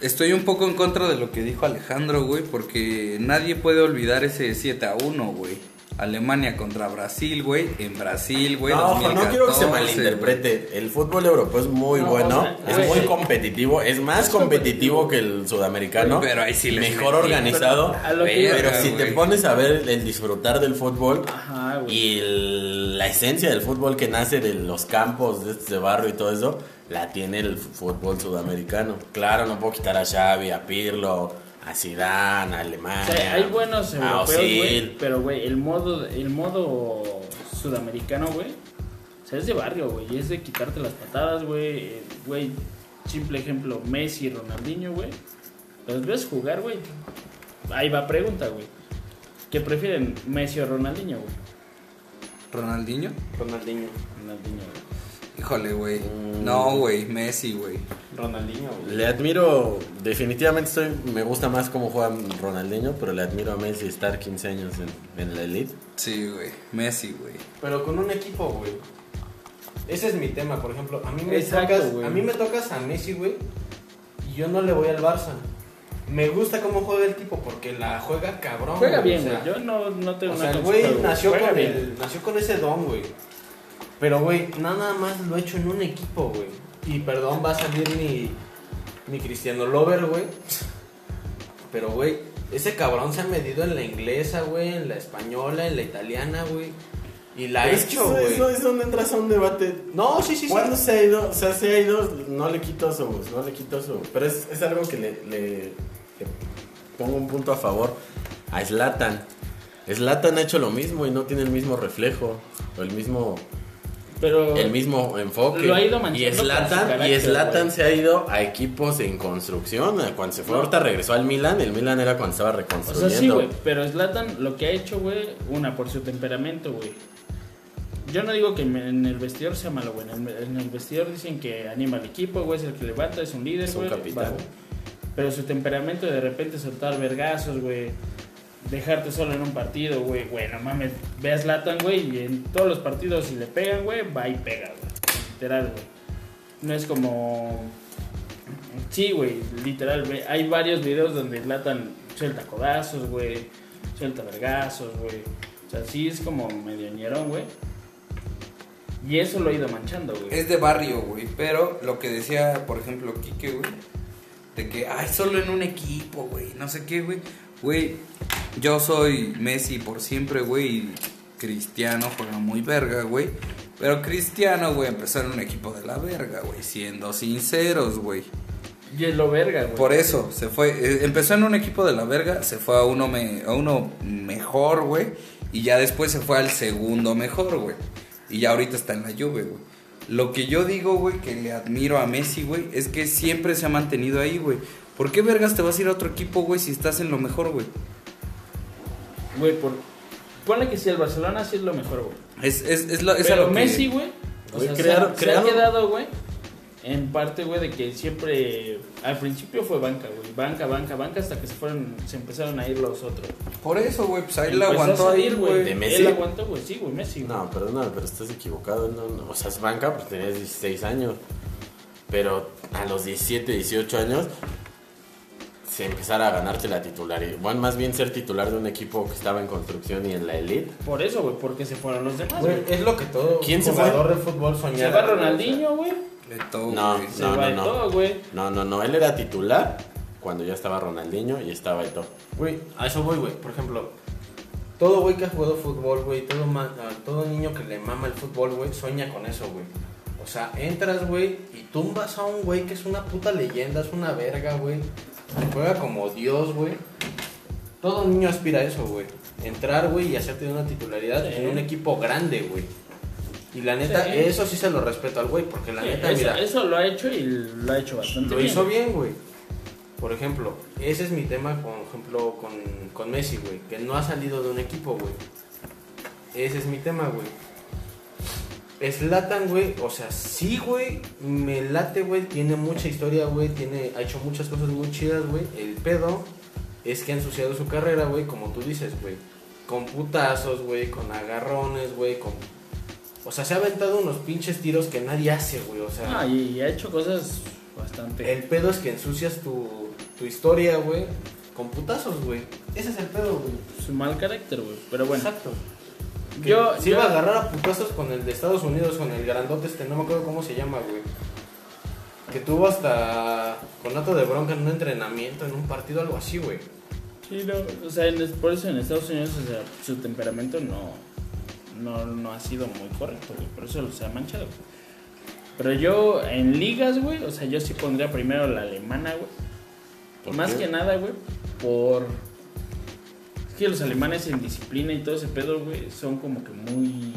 Estoy 0.00 0.32
un 0.34 0.42
poco 0.44 0.66
en 0.66 0.74
contra 0.74 1.08
de 1.08 1.16
lo 1.16 1.30
que 1.30 1.42
dijo 1.42 1.64
Alejandro, 1.64 2.24
güey, 2.26 2.42
porque 2.42 3.16
nadie 3.20 3.54
puede 3.56 3.80
olvidar 3.80 4.22
ese 4.22 4.54
7 4.54 4.84
a 4.86 4.96
1, 5.02 5.24
güey. 5.32 5.56
Alemania 5.96 6.56
contra 6.56 6.88
Brasil, 6.88 7.42
güey, 7.44 7.68
en 7.78 7.96
Brasil, 7.96 8.56
güey. 8.58 8.74
No, 8.74 9.00
no 9.00 9.28
quiero 9.30 9.46
que 9.46 9.52
se 9.54 9.64
2014, 9.64 9.66
malinterprete. 9.70 10.70
El 10.76 10.90
fútbol 10.90 11.24
europeo 11.24 11.60
es 11.60 11.68
muy 11.68 12.00
No, 12.00 12.06
bueno, 12.08 12.46
es 12.66 12.88
muy 12.88 12.98
competitivo, 13.06 13.80
es 13.80 14.00
más 14.00 14.24
Es 14.26 14.30
competitivo, 14.30 15.02
competitivo. 15.02 15.08
que 15.08 15.18
el 15.42 15.48
sudamericano, 15.48 16.20
Pero 16.20 16.42
ahí 16.42 16.52
sí 16.52 16.72
les 16.72 16.90
mejor 16.90 17.14
metí. 17.14 17.26
organizado. 17.32 17.92
Pero 17.92 18.04
a 18.06 18.12
lo 18.12 18.24
que 18.24 18.42
Verga, 18.50 18.70
Pero 18.72 18.82
si 18.82 18.90
te 18.90 19.06
pones 19.12 19.44
a 19.44 19.54
ver 19.54 19.88
el 19.88 20.04
disfrutar 20.04 20.58
del 20.60 20.74
fútbol 20.74 21.22
Ajá, 21.28 21.82
y 21.88 22.18
el- 22.18 22.83
la 23.04 23.10
esencia 23.10 23.50
del 23.50 23.60
fútbol 23.60 23.96
que 23.96 24.08
nace 24.08 24.40
de 24.40 24.54
los 24.54 24.86
campos 24.86 25.44
de, 25.44 25.50
estos 25.50 25.68
de 25.68 25.76
barrio 25.76 26.08
y 26.08 26.14
todo 26.14 26.32
eso, 26.32 26.58
la 26.88 27.12
tiene 27.12 27.40
el 27.40 27.58
fútbol 27.58 28.18
sudamericano. 28.18 28.96
Claro, 29.12 29.44
no 29.44 29.58
puedo 29.58 29.74
quitar 29.74 29.94
a 29.94 30.06
Xavi, 30.06 30.50
a 30.50 30.64
Pirlo, 30.66 31.30
a 31.66 31.74
Zidane, 31.74 32.56
a 32.56 32.60
O 32.60 32.60
Alemania. 32.62 33.04
sea, 33.04 33.34
hay 33.34 33.42
buenos 33.42 33.92
europeos, 33.92 34.26
güey, 34.26 34.96
pero 34.96 35.20
güey, 35.20 35.46
el 35.46 35.58
modo 35.58 36.06
el 36.06 36.30
modo 36.30 37.20
sudamericano, 37.54 38.28
güey, 38.28 38.52
o 38.52 39.28
sea, 39.28 39.38
es 39.38 39.44
de 39.44 39.52
barrio, 39.52 39.90
güey, 39.90 40.16
es 40.16 40.30
de 40.30 40.40
quitarte 40.40 40.80
las 40.80 40.92
patadas, 40.92 41.44
güey, 41.44 41.96
güey, 42.24 42.52
simple 43.06 43.38
ejemplo, 43.38 43.82
Messi, 43.84 44.30
Ronaldinho, 44.30 44.92
güey. 44.92 45.10
Los 45.86 46.06
ves 46.06 46.24
jugar, 46.24 46.62
güey. 46.62 46.78
Ahí 47.70 47.90
va 47.90 48.06
pregunta, 48.06 48.48
güey. 48.48 48.64
¿Qué 49.50 49.60
prefieren, 49.60 50.14
Messi 50.26 50.60
o 50.60 50.66
Ronaldinho, 50.66 51.18
güey? 51.18 51.43
¿Ronaldinho? 52.54 53.10
Ronaldinho. 53.38 53.88
Ronaldinho, 54.20 54.62
güey. 54.62 54.84
Híjole, 55.38 55.72
güey. 55.72 55.98
Mm. 55.98 56.44
No, 56.44 56.76
güey, 56.76 57.04
Messi, 57.06 57.54
güey. 57.54 57.78
Ronaldinho, 58.16 58.70
güey. 58.82 58.96
Le 58.96 59.06
admiro, 59.06 59.78
definitivamente 60.02 60.68
estoy, 60.68 61.12
me 61.12 61.22
gusta 61.22 61.48
más 61.48 61.68
cómo 61.68 61.90
juega 61.90 62.14
Ronaldinho, 62.40 62.92
pero 62.92 63.12
le 63.12 63.22
admiro 63.22 63.52
a 63.52 63.56
Messi 63.56 63.86
estar 63.86 64.18
15 64.18 64.48
años 64.48 64.74
en, 64.78 65.20
en 65.20 65.34
la 65.34 65.42
elite. 65.42 65.74
Sí, 65.96 66.30
güey. 66.30 66.50
Messi, 66.72 67.16
güey. 67.18 67.34
Pero 67.60 67.84
con 67.84 67.98
un 67.98 68.10
equipo, 68.10 68.48
güey. 68.48 68.72
Ese 69.88 70.08
es 70.08 70.14
mi 70.14 70.28
tema, 70.28 70.62
por 70.62 70.70
ejemplo. 70.70 71.02
A 71.04 71.10
mí 71.10 71.22
me 71.24 71.36
Exacto, 71.36 71.74
tocas, 71.76 72.04
a 72.06 72.10
mí 72.10 72.22
me 72.22 72.32
tocas 72.32 72.72
a 72.72 72.80
Messi, 72.80 73.12
güey. 73.14 73.34
Y 74.30 74.34
yo 74.36 74.48
no 74.48 74.62
le 74.62 74.72
voy 74.72 74.88
al 74.88 75.02
Barça. 75.02 75.32
Me 76.10 76.28
gusta 76.28 76.60
cómo 76.60 76.80
juega 76.82 77.06
el 77.06 77.14
tipo 77.14 77.38
porque 77.38 77.72
la 77.72 77.98
juega 78.00 78.38
cabrón. 78.40 78.76
Juega 78.76 79.00
güey, 79.00 79.10
bien, 79.16 79.20
o 79.20 79.30
güey. 79.30 79.42
sea, 79.42 79.44
Yo 79.54 79.58
no, 79.60 79.90
no 79.90 80.16
tengo 80.16 80.34
O 80.34 80.36
sea, 80.36 80.46
nada 80.46 80.58
el 80.58 80.64
güey 80.64 80.94
nació 81.02 81.30
Juega 81.30 81.46
con 81.48 81.56
bien. 81.56 81.72
el, 81.72 81.98
nació 81.98 82.20
con 82.22 82.38
ese 82.38 82.56
don, 82.58 82.84
güey. 82.84 83.02
Pero, 84.00 84.20
güey, 84.20 84.48
nada 84.60 84.92
más 84.94 85.18
lo 85.22 85.36
he 85.36 85.40
hecho 85.40 85.56
en 85.56 85.68
un 85.68 85.80
equipo, 85.82 86.28
güey. 86.34 86.48
Y 86.86 86.98
perdón, 87.00 87.40
va 87.44 87.52
a 87.52 87.54
salir 87.54 87.88
mi, 87.96 88.30
mi 89.06 89.18
Cristiano 89.18 89.64
Lover, 89.66 90.04
güey. 90.06 90.24
Pero, 91.72 91.90
güey, 91.90 92.18
ese 92.52 92.74
cabrón 92.76 93.12
se 93.12 93.22
ha 93.22 93.24
medido 93.24 93.64
en 93.64 93.74
la 93.74 93.82
inglesa, 93.82 94.42
güey, 94.42 94.74
en 94.74 94.88
la 94.88 94.96
española, 94.96 95.66
en 95.66 95.76
la 95.76 95.82
italiana, 95.82 96.44
güey. 96.52 96.72
Y 97.36 97.48
la 97.48 97.62
ha 97.64 97.70
hecho, 97.70 98.02
eso, 98.02 98.10
güey. 98.10 98.34
eso 98.34 98.48
es 98.50 98.62
donde 98.62 98.84
entras 98.84 99.12
a 99.12 99.16
un 99.16 99.28
debate. 99.28 99.74
No, 99.92 100.22
sí, 100.22 100.36
sí, 100.36 100.46
sí. 100.46 100.48
¿Cuándo 100.52 100.76
se 100.76 100.90
ha 100.92 101.02
ido? 101.02 101.30
O 101.30 101.32
sea, 101.32 101.52
se 101.52 101.74
ha 101.74 101.80
ido, 101.80 102.12
no 102.28 102.48
le 102.48 102.60
quito 102.60 102.90
eso, 102.90 103.08
pues, 103.08 103.32
no 103.32 103.42
le 103.42 103.52
quito 103.52 103.78
eso. 103.78 104.00
Pero 104.12 104.26
es, 104.26 104.46
es 104.52 104.62
algo 104.62 104.82
que 104.86 104.96
le, 104.98 105.10
le- 105.28 105.72
pongo 106.98 107.16
un 107.16 107.26
punto 107.28 107.52
a 107.52 107.56
favor 107.56 107.94
a 108.50 108.64
Zlatan. 108.64 109.24
Zlatan 109.92 110.38
ha 110.38 110.42
hecho 110.42 110.58
lo 110.58 110.70
mismo 110.70 111.06
y 111.06 111.10
no 111.10 111.22
tiene 111.22 111.42
el 111.42 111.50
mismo 111.50 111.76
reflejo 111.76 112.40
o 112.78 112.82
el 112.82 112.90
mismo 112.92 113.34
Pero 114.20 114.56
el 114.56 114.70
mismo 114.70 115.18
enfoque. 115.18 115.66
Lo 115.66 115.74
ha 115.74 115.82
ido 115.82 116.00
y 116.14 116.32
Zlatan, 116.32 117.06
y 117.10 117.20
Zlatan 117.20 117.62
güey. 117.64 117.70
se 117.70 117.82
ha 117.82 117.90
ido 117.92 118.26
a 118.30 118.40
equipos 118.42 119.00
en 119.00 119.18
construcción. 119.18 120.00
Cuando 120.16 120.34
se 120.34 120.42
fue 120.42 120.56
ahorita 120.56 120.78
regresó 120.78 121.12
al 121.12 121.24
Milan, 121.24 121.60
el 121.60 121.72
Milan 121.72 122.00
era 122.00 122.16
cuando 122.16 122.32
estaba 122.32 122.50
O 122.50 122.56
reconstruyendo. 122.56 123.10
sea, 123.10 123.20
sí, 123.20 123.28
güey, 123.28 123.48
pero 123.62 123.86
Zlatan 123.86 124.42
lo 124.42 124.56
que 124.56 124.66
ha 124.66 124.70
hecho, 124.70 124.98
güey, 125.00 125.30
una, 125.50 125.76
por 125.76 125.90
su 125.90 126.00
temperamento, 126.00 126.72
güey. 126.72 126.92
Yo 128.12 128.22
no 128.22 128.32
digo 128.32 128.54
que 128.54 128.62
en 128.62 129.04
el 129.06 129.18
vestidor 129.18 129.56
sea 129.56 129.70
malo, 129.70 129.92
güey. 129.92 130.06
En 130.10 130.56
el, 130.56 130.70
vestidor 130.70 131.10
dicen 131.10 131.40
que 131.40 131.68
anima 131.68 131.96
al 131.96 132.04
equipo, 132.04 132.42
güey, 132.42 132.60
es 132.60 132.64
el 132.66 132.74
que 132.74 132.84
levanta, 132.84 133.20
es 133.20 133.34
un 133.34 133.42
líder, 133.44 133.64
Es 133.64 133.74
un 133.74 133.80
güey. 133.88 133.90
capitán. 133.90 134.32
güey. 134.34 134.63
Pero 135.16 135.30
su 135.30 135.44
temperamento 135.44 136.06
de 136.06 136.20
repente 136.20 136.58
soltar 136.58 136.98
vergazos, 136.98 137.60
güey. 137.60 137.90
Dejarte 138.70 139.12
solo 139.12 139.34
en 139.34 139.42
un 139.42 139.52
partido, 139.52 140.00
güey. 140.00 140.24
Güey, 140.24 140.48
no 140.48 140.58
mames. 140.60 140.92
Ve 141.20 141.32
a 141.32 141.38
Zlatan, 141.38 141.78
güey, 141.78 142.16
y 142.16 142.18
en 142.20 142.44
todos 142.44 142.68
los 142.68 142.78
partidos 142.78 143.26
si 143.26 143.36
le 143.36 143.46
pegan, 143.46 143.84
güey, 143.84 144.02
va 144.12 144.28
y 144.28 144.34
pega, 144.34 144.68
güey. 144.68 144.92
Literal, 145.34 145.72
güey. 145.72 145.84
No 146.62 146.74
es 146.74 146.86
como... 146.86 147.62
Sí, 148.90 149.12
güey, 149.12 149.36
literal. 149.64 150.04
Hay 150.28 150.48
varios 150.48 150.84
videos 150.84 151.14
donde 151.14 151.40
Zlatan 151.40 151.90
suelta 152.16 152.42
codazos, 152.42 153.08
güey. 153.08 153.48
Suelta 153.98 154.22
vergazos, 154.22 154.96
güey. 154.98 155.22
O 155.66 155.70
sea, 155.70 155.84
sí 155.84 156.08
es 156.08 156.20
como 156.20 156.48
medio 156.48 156.90
ñerón, 156.90 157.28
güey. 157.28 157.44
Y 159.08 159.18
eso 159.18 159.38
lo 159.40 159.50
ha 159.50 159.52
ido 159.52 159.68
manchando, 159.68 160.14
güey. 160.14 160.28
Es 160.30 160.48
de 160.48 160.56
barrio, 160.56 161.02
güey. 161.02 161.28
Pero 161.36 161.78
lo 161.82 161.98
que 161.98 162.10
decía, 162.10 162.64
por 162.66 162.78
ejemplo, 162.78 163.14
Quique, 163.20 163.50
güey. 163.50 163.70
De 164.56 164.68
que, 164.68 164.86
ay, 164.86 165.08
solo 165.12 165.38
en 165.42 165.50
un 165.50 165.62
equipo, 165.62 166.24
güey. 166.30 166.52
No 166.58 166.68
sé 166.68 166.84
qué, 166.84 167.02
güey. 167.02 167.18
Güey, 167.62 167.96
yo 168.60 168.78
soy 168.78 169.34
Messi 169.38 169.78
por 169.78 170.00
siempre, 170.00 170.40
güey. 170.42 170.66
Y 170.76 170.94
Cristiano 171.38 172.10
juega 172.16 172.38
muy 172.38 172.60
verga, 172.60 173.02
güey. 173.02 173.30
Pero 173.78 174.00
Cristiano, 174.02 174.72
güey, 174.74 174.88
empezó 174.88 175.20
en 175.20 175.32
un 175.32 175.40
equipo 175.40 175.72
de 175.72 175.84
la 175.86 175.98
verga, 175.98 176.40
güey. 176.40 176.62
Siendo 176.62 177.12
sinceros, 177.12 177.98
güey. 177.98 178.22
Y 178.96 179.06
es 179.06 179.16
lo 179.16 179.28
verga, 179.28 179.64
güey. 179.64 179.74
Por 179.74 179.92
eso, 179.92 180.30
se 180.32 180.48
fue. 180.48 180.68
eh, 180.70 181.00
empezó 181.04 181.34
en 181.34 181.42
un 181.42 181.54
equipo 181.56 181.84
de 181.84 181.92
la 181.92 182.04
verga, 182.04 182.44
se 182.44 182.58
fue 182.58 182.76
a 182.76 182.84
uno, 182.84 183.08
me- 183.08 183.42
a 183.44 183.52
uno 183.52 183.90
mejor, 184.04 184.84
güey. 184.84 185.08
Y 185.52 185.62
ya 185.62 185.78
después 185.78 186.12
se 186.12 186.20
fue 186.20 186.38
al 186.38 186.50
segundo 186.50 187.14
mejor, 187.16 187.58
güey. 187.58 187.74
Y 188.30 188.38
ya 188.40 188.50
ahorita 188.52 188.76
está 188.76 188.92
en 188.92 189.02
la 189.02 189.10
Juve, 189.10 189.42
güey. 189.42 189.62
Lo 190.08 190.32
que 190.32 190.46
yo 190.46 190.64
digo, 190.64 190.96
güey, 190.96 191.18
que 191.20 191.34
le 191.34 191.52
admiro 191.52 191.98
a 191.98 192.06
Messi, 192.06 192.42
güey, 192.42 192.68
es 192.72 192.88
que 192.88 193.06
siempre 193.06 193.54
se 193.54 193.66
ha 193.66 193.68
mantenido 193.70 194.20
ahí, 194.20 194.38
güey. 194.38 194.58
¿Por 194.96 195.10
qué 195.10 195.22
vergas 195.22 195.54
te 195.54 195.62
vas 195.62 195.78
a 195.78 195.82
ir 195.82 195.88
a 195.88 195.92
otro 195.92 196.08
equipo, 196.10 196.42
güey, 196.42 196.60
si 196.60 196.70
estás 196.70 197.00
en 197.00 197.10
lo 197.10 197.18
mejor, 197.18 197.50
güey? 197.50 197.66
Güey, 199.38 199.58
por... 199.60 199.72
Ponle 200.46 200.68
que 200.68 200.76
si 200.76 200.90
el 200.90 200.98
Barcelona 200.98 201.42
sí 201.44 201.56
es 201.56 201.62
lo 201.62 201.72
mejor, 201.72 202.02
güey. 202.02 202.16
Es, 202.42 202.60
es, 202.62 202.90
es, 202.90 203.02
lo, 203.02 203.14
es 203.14 203.24
a 203.26 203.28
Pero 203.30 203.42
lo 203.42 203.48
que- 203.48 203.54
Messi, 203.54 203.86
güey, 203.88 204.06
o 204.52 204.56
Güey, 204.56 204.76
sea, 204.76 205.14
se, 205.16 205.32
ha 205.32 205.42
quedado, 205.42 205.88
güey, 205.88 206.06
en 206.84 207.10
parte, 207.10 207.44
güey, 207.44 207.60
de 207.60 207.70
que 207.70 207.92
siempre, 207.92 208.78
al 209.02 209.18
principio 209.18 209.62
fue 209.62 209.78
banca, 209.78 210.06
güey, 210.06 210.34
banca, 210.36 210.66
banca, 210.66 210.94
banca, 210.96 211.18
hasta 211.20 211.40
que 211.40 211.46
se 211.46 211.54
fueron, 211.54 211.94
se 212.06 212.16
empezaron 212.16 212.60
a 212.60 212.68
ir 212.68 212.78
los 212.78 213.02
otros. 213.02 213.26
Por 213.62 213.78
eso, 213.78 214.06
güey, 214.06 214.22
pues 214.22 214.36
ahí 214.36 214.52
la 214.54 214.66
Empezó 214.66 214.82
a 214.82 214.84
aguantó 214.84 215.08
ahí, 215.08 215.22
salir, 215.22 215.36
güey. 215.36 215.64
¿De 215.64 215.74
Messi? 215.74 215.94
Él 216.02 216.06
aguantó, 216.08 216.44
güey, 216.44 216.62
sí, 216.62 216.78
güey, 216.80 216.92
Messi. 216.92 217.20
No, 217.20 217.48
perdóname, 217.50 217.90
pero 217.94 218.04
estás 218.04 218.28
equivocado. 218.30 218.88
No, 218.88 219.08
no. 219.08 219.30
O 219.30 219.34
sea, 219.34 219.48
es 219.48 219.60
banca 219.60 219.96
porque 219.96 220.16
tenías 220.16 220.34
16 220.34 220.84
años. 220.84 221.14
Pero 222.10 222.50
a 222.74 222.84
los 222.84 223.06
17, 223.06 223.50
18 223.50 223.98
años, 223.98 224.26
se 225.70 225.86
empezara 225.86 226.28
a 226.28 226.30
ganarte 226.32 226.68
la 226.68 226.82
titularidad. 226.82 227.38
Bueno, 227.40 227.60
más 227.60 227.78
bien 227.78 227.94
ser 227.94 228.12
titular 228.12 228.50
de 228.50 228.58
un 228.58 228.66
equipo 228.66 229.06
que 229.06 229.14
estaba 229.14 229.40
en 229.40 229.46
construcción 229.46 230.04
y 230.08 230.12
en 230.12 230.26
la 230.26 230.36
elite. 230.36 230.70
Por 230.84 231.00
eso, 231.00 231.22
güey, 231.22 231.36
porque 231.40 231.64
se 231.64 231.76
fueron 231.76 232.04
los 232.04 232.18
demás, 232.18 232.40
Güey, 232.42 232.60
güey. 232.60 232.74
es 232.74 232.80
lo 232.82 232.94
que 232.94 233.06
todo 233.06 233.40
¿Quién 233.40 233.62
se 233.62 233.70
jugador 233.72 234.14
de 234.14 234.22
fútbol 234.22 234.54
soñaba. 234.54 234.76
Se 234.78 234.88
va 234.90 235.02
güey, 235.02 235.14
Ronaldinho, 235.16 235.76
güey. 235.76 236.13
De 236.28 236.36
todo, 236.50 236.72
No, 236.72 236.96
güey. 236.96 237.08
No, 237.18 237.50
no. 237.50 237.90
güey. 237.90 238.20
No, 238.32 238.50
no, 238.50 238.64
no. 238.64 238.82
Él 238.82 238.94
era 238.94 239.14
titular 239.14 239.76
cuando 240.20 240.42
ya 240.44 240.54
estaba 240.54 240.80
Ronaldinho 240.80 241.40
y 241.40 241.50
estaba 241.50 241.84
Eto'o. 241.84 242.04
Güey, 242.38 242.58
a 242.78 242.86
eso 242.86 243.02
voy, 243.02 243.18
güey. 243.18 243.32
Por 243.32 243.50
ejemplo, 243.50 243.90
todo 244.78 245.00
güey 245.02 245.16
que 245.16 245.26
ha 245.26 245.28
jugado 245.28 245.56
fútbol, 245.56 246.02
güey, 246.04 246.26
todo, 246.26 246.46
ma- 246.46 246.72
todo 247.04 247.26
niño 247.26 247.52
que 247.52 247.62
le 247.64 247.78
mama 247.78 248.06
el 248.06 248.14
fútbol, 248.14 248.52
güey, 248.52 248.72
sueña 248.72 249.12
con 249.12 249.26
eso, 249.26 249.44
güey. 249.52 249.64
O 250.22 250.26
sea, 250.26 250.50
entras, 250.56 251.06
güey, 251.06 251.38
y 251.52 251.68
tumbas 251.70 252.16
a 252.16 252.24
un 252.24 252.42
güey 252.42 252.62
que 252.64 252.72
es 252.74 252.86
una 252.86 253.04
puta 253.04 253.30
leyenda, 253.30 253.82
es 253.82 253.92
una 253.92 254.12
verga, 254.12 254.54
güey. 254.56 254.80
que 254.80 255.46
Juega 255.52 255.74
como 255.78 256.08
Dios, 256.08 256.54
güey. 256.54 256.72
Todo 257.82 258.06
niño 258.06 258.28
aspira 258.30 258.60
a 258.60 258.62
eso, 258.64 258.84
güey. 258.86 259.04
Entrar, 259.42 259.88
güey, 259.90 260.08
y 260.12 260.16
hacerte 260.16 260.48
una 260.50 260.64
titularidad 260.64 261.22
Sí. 261.28 261.34
en 261.36 261.48
un 261.48 261.58
equipo 261.58 261.98
grande, 261.98 262.48
güey. 262.50 262.64
Y 263.54 263.60
la 263.60 263.76
neta, 263.76 264.04
Sí. 264.04 264.10
eso 264.16 264.46
sí 264.46 264.56
se 264.56 264.68
lo 264.70 264.80
respeto 264.80 265.20
al 265.20 265.26
güey, 265.26 265.44
porque 265.44 265.72
la 265.72 265.82
Sí, 265.82 265.88
neta, 265.88 266.10
eso, 266.10 266.18
mira, 266.18 266.38
eso 266.40 266.64
lo 266.64 266.76
ha 266.76 266.86
hecho 266.86 267.08
y 267.08 267.20
lo 267.22 267.72
ha 267.72 267.78
hecho 267.78 267.96
bastante 267.96 268.30
lo 268.30 268.36
bien. 268.36 268.48
hizo 268.50 268.64
güey. 268.64 268.76
bien, 268.76 268.92
güey. 268.92 269.10
Por 270.00 270.12
ejemplo, 270.12 270.54
ese 270.80 271.04
es 271.04 271.10
mi 271.10 271.22
tema, 271.22 271.62
por 271.62 271.74
ejemplo, 271.88 272.34
con, 272.40 272.50
con 272.92 273.10
Messi, 273.10 273.36
güey. 273.38 273.60
Que 273.70 273.78
no 273.78 273.94
ha 273.94 274.02
salido 274.02 274.42
de 274.42 274.50
un 274.50 274.58
equipo, 274.58 274.98
güey. 274.98 275.12
Ese 276.34 276.58
es 276.58 276.66
mi 276.66 276.78
tema, 276.78 277.08
güey. 277.08 277.26
Slatan, 278.92 279.48
güey, 279.48 279.74
o 279.82 279.88
sea, 279.88 280.10
sí, 280.10 280.58
güey, 280.58 281.00
me 281.20 281.62
late, 281.62 282.02
güey, 282.02 282.22
tiene 282.22 282.54
mucha 282.56 282.88
historia, 282.88 283.24
güey, 283.26 283.48
tiene, 283.48 283.92
ha 283.96 284.02
hecho 284.02 284.18
muchas 284.24 284.48
cosas 284.48 284.68
muy 284.68 284.90
chidas, 284.90 285.24
güey. 285.26 285.42
El 285.56 285.74
pedo 285.76 286.22
es 286.84 287.02
que 287.02 287.12
ha 287.12 287.16
ensuciado 287.16 287.54
su 287.54 287.66
carrera, 287.66 288.04
güey, 288.06 288.26
como 288.26 288.48
tú 288.52 288.60
dices, 288.60 288.92
güey. 289.00 289.14
Con 289.66 289.86
putazos, 289.86 290.60
güey, 290.60 290.90
con 290.90 291.10
agarrones, 291.12 291.94
güey, 291.96 292.18
con... 292.18 292.32
O 293.24 293.32
sea, 293.32 293.44
se 293.44 293.54
ha 293.54 293.56
aventado 293.56 293.98
unos 293.98 294.16
pinches 294.18 294.60
tiros 294.60 294.86
que 294.86 295.00
nadie 295.00 295.30
hace, 295.30 295.60
güey, 295.60 295.80
o 295.80 295.90
sea... 295.90 296.20
Ah, 296.20 296.26
y 296.26 296.60
ha 296.60 296.68
hecho 296.68 296.90
cosas 296.90 297.38
bastante. 297.76 298.32
El 298.32 298.44
pedo 298.44 298.70
es 298.70 298.76
que 298.78 298.90
ensucias 298.90 299.36
tu, 299.40 299.88
tu 300.18 300.26
historia, 300.26 300.76
güey, 300.76 301.06
con 301.56 301.70
putazos, 301.70 302.22
güey. 302.24 302.42
Ese 302.74 302.90
es 302.90 302.98
el 302.98 303.06
pedo, 303.06 303.38
güey. 303.38 303.54
Su 303.84 303.92
mal 303.92 304.16
carácter, 304.18 304.60
güey. 304.60 304.76
Pero 304.90 305.06
bueno. 305.06 305.22
Exacto. 305.24 305.50
Que 306.42 306.50
Yo- 306.50 306.74
se 306.78 306.90
yo- 306.90 306.96
iba 306.96 307.04
a 307.04 307.10
agarrar 307.10 307.36
a 307.36 307.50
putazos 307.50 307.92
con 307.92 308.12
el 308.12 308.24
de 308.26 308.32
Estados 308.32 308.62
Unidos, 308.62 308.96
con 308.96 309.10
el 309.10 309.24
grandote 309.24 309.68
este, 309.68 309.84
no 309.86 309.96
me 309.96 310.02
acuerdo 310.02 310.24
cómo 310.24 310.42
se 310.42 310.54
llama, 310.54 310.78
güey. 310.80 311.00
Que 312.32 312.40
tuvo 312.40 312.66
hasta 312.66 313.56
con 313.82 313.96
acto 313.96 314.14
de 314.14 314.24
bronca 314.24 314.52
en 314.54 314.62
un 314.62 314.68
entrenamiento, 314.68 315.46
en 315.46 315.52
un 315.54 315.66
partido, 315.68 316.00
algo 316.00 316.16
así, 316.16 316.38
güey. 316.38 316.58
Sí, 317.28 317.44
no, 317.46 317.54
o 317.86 317.90
sea, 317.90 318.06
en- 318.06 318.30
por 318.32 318.52
eso 318.52 318.68
en 318.68 318.78
Estados 318.78 319.08
Unidos 319.08 319.30
o 319.42 319.46
sea, 319.48 319.62
su 319.84 319.96
temperamento 319.96 320.58
no, 320.60 320.92
no, 321.80 322.04
no 322.06 322.32
ha 322.32 322.40
sido 322.40 322.66
muy 322.66 322.88
correcto, 322.98 323.34
güey. 323.36 323.46
Por 323.48 323.64
eso 323.64 323.90
se 323.92 324.04
ha 324.04 324.08
manchado. 324.08 324.44
güey. 324.46 324.56
Pero 325.56 325.72
yo 325.72 326.22
en 326.26 326.58
ligas, 326.58 327.00
güey, 327.00 327.22
o 327.22 327.30
sea, 327.30 327.46
yo 327.46 327.60
sí 327.60 327.74
pondría 327.74 328.10
primero 328.10 328.46
la 328.48 328.62
alemana, 328.62 329.10
güey. 329.14 329.30
¿Por 330.24 330.34
Más 330.34 330.52
qué? 330.54 330.64
que 330.64 330.68
nada, 330.70 330.96
güey, 330.96 331.12
por... 331.60 332.06
Es 333.48 333.54
que 333.56 333.68
los 333.68 333.80
alemanes 333.82 334.26
en 334.26 334.40
disciplina 334.40 334.92
y 334.92 335.02
todo 335.04 335.14
ese 335.14 335.28
pedo, 335.28 335.60
güey, 335.60 335.90
son 335.90 336.16
como 336.18 336.42
que 336.42 336.50
muy... 336.50 337.12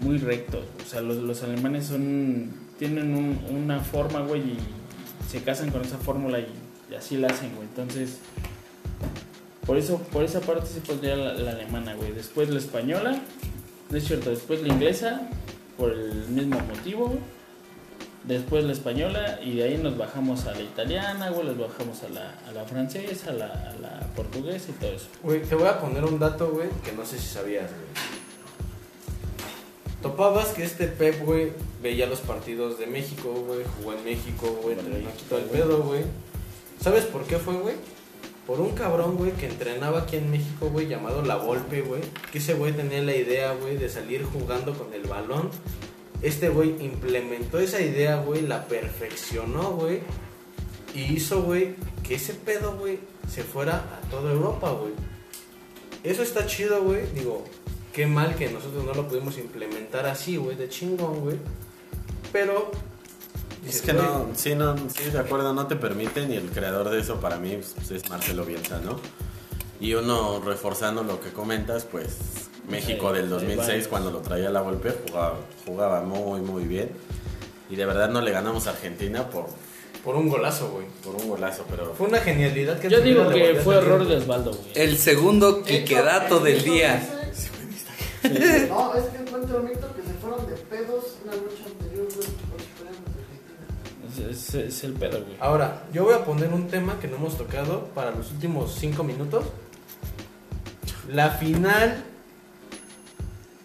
Muy 0.00 0.18
rectos. 0.18 0.64
O 0.84 0.88
sea, 0.88 1.00
los, 1.00 1.18
los 1.18 1.42
alemanes 1.42 1.86
son... 1.86 2.50
Tienen 2.78 3.14
un- 3.14 3.38
una 3.54 3.80
forma, 3.80 4.20
güey, 4.20 4.40
y 4.40 4.58
se 5.30 5.42
casan 5.42 5.70
con 5.70 5.82
esa 5.82 5.98
fórmula 5.98 6.40
y, 6.40 6.46
y 6.90 6.94
así 6.94 7.16
la 7.16 7.28
hacen, 7.28 7.54
güey. 7.54 7.68
Entonces... 7.68 8.18
Por 9.66 9.76
eso, 9.76 9.98
por 10.12 10.24
esa 10.24 10.40
parte 10.40 10.66
sí 10.66 10.80
pondría 10.80 11.16
la, 11.16 11.34
la 11.34 11.50
alemana, 11.52 11.94
güey. 11.94 12.12
Después 12.12 12.48
la 12.48 12.58
española. 12.58 13.20
No 13.90 13.96
es 13.96 14.04
cierto, 14.04 14.30
después 14.30 14.62
la 14.62 14.68
inglesa. 14.68 15.28
Por 15.76 15.92
el 15.92 16.28
mismo 16.28 16.58
motivo. 16.60 17.18
Después 18.24 18.64
la 18.64 18.72
española 18.72 19.38
y 19.40 19.56
de 19.56 19.62
ahí 19.62 19.78
nos 19.78 19.96
bajamos 19.96 20.46
a 20.46 20.52
la 20.52 20.60
italiana, 20.60 21.30
güey, 21.30 21.46
les 21.46 21.58
bajamos 21.58 22.02
a 22.02 22.08
la, 22.08 22.34
a 22.48 22.52
la 22.52 22.64
francesa, 22.64 23.30
a 23.30 23.32
la, 23.32 23.46
a 23.46 23.74
la 23.80 24.00
portuguesa 24.16 24.66
y 24.70 24.72
todo 24.72 24.90
eso. 24.90 25.06
Güey, 25.22 25.42
te 25.42 25.54
voy 25.54 25.68
a 25.68 25.78
poner 25.78 26.04
un 26.04 26.18
dato, 26.18 26.50
güey, 26.50 26.68
que 26.84 26.90
no 26.90 27.06
sé 27.06 27.18
si 27.20 27.28
sabías, 27.28 27.70
güey. 27.70 27.86
Topabas 30.02 30.48
que 30.48 30.64
este 30.64 30.88
Pep, 30.88 31.24
güey, 31.24 31.52
veía 31.80 32.06
los 32.06 32.18
partidos 32.18 32.80
de 32.80 32.88
México, 32.88 33.32
güey, 33.46 33.60
jugó 33.78 33.92
en 33.92 34.04
México, 34.04 34.58
güey, 34.60 34.76
entrenó 34.76 35.08
todo 35.28 35.38
el 35.38 35.44
pedo, 35.44 35.82
güey. 35.84 36.02
¿Sabes 36.80 37.04
por 37.04 37.22
qué 37.26 37.36
fue, 37.38 37.54
güey? 37.54 37.76
Por 38.46 38.60
un 38.60 38.70
cabrón, 38.72 39.16
güey, 39.16 39.32
que 39.32 39.46
entrenaba 39.46 40.02
aquí 40.02 40.16
en 40.16 40.30
México, 40.30 40.70
güey, 40.70 40.86
llamado 40.86 41.22
La 41.22 41.34
Volpe, 41.34 41.82
güey. 41.82 42.02
Que 42.30 42.38
ese 42.38 42.54
güey 42.54 42.72
tenía 42.72 43.02
la 43.02 43.16
idea, 43.16 43.54
güey, 43.54 43.76
de 43.76 43.88
salir 43.88 44.22
jugando 44.24 44.72
con 44.78 44.94
el 44.94 45.02
balón. 45.02 45.50
Este 46.22 46.48
güey 46.48 46.76
implementó 46.80 47.58
esa 47.58 47.80
idea, 47.80 48.16
güey, 48.16 48.42
la 48.42 48.66
perfeccionó, 48.66 49.72
güey. 49.72 50.00
Y 50.94 51.14
hizo, 51.14 51.42
güey, 51.42 51.74
que 52.04 52.14
ese 52.14 52.34
pedo, 52.34 52.76
güey, 52.76 53.00
se 53.28 53.42
fuera 53.42 53.78
a 53.78 54.10
toda 54.10 54.32
Europa, 54.32 54.70
güey. 54.70 54.92
Eso 56.04 56.22
está 56.22 56.46
chido, 56.46 56.84
güey. 56.84 57.04
Digo, 57.14 57.44
qué 57.92 58.06
mal 58.06 58.36
que 58.36 58.48
nosotros 58.48 58.84
no 58.84 58.94
lo 58.94 59.08
pudimos 59.08 59.38
implementar 59.38 60.06
así, 60.06 60.36
güey, 60.36 60.56
de 60.56 60.68
chingón, 60.68 61.20
güey. 61.20 61.36
Pero... 62.32 62.70
Es 63.68 63.82
que 63.82 63.92
no, 63.92 64.28
sí, 64.34 64.54
no, 64.54 64.76
sí, 64.88 65.10
de 65.10 65.18
acuerdo, 65.18 65.52
no 65.52 65.66
te 65.66 65.76
permiten 65.76 66.32
y 66.32 66.36
el 66.36 66.50
creador 66.50 66.88
de 66.90 67.00
eso 67.00 67.20
para 67.20 67.36
mí 67.36 67.58
pues, 67.74 67.90
es 67.90 68.08
Marcelo 68.08 68.44
Bielsa, 68.44 68.80
¿no? 68.84 69.00
Y 69.80 69.94
uno 69.94 70.40
reforzando 70.44 71.02
lo 71.02 71.20
que 71.20 71.32
comentas, 71.32 71.84
pues 71.84 72.16
México 72.68 73.08
Sí, 73.10 73.14
del 73.16 73.24
hay 73.24 73.30
2006 73.30 73.66
varios. 73.68 73.88
cuando 73.88 74.10
lo 74.10 74.20
traía 74.20 74.50
la 74.50 74.60
golpe 74.60 74.94
jugaba, 75.06 75.36
jugaba 75.66 76.00
muy 76.02 76.40
muy 76.40 76.64
bien 76.64 76.90
y 77.68 77.76
de 77.76 77.84
verdad 77.86 78.08
no 78.08 78.20
le 78.20 78.30
ganamos 78.30 78.66
a 78.66 78.70
Argentina 78.70 79.28
por, 79.28 79.46
Por 80.04 80.14
un 80.16 80.28
golazo, 80.28 80.70
güey. 80.70 80.86
por 81.04 81.14
un 81.16 81.28
golazo, 81.28 81.64
pero 81.68 81.92
Fue 81.94 82.06
una 82.06 82.18
genialidad 82.20 82.78
que 82.78 82.88
Yo 82.88 83.00
digo 83.00 83.28
que 83.28 83.56
fue 83.62 83.76
error 83.76 84.06
de 84.06 84.16
Osvaldo, 84.16 84.52
güey. 84.52 84.70
El 84.74 84.96
segundo 84.98 85.62
quiquedato 85.62 86.38
del 86.40 86.62
día. 86.62 87.02
No, 88.22 88.94
es 88.94 89.04
que 89.04 89.18
encuentro 89.18 89.58
un 89.58 89.64
mito 89.66 89.88
que 89.94 90.02
se 90.02 90.14
fueron 90.20 90.46
de 90.48 90.54
pedos 90.56 91.04
una 91.24 91.32
noche 91.32 91.62
anterior, 91.64 92.06
güey, 92.14 92.28
Es, 94.18 94.84
el 94.84 94.92
pedo, 94.92 95.22
güey. 95.22 95.36
Ahora, 95.40 95.84
yo 95.92 96.04
voy 96.04 96.14
a 96.14 96.24
poner 96.24 96.52
un 96.52 96.68
tema 96.68 96.98
que 97.00 97.08
no 97.08 97.16
hemos 97.16 97.36
tocado 97.36 97.86
para 97.94 98.10
los 98.10 98.30
últimos 98.32 98.74
cinco 98.74 99.04
minutos. 99.04 99.44
La 101.10 101.30
final 101.30 102.04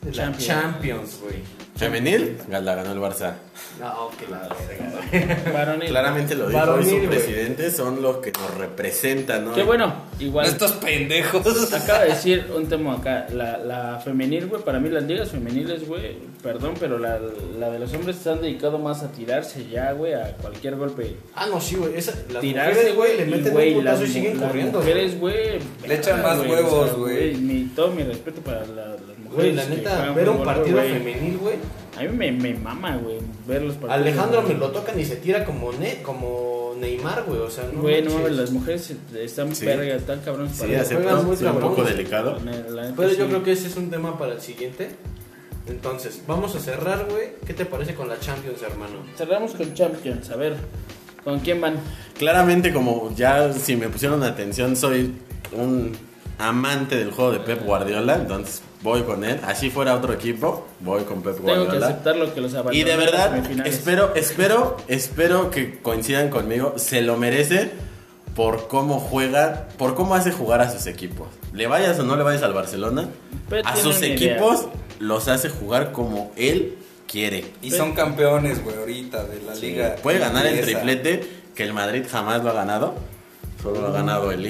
de 0.01 0.11
la. 0.13 0.37
Champions, 0.37 1.19
güey. 1.21 1.60
Femenil 1.85 2.37
la 2.49 2.59
ganó 2.75 2.91
el 2.91 2.99
Barça. 2.99 3.33
No, 3.79 4.09
que 4.17 4.27
la 4.27 4.47
verga. 4.67 5.51
Varonil. 5.53 5.89
Claramente 5.89 6.35
lo 6.35 6.47
dijo 6.47 6.59
Varonil, 6.59 6.87
y 6.87 6.89
su 6.91 6.95
güey. 6.97 7.07
presidente 7.09 7.71
son 7.71 8.01
los 8.01 8.17
que 8.17 8.31
nos 8.31 8.53
representan, 8.57 9.45
¿no? 9.45 9.53
Qué 9.53 9.63
bueno, 9.63 9.93
igual. 10.19 10.45
Estos 10.45 10.71
pendejos. 10.73 11.73
Acaba 11.73 12.03
de 12.03 12.09
decir 12.09 12.45
un 12.55 12.67
tema 12.67 12.93
acá, 12.95 13.27
la, 13.33 13.57
la 13.57 13.99
femenil, 14.03 14.47
güey, 14.47 14.61
para 14.63 14.79
mí 14.79 14.89
las 14.89 15.03
ligas 15.03 15.29
femeniles, 15.29 15.87
güey, 15.87 16.17
perdón, 16.43 16.73
pero 16.79 16.97
la, 16.97 17.19
la 17.59 17.69
de 17.69 17.79
los 17.79 17.93
hombres 17.93 18.17
se 18.17 18.29
han 18.29 18.41
dedicado 18.41 18.77
más 18.77 19.03
a 19.03 19.11
tirarse 19.11 19.67
ya, 19.67 19.91
güey, 19.93 20.13
a 20.13 20.35
cualquier 20.37 20.75
golpe. 20.75 21.15
Ah, 21.35 21.47
no, 21.47 21.59
sí, 21.61 21.75
güey. 21.75 21.95
Esa, 21.95 22.13
las 22.31 22.41
tirarse, 22.41 22.91
güey, 22.93 23.17
le 23.17 23.25
meten 23.25 23.53
güey, 23.53 23.73
un 23.73 23.79
putazo 23.79 24.01
las, 24.01 24.09
y 24.09 24.13
siguen 24.13 24.39
las 24.39 24.47
corriendo. 24.49 24.79
mujeres, 24.79 25.19
güey, 25.19 25.59
Le 25.87 25.95
echan 25.95 26.21
más 26.21 26.37
güey, 26.37 26.51
huevos, 26.51 26.73
o 26.73 26.85
sea, 26.85 26.93
güey. 26.95 27.65
todo 27.75 27.91
mi 27.91 28.03
respeto 28.03 28.41
para 28.41 28.65
la-. 28.65 28.90
Güey, 29.33 29.53
la 29.53 29.65
neta, 29.65 30.11
ver 30.11 30.29
un 30.29 30.43
partido 30.43 30.81
femenil, 30.81 31.37
güey. 31.37 31.55
A 31.97 32.03
mí 32.03 32.09
me, 32.09 32.31
me 32.31 32.53
mama, 32.53 32.97
güey, 32.97 33.17
ver 33.47 33.61
los 33.61 33.75
partidos. 33.75 34.01
Alejandro 34.01 34.41
me 34.43 34.53
lo 34.55 34.71
tocan 34.71 34.99
y 34.99 35.05
se 35.05 35.17
tira 35.17 35.43
como, 35.45 35.71
ne 35.73 36.01
como 36.01 36.73
Neymar, 36.79 37.23
güey. 37.23 37.39
O 37.39 37.49
sea, 37.49 37.65
no. 37.71 37.81
Güey, 37.81 38.01
no 38.01 38.11
mames, 38.13 38.31
las 38.33 38.51
mujeres 38.51 38.93
están 39.15 39.55
Sí. 39.55 39.65
verga, 39.65 39.95
están 39.95 40.19
cabrones 40.21 40.53
Sí, 40.55 40.61
para 40.67 41.15
muy 41.21 41.35
sí, 41.35 41.43
un 41.45 41.51
cabrón. 41.51 41.69
poco 41.69 41.83
delicado. 41.83 42.39
Neta, 42.39 42.93
Pero 42.95 43.09
yo 43.09 43.15
sí. 43.15 43.23
creo 43.29 43.43
que 43.43 43.51
ese 43.51 43.67
es 43.67 43.75
un 43.77 43.89
tema 43.89 44.17
para 44.17 44.33
el 44.33 44.41
siguiente. 44.41 44.89
Entonces, 45.67 46.21
vamos 46.27 46.55
a 46.55 46.59
cerrar, 46.59 47.05
güey. 47.09 47.29
¿Qué 47.45 47.53
te 47.53 47.65
parece 47.65 47.93
con 47.93 48.09
la 48.09 48.19
Champions, 48.19 48.61
hermano? 48.63 48.95
Cerramos 49.15 49.51
con 49.53 49.73
Champions, 49.73 50.29
a 50.31 50.35
ver, 50.35 50.55
¿con 51.23 51.39
quién 51.39 51.61
van? 51.61 51.75
Claramente, 52.17 52.73
como 52.73 53.13
ya 53.15 53.53
si 53.53 53.75
me 53.75 53.87
pusieron 53.89 54.23
atención, 54.23 54.75
soy 54.75 55.13
un 55.51 55.91
amante 56.41 56.97
del 56.97 57.11
juego 57.11 57.31
de 57.31 57.39
Pep 57.39 57.63
Guardiola, 57.63 58.15
entonces 58.15 58.61
voy 58.81 59.03
con 59.03 59.23
él. 59.23 59.39
Así 59.45 59.69
fuera 59.69 59.95
otro 59.95 60.13
equipo, 60.13 60.67
voy 60.79 61.03
con 61.03 61.21
Pep 61.21 61.35
Tengo 61.35 61.47
que 61.47 61.53
Guardiola. 61.59 61.87
aceptar 61.87 62.15
lo 62.15 62.33
que 62.33 62.41
los 62.41 62.53
Y 62.71 62.83
de 62.83 62.95
verdad, 62.97 63.35
espero, 63.65 64.13
espero, 64.15 64.77
espero 64.87 65.51
que 65.51 65.79
coincidan 65.79 66.29
conmigo. 66.29 66.73
Se 66.77 67.01
lo 67.01 67.17
merece 67.17 67.71
por 68.35 68.67
cómo 68.67 68.99
juega, 68.99 69.67
por 69.77 69.95
cómo 69.95 70.15
hace 70.15 70.31
jugar 70.31 70.61
a 70.61 70.71
sus 70.71 70.87
equipos. 70.87 71.27
Le 71.53 71.67
vayas 71.67 71.99
o 71.99 72.03
no 72.03 72.15
le 72.15 72.23
vayas 72.23 72.43
al 72.43 72.53
Barcelona, 72.53 73.07
a 73.63 73.75
sus 73.75 74.01
idea. 74.01 74.13
equipos 74.13 74.67
los 74.99 75.27
hace 75.27 75.49
jugar 75.49 75.91
como 75.91 76.31
él 76.35 76.77
quiere. 77.07 77.45
Y 77.61 77.71
son 77.71 77.93
campeones, 77.93 78.63
güey, 78.63 78.77
ahorita 78.77 79.25
de 79.25 79.41
la 79.41 79.55
liga. 79.55 79.95
Puede 80.01 80.19
ganar 80.19 80.45
el 80.45 80.61
triplete 80.61 81.41
que 81.55 81.63
el 81.63 81.73
Madrid 81.73 82.03
jamás 82.09 82.43
lo 82.43 82.49
ha 82.49 82.53
ganado. 82.53 82.95
Solo 83.61 83.81
lo 83.81 83.87
ha 83.89 83.91
ganado 83.91 84.31
el 84.31 84.41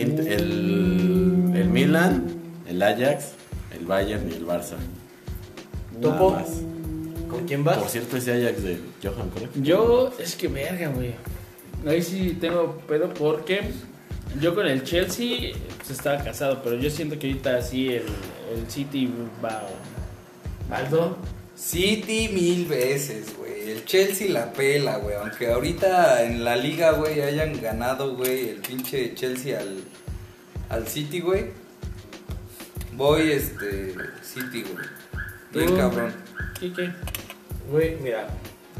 Milan, 1.72 2.26
el 2.68 2.82
Ajax, 2.82 3.32
el 3.78 3.86
Bayern 3.86 4.30
y 4.30 4.36
el 4.36 4.46
Barça. 4.46 4.76
Nada 6.00 6.18
Topo, 6.18 6.32
más. 6.32 6.50
¿con 7.30 7.46
quién 7.48 7.64
vas? 7.64 7.78
Por 7.78 7.90
cierto, 7.90 8.18
ese 8.18 8.34
Ajax 8.34 8.64
de 8.64 8.80
Johan 9.02 9.30
Cruyff. 9.30 9.50
Yo, 9.56 10.12
es 10.20 10.36
que 10.36 10.48
verga, 10.48 10.90
güey. 10.90 11.14
Ahí 11.88 12.02
sí 12.02 12.38
tengo 12.40 12.78
pedo 12.88 13.14
porque 13.14 13.72
yo 14.40 14.54
con 14.54 14.68
el 14.68 14.84
Chelsea 14.84 15.54
pues, 15.78 15.92
estaba 15.92 16.24
casado, 16.24 16.62
pero 16.64 16.78
yo 16.78 16.90
siento 16.90 17.18
que 17.18 17.28
ahorita 17.28 17.62
sí 17.62 17.88
el, 17.90 18.04
el 18.54 18.70
City 18.70 19.12
va. 19.44 19.64
Aldo. 20.70 21.18
City 21.56 22.30
mil 22.30 22.66
veces, 22.66 23.36
güey. 23.38 23.70
El 23.70 23.86
Chelsea 23.86 24.30
la 24.30 24.52
pela, 24.54 24.98
güey. 24.98 25.16
Aunque 25.16 25.52
ahorita 25.52 26.24
en 26.24 26.44
la 26.44 26.56
liga, 26.56 26.92
güey, 26.94 27.22
hayan 27.22 27.60
ganado, 27.62 28.16
güey, 28.16 28.50
el 28.50 28.62
pinche 28.62 29.14
Chelsea 29.14 29.60
al, 29.60 29.84
al 30.70 30.88
City, 30.88 31.20
güey. 31.20 31.61
Voy, 32.94 33.32
este, 33.32 33.96
City, 34.22 34.64
güey. 34.64 34.86
Bien 35.54 35.76
cabrón. 35.78 36.14
¿Qué, 36.60 36.72
qué? 36.74 36.92
Güey, 37.70 37.96
mira. 37.98 38.28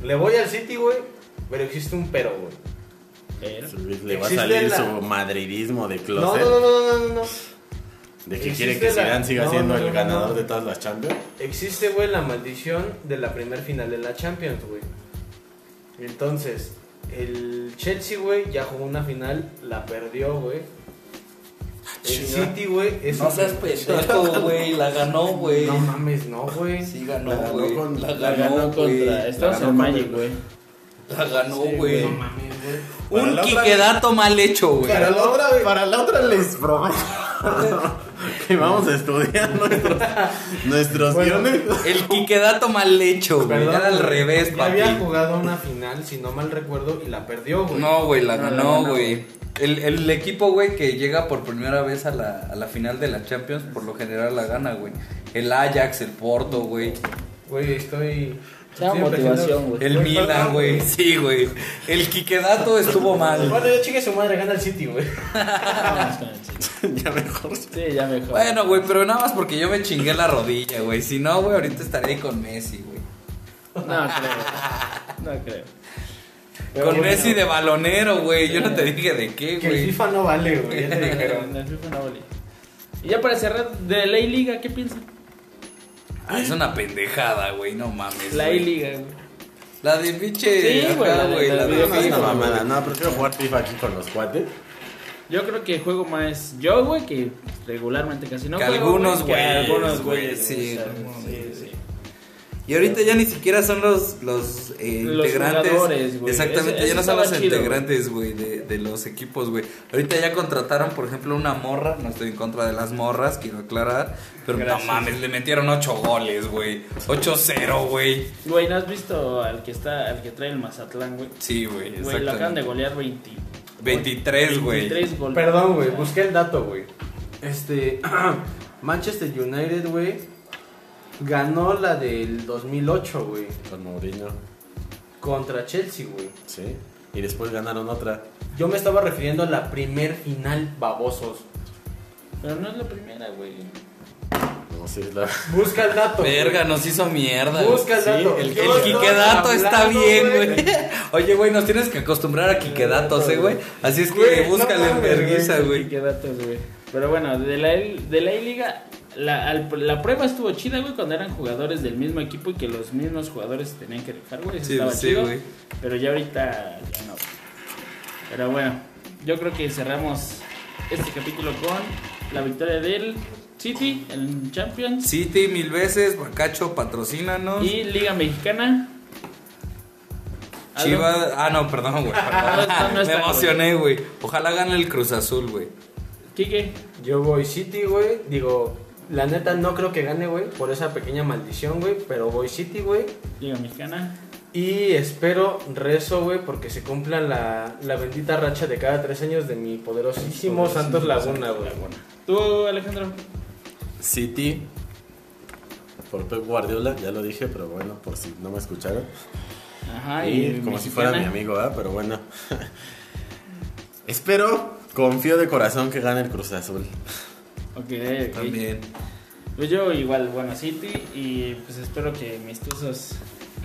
Le 0.04 0.16
voy 0.16 0.36
al 0.36 0.48
City, 0.48 0.76
güey. 0.76 0.98
Pero 1.50 1.64
existe 1.64 1.96
un 1.96 2.10
pero, 2.12 2.32
güey. 2.38 2.54
Pero, 3.40 3.68
Le 4.06 4.18
va 4.18 4.28
a 4.28 4.30
Existe 4.30 4.36
salir 4.36 4.70
la- 4.70 4.78
su 4.78 5.02
madridismo 5.02 5.88
de 5.88 5.96
No, 5.98 6.04
closet. 6.04 6.42
no, 6.42 6.50
no, 6.50 6.60
no, 6.60 6.82
no, 7.00 7.08
no, 7.08 7.14
no. 7.16 7.22
De 8.28 8.40
que 8.40 8.54
quiere 8.54 8.80
que 8.80 8.86
la- 8.88 8.92
Zidane 9.04 9.26
siga 9.26 9.46
no, 9.46 9.50
siendo 9.52 9.78
no, 9.80 9.86
el 9.88 9.92
ganador 9.92 10.30
no. 10.30 10.34
de 10.36 10.44
todas 10.44 10.64
las 10.64 10.80
Champions. 10.80 11.16
Existe, 11.40 11.90
güey, 11.90 12.08
la 12.10 12.22
maldición 12.22 12.86
de 13.04 13.18
la 13.18 13.34
primer 13.34 13.60
final 13.60 13.90
de 13.90 13.98
la 13.98 14.14
Champions, 14.16 14.64
güey. 14.70 14.82
Entonces, 16.00 16.74
el 17.16 17.74
Chelsea, 17.78 18.20
güey, 18.20 18.52
ya 18.52 18.64
jugó 18.64 18.86
una 18.86 19.04
final, 19.04 19.50
la 19.64 19.86
perdió, 19.86 20.40
güey. 20.40 20.60
El. 22.04 22.28
City, 22.28 22.66
güey, 22.66 23.00
es 23.04 23.20
No 23.20 23.26
un- 23.28 23.32
seas 23.32 23.52
pendejo, 23.54 24.24
güey. 24.42 24.74
La 24.74 24.90
ganó, 24.92 25.28
güey. 25.28 25.66
No 25.68 25.78
mames, 25.78 26.26
no, 26.28 26.42
güey. 26.48 26.84
Sí 26.86 27.06
ganó, 27.06 27.30
La 27.30 27.36
ganó 27.38 27.54
güey. 27.54 27.76
con- 27.76 28.02
La 28.02 28.12
la 28.16 28.32
ganó 28.32 28.70
güey. 28.70 29.00
contra. 29.00 29.28
Estamos 29.28 29.62
en 29.62 29.76
Magic, 29.78 30.12
güey. 30.12 30.30
La 31.18 31.26
ganó, 31.26 31.64
Sí, 31.64 31.76
güey. 31.78 32.02
No 32.04 32.10
mames, 32.12 32.54
Para 33.10 33.24
Un 33.24 33.38
quiquedato 33.42 34.14
mal 34.14 34.40
hecho, 34.40 34.70
güey. 34.78 34.88
Para 34.92 35.10
la 35.12 35.24
otra, 35.24 35.46
para 35.64 35.86
la 35.86 36.02
otra 36.02 36.22
les 36.24 36.56
prometo 36.56 36.96
que 38.48 38.56
vamos 38.56 38.88
a 38.88 38.96
estudiar 38.96 39.50
nuestros, 39.56 39.98
nuestros 40.66 41.16
guiones. 41.18 41.62
El 41.86 42.08
quiquedato 42.08 42.70
mal 42.70 43.02
hecho, 43.02 43.46
güey. 43.46 43.64
Era 43.64 43.88
al 43.88 43.98
güey, 43.98 44.04
revés, 44.10 44.50
papi. 44.50 44.62
había 44.62 44.96
jugado 44.98 45.38
una 45.40 45.58
final, 45.58 46.04
si 46.06 46.18
no 46.18 46.32
mal 46.32 46.50
recuerdo, 46.52 47.02
y 47.06 47.10
la 47.10 47.26
perdió, 47.28 47.66
güey. 47.68 47.80
No, 47.82 48.06
güey, 48.06 48.22
la 48.22 48.38
ganó, 48.38 48.86
güey. 48.86 49.26
El, 49.60 49.80
el 49.80 50.10
equipo, 50.10 50.52
güey, 50.52 50.76
que 50.76 50.94
llega 50.94 51.28
por 51.28 51.44
primera 51.44 51.82
vez 51.82 52.06
a 52.06 52.12
la, 52.12 52.48
a 52.52 52.56
la 52.56 52.68
final 52.68 53.00
de 53.00 53.10
la 53.10 53.26
Champions, 53.26 53.64
por 53.74 53.84
lo 53.84 53.94
general 53.96 54.36
la 54.36 54.46
gana, 54.46 54.74
güey. 54.74 54.94
El 55.34 55.52
Ajax, 55.52 56.02
el 56.02 56.10
Porto, 56.12 56.62
güey. 56.62 56.94
Güey, 57.50 57.74
estoy. 57.74 58.40
Motivación, 58.80 59.70
güey. 59.70 59.84
El 59.84 60.00
Milan, 60.00 60.54
güey. 60.54 60.80
Sí, 60.80 61.18
güey. 61.18 61.50
El 61.88 62.08
Quiquedato 62.08 62.80
estuvo 62.80 63.18
mal. 63.18 63.42
Bueno, 63.50 63.68
ya 63.68 63.82
chingue 63.82 64.02
su 64.02 64.14
madre, 64.14 64.38
gana 64.38 64.54
el 64.54 64.62
City, 64.62 64.86
güey. 64.86 65.06
Ya 66.96 67.12
mejor. 67.12 67.56
Sí, 67.56 67.92
ya 67.94 68.08
mejor. 68.08 68.30
Bueno, 68.30 68.66
güey, 68.66 68.82
pero 68.88 69.06
nada 69.06 69.20
más 69.20 69.34
porque 69.34 69.60
yo 69.60 69.70
me 69.70 69.84
chingué 69.84 70.16
la 70.16 70.28
rodilla, 70.28 70.82
güey. 70.82 71.02
Si 71.04 71.20
no, 71.20 71.42
güey, 71.42 71.54
ahorita 71.56 71.84
estaría 71.84 72.16
ahí 72.16 72.22
con 72.22 72.42
Messi, 72.42 72.84
güey. 72.84 73.00
No 73.76 73.84
creo. 73.84 75.36
No 75.36 75.44
creo. 75.44 75.64
Pero 76.74 76.86
Con 76.86 76.96
bueno, 76.98 77.12
Messi 77.12 77.34
de 77.34 77.44
balonero, 77.44 78.22
güey. 78.22 78.52
Yo 78.52 78.62
no 78.62 78.74
te 78.74 78.84
dije 78.86 79.14
de 79.14 79.34
qué, 79.34 79.60
Que 79.60 79.68
el 79.68 79.74
güey. 79.74 79.86
FIFA 79.88 80.12
no 80.12 80.24
vale, 80.24 80.56
güey. 80.60 80.82
Ya 80.82 80.90
te 80.90 81.00
dijeron. 81.12 81.56
el 81.56 81.68
FIFA 81.68 81.90
no 81.90 82.04
vale. 82.04 82.20
Y 83.04 83.08
ya 83.10 83.20
para 83.22 83.36
cerrar, 83.36 83.72
de 83.80 84.06
la 84.08 84.20
I-Liga, 84.20 84.62
¿qué 84.62 84.70
piensan? 84.70 85.04
Ah, 86.28 86.40
es 86.40 86.50
una 86.50 86.74
pendejada, 86.74 87.52
güey. 87.52 87.76
No 87.76 87.88
mames. 87.90 88.34
La 88.34 88.46
güey. 88.46 88.58
I-Liga, 88.62 88.90
güey. 88.92 89.06
La 89.84 89.98
de 89.98 90.14
pinche. 90.14 90.62
Sí, 90.62 90.94
güey, 90.96 91.10
la 91.10 91.26
de- 91.28 91.34
güey. 91.34 91.48
la 91.50 91.66
de- 91.68 91.84
es 91.84 92.06
una 92.08 92.18
mamada. 92.20 92.58
güey. 92.60 92.70
No, 92.70 92.86
prefiero 92.86 93.12
jugar 93.12 93.34
FIFA 93.34 93.58
aquí 93.58 93.74
con 93.82 93.94
los 93.96 94.08
cuates. 94.08 94.44
Yo 95.30 95.44
creo 95.46 95.64
que 95.64 95.80
juego 95.80 96.04
más 96.06 96.56
yo, 96.60 96.86
güey, 96.86 97.06
que 97.06 97.32
regularmente 97.66 98.28
casi 98.28 98.50
no 98.50 98.58
Que 98.58 98.66
juego, 98.66 98.86
algunos 98.88 99.24
güey, 99.24 99.42
algunos 99.42 100.02
güey, 100.04 100.36
sí, 100.36 100.78
sí. 100.78 101.72
Y 102.72 102.76
ahorita 102.76 103.02
ya 103.02 103.16
ni 103.16 103.26
siquiera 103.26 103.62
son 103.64 103.82
los, 103.82 104.24
los, 104.24 104.74
eh, 104.80 105.02
Los 105.04 105.26
integrantes. 105.26 105.72
jugadores, 105.74 106.20
güey. 106.22 106.32
Exactamente, 106.32 106.80
Ese- 106.80 106.88
ya 106.88 106.94
no 106.96 107.04
son 107.04 107.18
los 107.18 107.32
chido, 107.34 107.44
integrantes, 107.58 108.08
güey, 108.10 108.32
de, 108.32 108.62
de 108.62 108.78
los 108.78 109.06
equipos, 109.06 109.50
güey. 109.50 109.66
Ahorita 109.92 110.18
ya 110.22 110.32
contrataron, 110.32 110.92
por 110.92 111.06
ejemplo, 111.06 111.36
una 111.36 111.54
morra. 111.54 111.98
No 112.02 112.08
estoy 112.08 112.30
en 112.30 112.38
contra 112.38 112.66
de 112.66 112.72
las 112.72 112.94
morras, 112.94 113.38
quiero 113.40 113.58
aclarar. 113.58 114.16
Pero 114.46 114.58
Gracias. 114.58 114.88
no 114.88 114.94
mames, 114.94 115.20
le 115.20 115.28
metieron 115.28 115.68
8 115.68 115.96
goles, 115.98 116.48
güey. 116.48 116.84
8-0, 117.08 117.88
güey. 117.90 118.28
Güey, 118.46 118.70
¿no 118.70 118.78
has 118.78 118.88
visto 118.88 119.44
al 119.44 119.64
que 119.64 119.72
está, 119.72 120.08
al 120.08 120.22
que 120.22 120.32
trae 120.32 120.50
el 120.52 120.58
Mazatlán, 120.58 121.18
güey? 121.18 121.28
Sí, 121.40 121.66
güey, 121.66 122.02
Güey, 122.02 122.22
lo 122.22 122.32
acaban 122.32 122.56
de 122.56 122.62
golear 122.62 122.96
20. 122.96 123.32
23, 123.84 124.60
güey. 124.62 124.80
23 124.88 125.20
goles. 125.20 125.36
Perdón, 125.36 125.76
güey, 125.76 125.90
busqué 125.90 126.22
el 126.22 126.32
dato, 126.32 126.64
güey. 126.64 126.84
Este. 127.42 128.00
Manchester 128.82 129.30
United, 129.38 129.88
güey. 129.88 130.31
Ganó 131.22 131.74
la 131.74 131.96
del 131.96 132.46
2008, 132.46 133.26
güey. 133.26 133.48
Con 133.70 133.84
Mourinho. 133.84 134.28
Contra 135.20 135.66
Chelsea, 135.66 136.08
güey. 136.12 136.30
Sí. 136.48 136.76
Y 137.14 137.22
después 137.22 137.52
ganaron 137.52 137.90
otra. 137.90 138.24
Yo 138.58 138.68
me 138.68 138.78
estaba 138.78 139.02
refiriendo 139.02 139.44
a 139.44 139.46
la 139.46 139.70
primer 139.70 140.16
final, 140.16 140.74
babosos. 140.80 141.40
Pero 142.42 142.56
no 142.56 142.70
es 142.70 142.78
la 142.78 142.84
primera, 142.86 143.28
güey. 143.38 143.54
No 144.80 144.88
sé, 144.88 145.14
la... 145.14 145.28
Busca 145.54 145.86
el 145.86 145.96
dato. 145.96 146.24
Verga, 146.24 146.64
nos 146.64 146.84
hizo 146.88 147.06
mierda. 147.06 147.62
Busca 147.64 147.98
el 147.98 148.04
Sí, 148.04 148.10
dato. 148.10 148.38
el- 148.40 148.56
Yo 148.56 148.78
El 148.78 148.82
Quiquedato 148.84 149.52
está 149.52 149.86
bien, 149.90 150.28
güey. 150.36 150.66
Oye, 151.12 151.36
güey, 151.36 151.52
nos 151.52 151.66
tienes 151.66 151.90
que 151.90 152.00
acostumbrar 152.00 152.50
a 152.50 152.58
Quiquedatos, 152.58 153.30
eh, 153.30 153.36
güey. 153.36 153.58
Así 153.84 154.02
es 154.02 154.12
que 154.12 154.44
en 154.46 154.50
mames, 154.50 155.02
vergüenza, 155.02 155.60
güey. 155.60 155.88
qué 155.88 156.00
datos, 156.00 156.36
güey. 156.44 156.58
Pero 156.92 157.10
bueno, 157.10 157.38
de 157.38 157.58
la, 157.58 157.70
de 157.70 158.22
la 158.22 158.34
I-Liga, 158.34 158.86
la, 159.16 159.48
al- 159.50 159.70
la 159.88 160.02
prueba 160.02 160.26
estuvo 160.26 160.52
chida, 160.52 160.80
güey, 160.80 160.94
cuando 160.94 161.16
eran 161.16 161.30
jugadores 161.32 161.82
del 161.84 161.96
mismo 161.98 162.20
equipo 162.22 162.50
y 162.52 162.54
que 162.54 162.68
los 162.68 162.94
mismos 162.94 163.30
jugadores 163.30 163.74
tenían 163.80 164.04
que 164.04 164.14
rifar, 164.14 164.42
güey. 164.42 164.64
Sí, 164.64 164.74
estaba 164.74 164.92
sí, 164.94 165.08
chido. 165.10 165.22
güey. 165.24 165.40
Pero 165.82 165.96
ya 165.98 166.10
ahorita 166.10 166.80
ya 166.94 167.02
no. 167.08 167.16
Pero 168.30 168.50
bueno, 168.52 168.74
yo 169.26 169.38
creo 169.40 169.52
que 169.54 169.70
cerramos 169.70 170.38
este 170.90 171.12
capítulo 171.12 171.52
con 171.62 171.78
la 172.34 172.42
victoria 172.42 172.80
del 172.80 173.16
City 173.58 174.06
en 174.10 174.52
Champions 174.52 175.06
City 175.08 175.48
mil 175.48 175.70
veces, 175.70 176.18
Bacacho, 176.18 176.74
patrocínanos. 176.74 177.64
y 177.66 177.84
Liga 177.84 178.14
Mexicana. 178.14 178.88
Chivas. 180.82 181.34
Ah, 181.36 181.50
no, 181.52 181.68
perdón, 181.70 182.06
güey. 182.06 182.14
No, 182.32 182.66
no, 182.66 182.94
no 183.02 183.06
Me 183.06 183.14
emocioné, 183.14 183.76
güey. 183.76 184.00
Ojalá 184.22 184.52
gane 184.52 184.76
el 184.76 184.88
Cruz 184.90 185.12
Azul, 185.12 185.50
güey. 185.52 185.68
Quique, 186.36 186.72
Yo 187.04 187.22
voy 187.22 187.46
City, 187.46 187.84
güey. 187.84 188.22
Digo, 188.30 188.76
la 189.12 189.26
neta 189.26 189.54
no 189.56 189.76
creo 189.76 189.92
que 189.92 190.04
gane, 190.04 190.28
güey, 190.28 190.50
por 190.50 190.72
esa 190.72 190.94
pequeña 190.94 191.24
maldición, 191.24 191.80
güey. 191.80 191.98
Pero 192.08 192.32
voy 192.32 192.48
City, 192.48 192.80
güey. 192.80 193.06
Liga 193.40 193.58
Mexicana. 193.60 194.16
Y 194.54 194.92
espero, 194.94 195.60
rezo, 195.74 196.24
güey, 196.24 196.44
porque 196.44 196.70
se 196.70 196.82
cumpla 196.82 197.22
la, 197.22 197.76
la 197.84 197.96
bendita 197.96 198.38
racha 198.38 198.68
de 198.68 198.78
cada 198.78 199.02
tres 199.02 199.22
años 199.22 199.48
de 199.48 199.56
mi 199.56 199.78
poderosísimo 199.78 200.68
Santos 200.68 201.04
Laguna, 201.04 201.52
güey. 201.52 201.72
¿Tú, 202.26 202.68
Alejandro? 202.68 203.12
City. 204.00 204.64
Por 206.10 206.26
Pep 206.26 206.46
Guardiola, 206.46 206.96
ya 206.98 207.12
lo 207.12 207.22
dije, 207.22 207.48
pero 207.48 207.70
bueno, 207.70 207.96
por 208.04 208.18
si 208.18 208.34
no 208.42 208.50
me 208.50 208.58
escucharon. 208.58 209.04
Ajá, 209.96 210.28
y 210.28 210.60
como 210.64 210.78
si 210.78 210.90
fuera 210.90 211.12
mi 211.12 211.24
amigo, 211.24 211.54
¿verdad? 211.54 211.74
Pero 211.76 211.92
bueno. 211.92 212.20
Espero, 214.08 214.74
confío 214.94 215.38
de 215.38 215.48
corazón 215.48 215.90
que 215.90 216.02
gane 216.02 216.22
el 216.22 216.30
Cruz 216.30 216.52
Azul. 216.52 216.86
Ok, 217.76 217.86
ok. 218.30 218.34
También. 218.34 218.80
Pues 219.56 219.70
yo 219.70 219.92
igual, 219.94 220.30
bueno, 220.30 220.56
City 220.56 220.92
y 221.14 221.56
pues 221.66 221.78
espero 221.78 222.14
que 222.14 222.40
mis 222.46 222.60
tuzos 222.60 223.12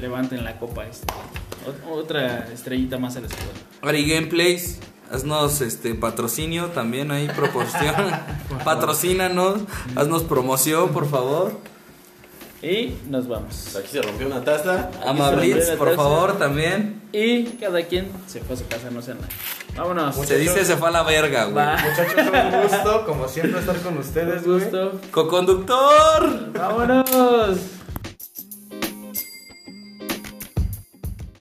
levanten 0.00 0.44
la 0.44 0.58
copa 0.58 0.84
esta. 0.86 1.12
Ot- 1.14 1.90
Otra 1.90 2.48
estrellita 2.52 2.98
más 2.98 3.16
a 3.16 3.20
la 3.20 3.26
escuela. 3.28 3.50
Ari 3.82 4.08
Gameplays, 4.08 4.78
haznos 5.10 5.60
este 5.60 5.94
patrocinio 5.94 6.66
también 6.66 7.10
ahí, 7.10 7.28
proporción. 7.28 7.94
Patrocínanos, 8.64 9.62
haznos 9.94 10.24
promoción, 10.24 10.90
por 10.92 11.08
favor. 11.08 11.58
Y 12.66 12.96
nos 13.08 13.28
vamos. 13.28 13.76
Aquí 13.76 13.86
se 13.92 14.02
rompió 14.02 14.26
una 14.26 14.42
taza. 14.42 14.90
Amablitz, 15.06 15.70
por 15.72 15.90
taza. 15.90 15.96
favor, 16.02 16.36
también. 16.36 17.00
Y 17.12 17.44
cada 17.60 17.80
quien 17.84 18.08
se 18.26 18.40
fue 18.40 18.56
a 18.56 18.58
su 18.58 18.66
casa, 18.66 18.90
no 18.90 19.00
sean 19.00 19.18
nada. 19.20 19.28
Vámonos. 19.76 20.16
Se 20.26 20.36
dice 20.36 20.64
se 20.64 20.76
fue 20.76 20.88
a 20.88 20.90
la 20.90 21.02
verga, 21.04 21.44
güey. 21.44 21.54
Va. 21.54 21.76
Muchachos, 21.76 22.14
un 22.16 22.62
gusto, 22.62 23.06
como 23.06 23.28
siempre, 23.28 23.60
estar 23.60 23.76
con 23.82 23.98
ustedes, 23.98 24.42
Un 24.44 24.52
güey. 24.58 24.60
gusto. 24.64 25.00
¡Coconductor! 25.12 26.52
Vámonos. 26.52 27.58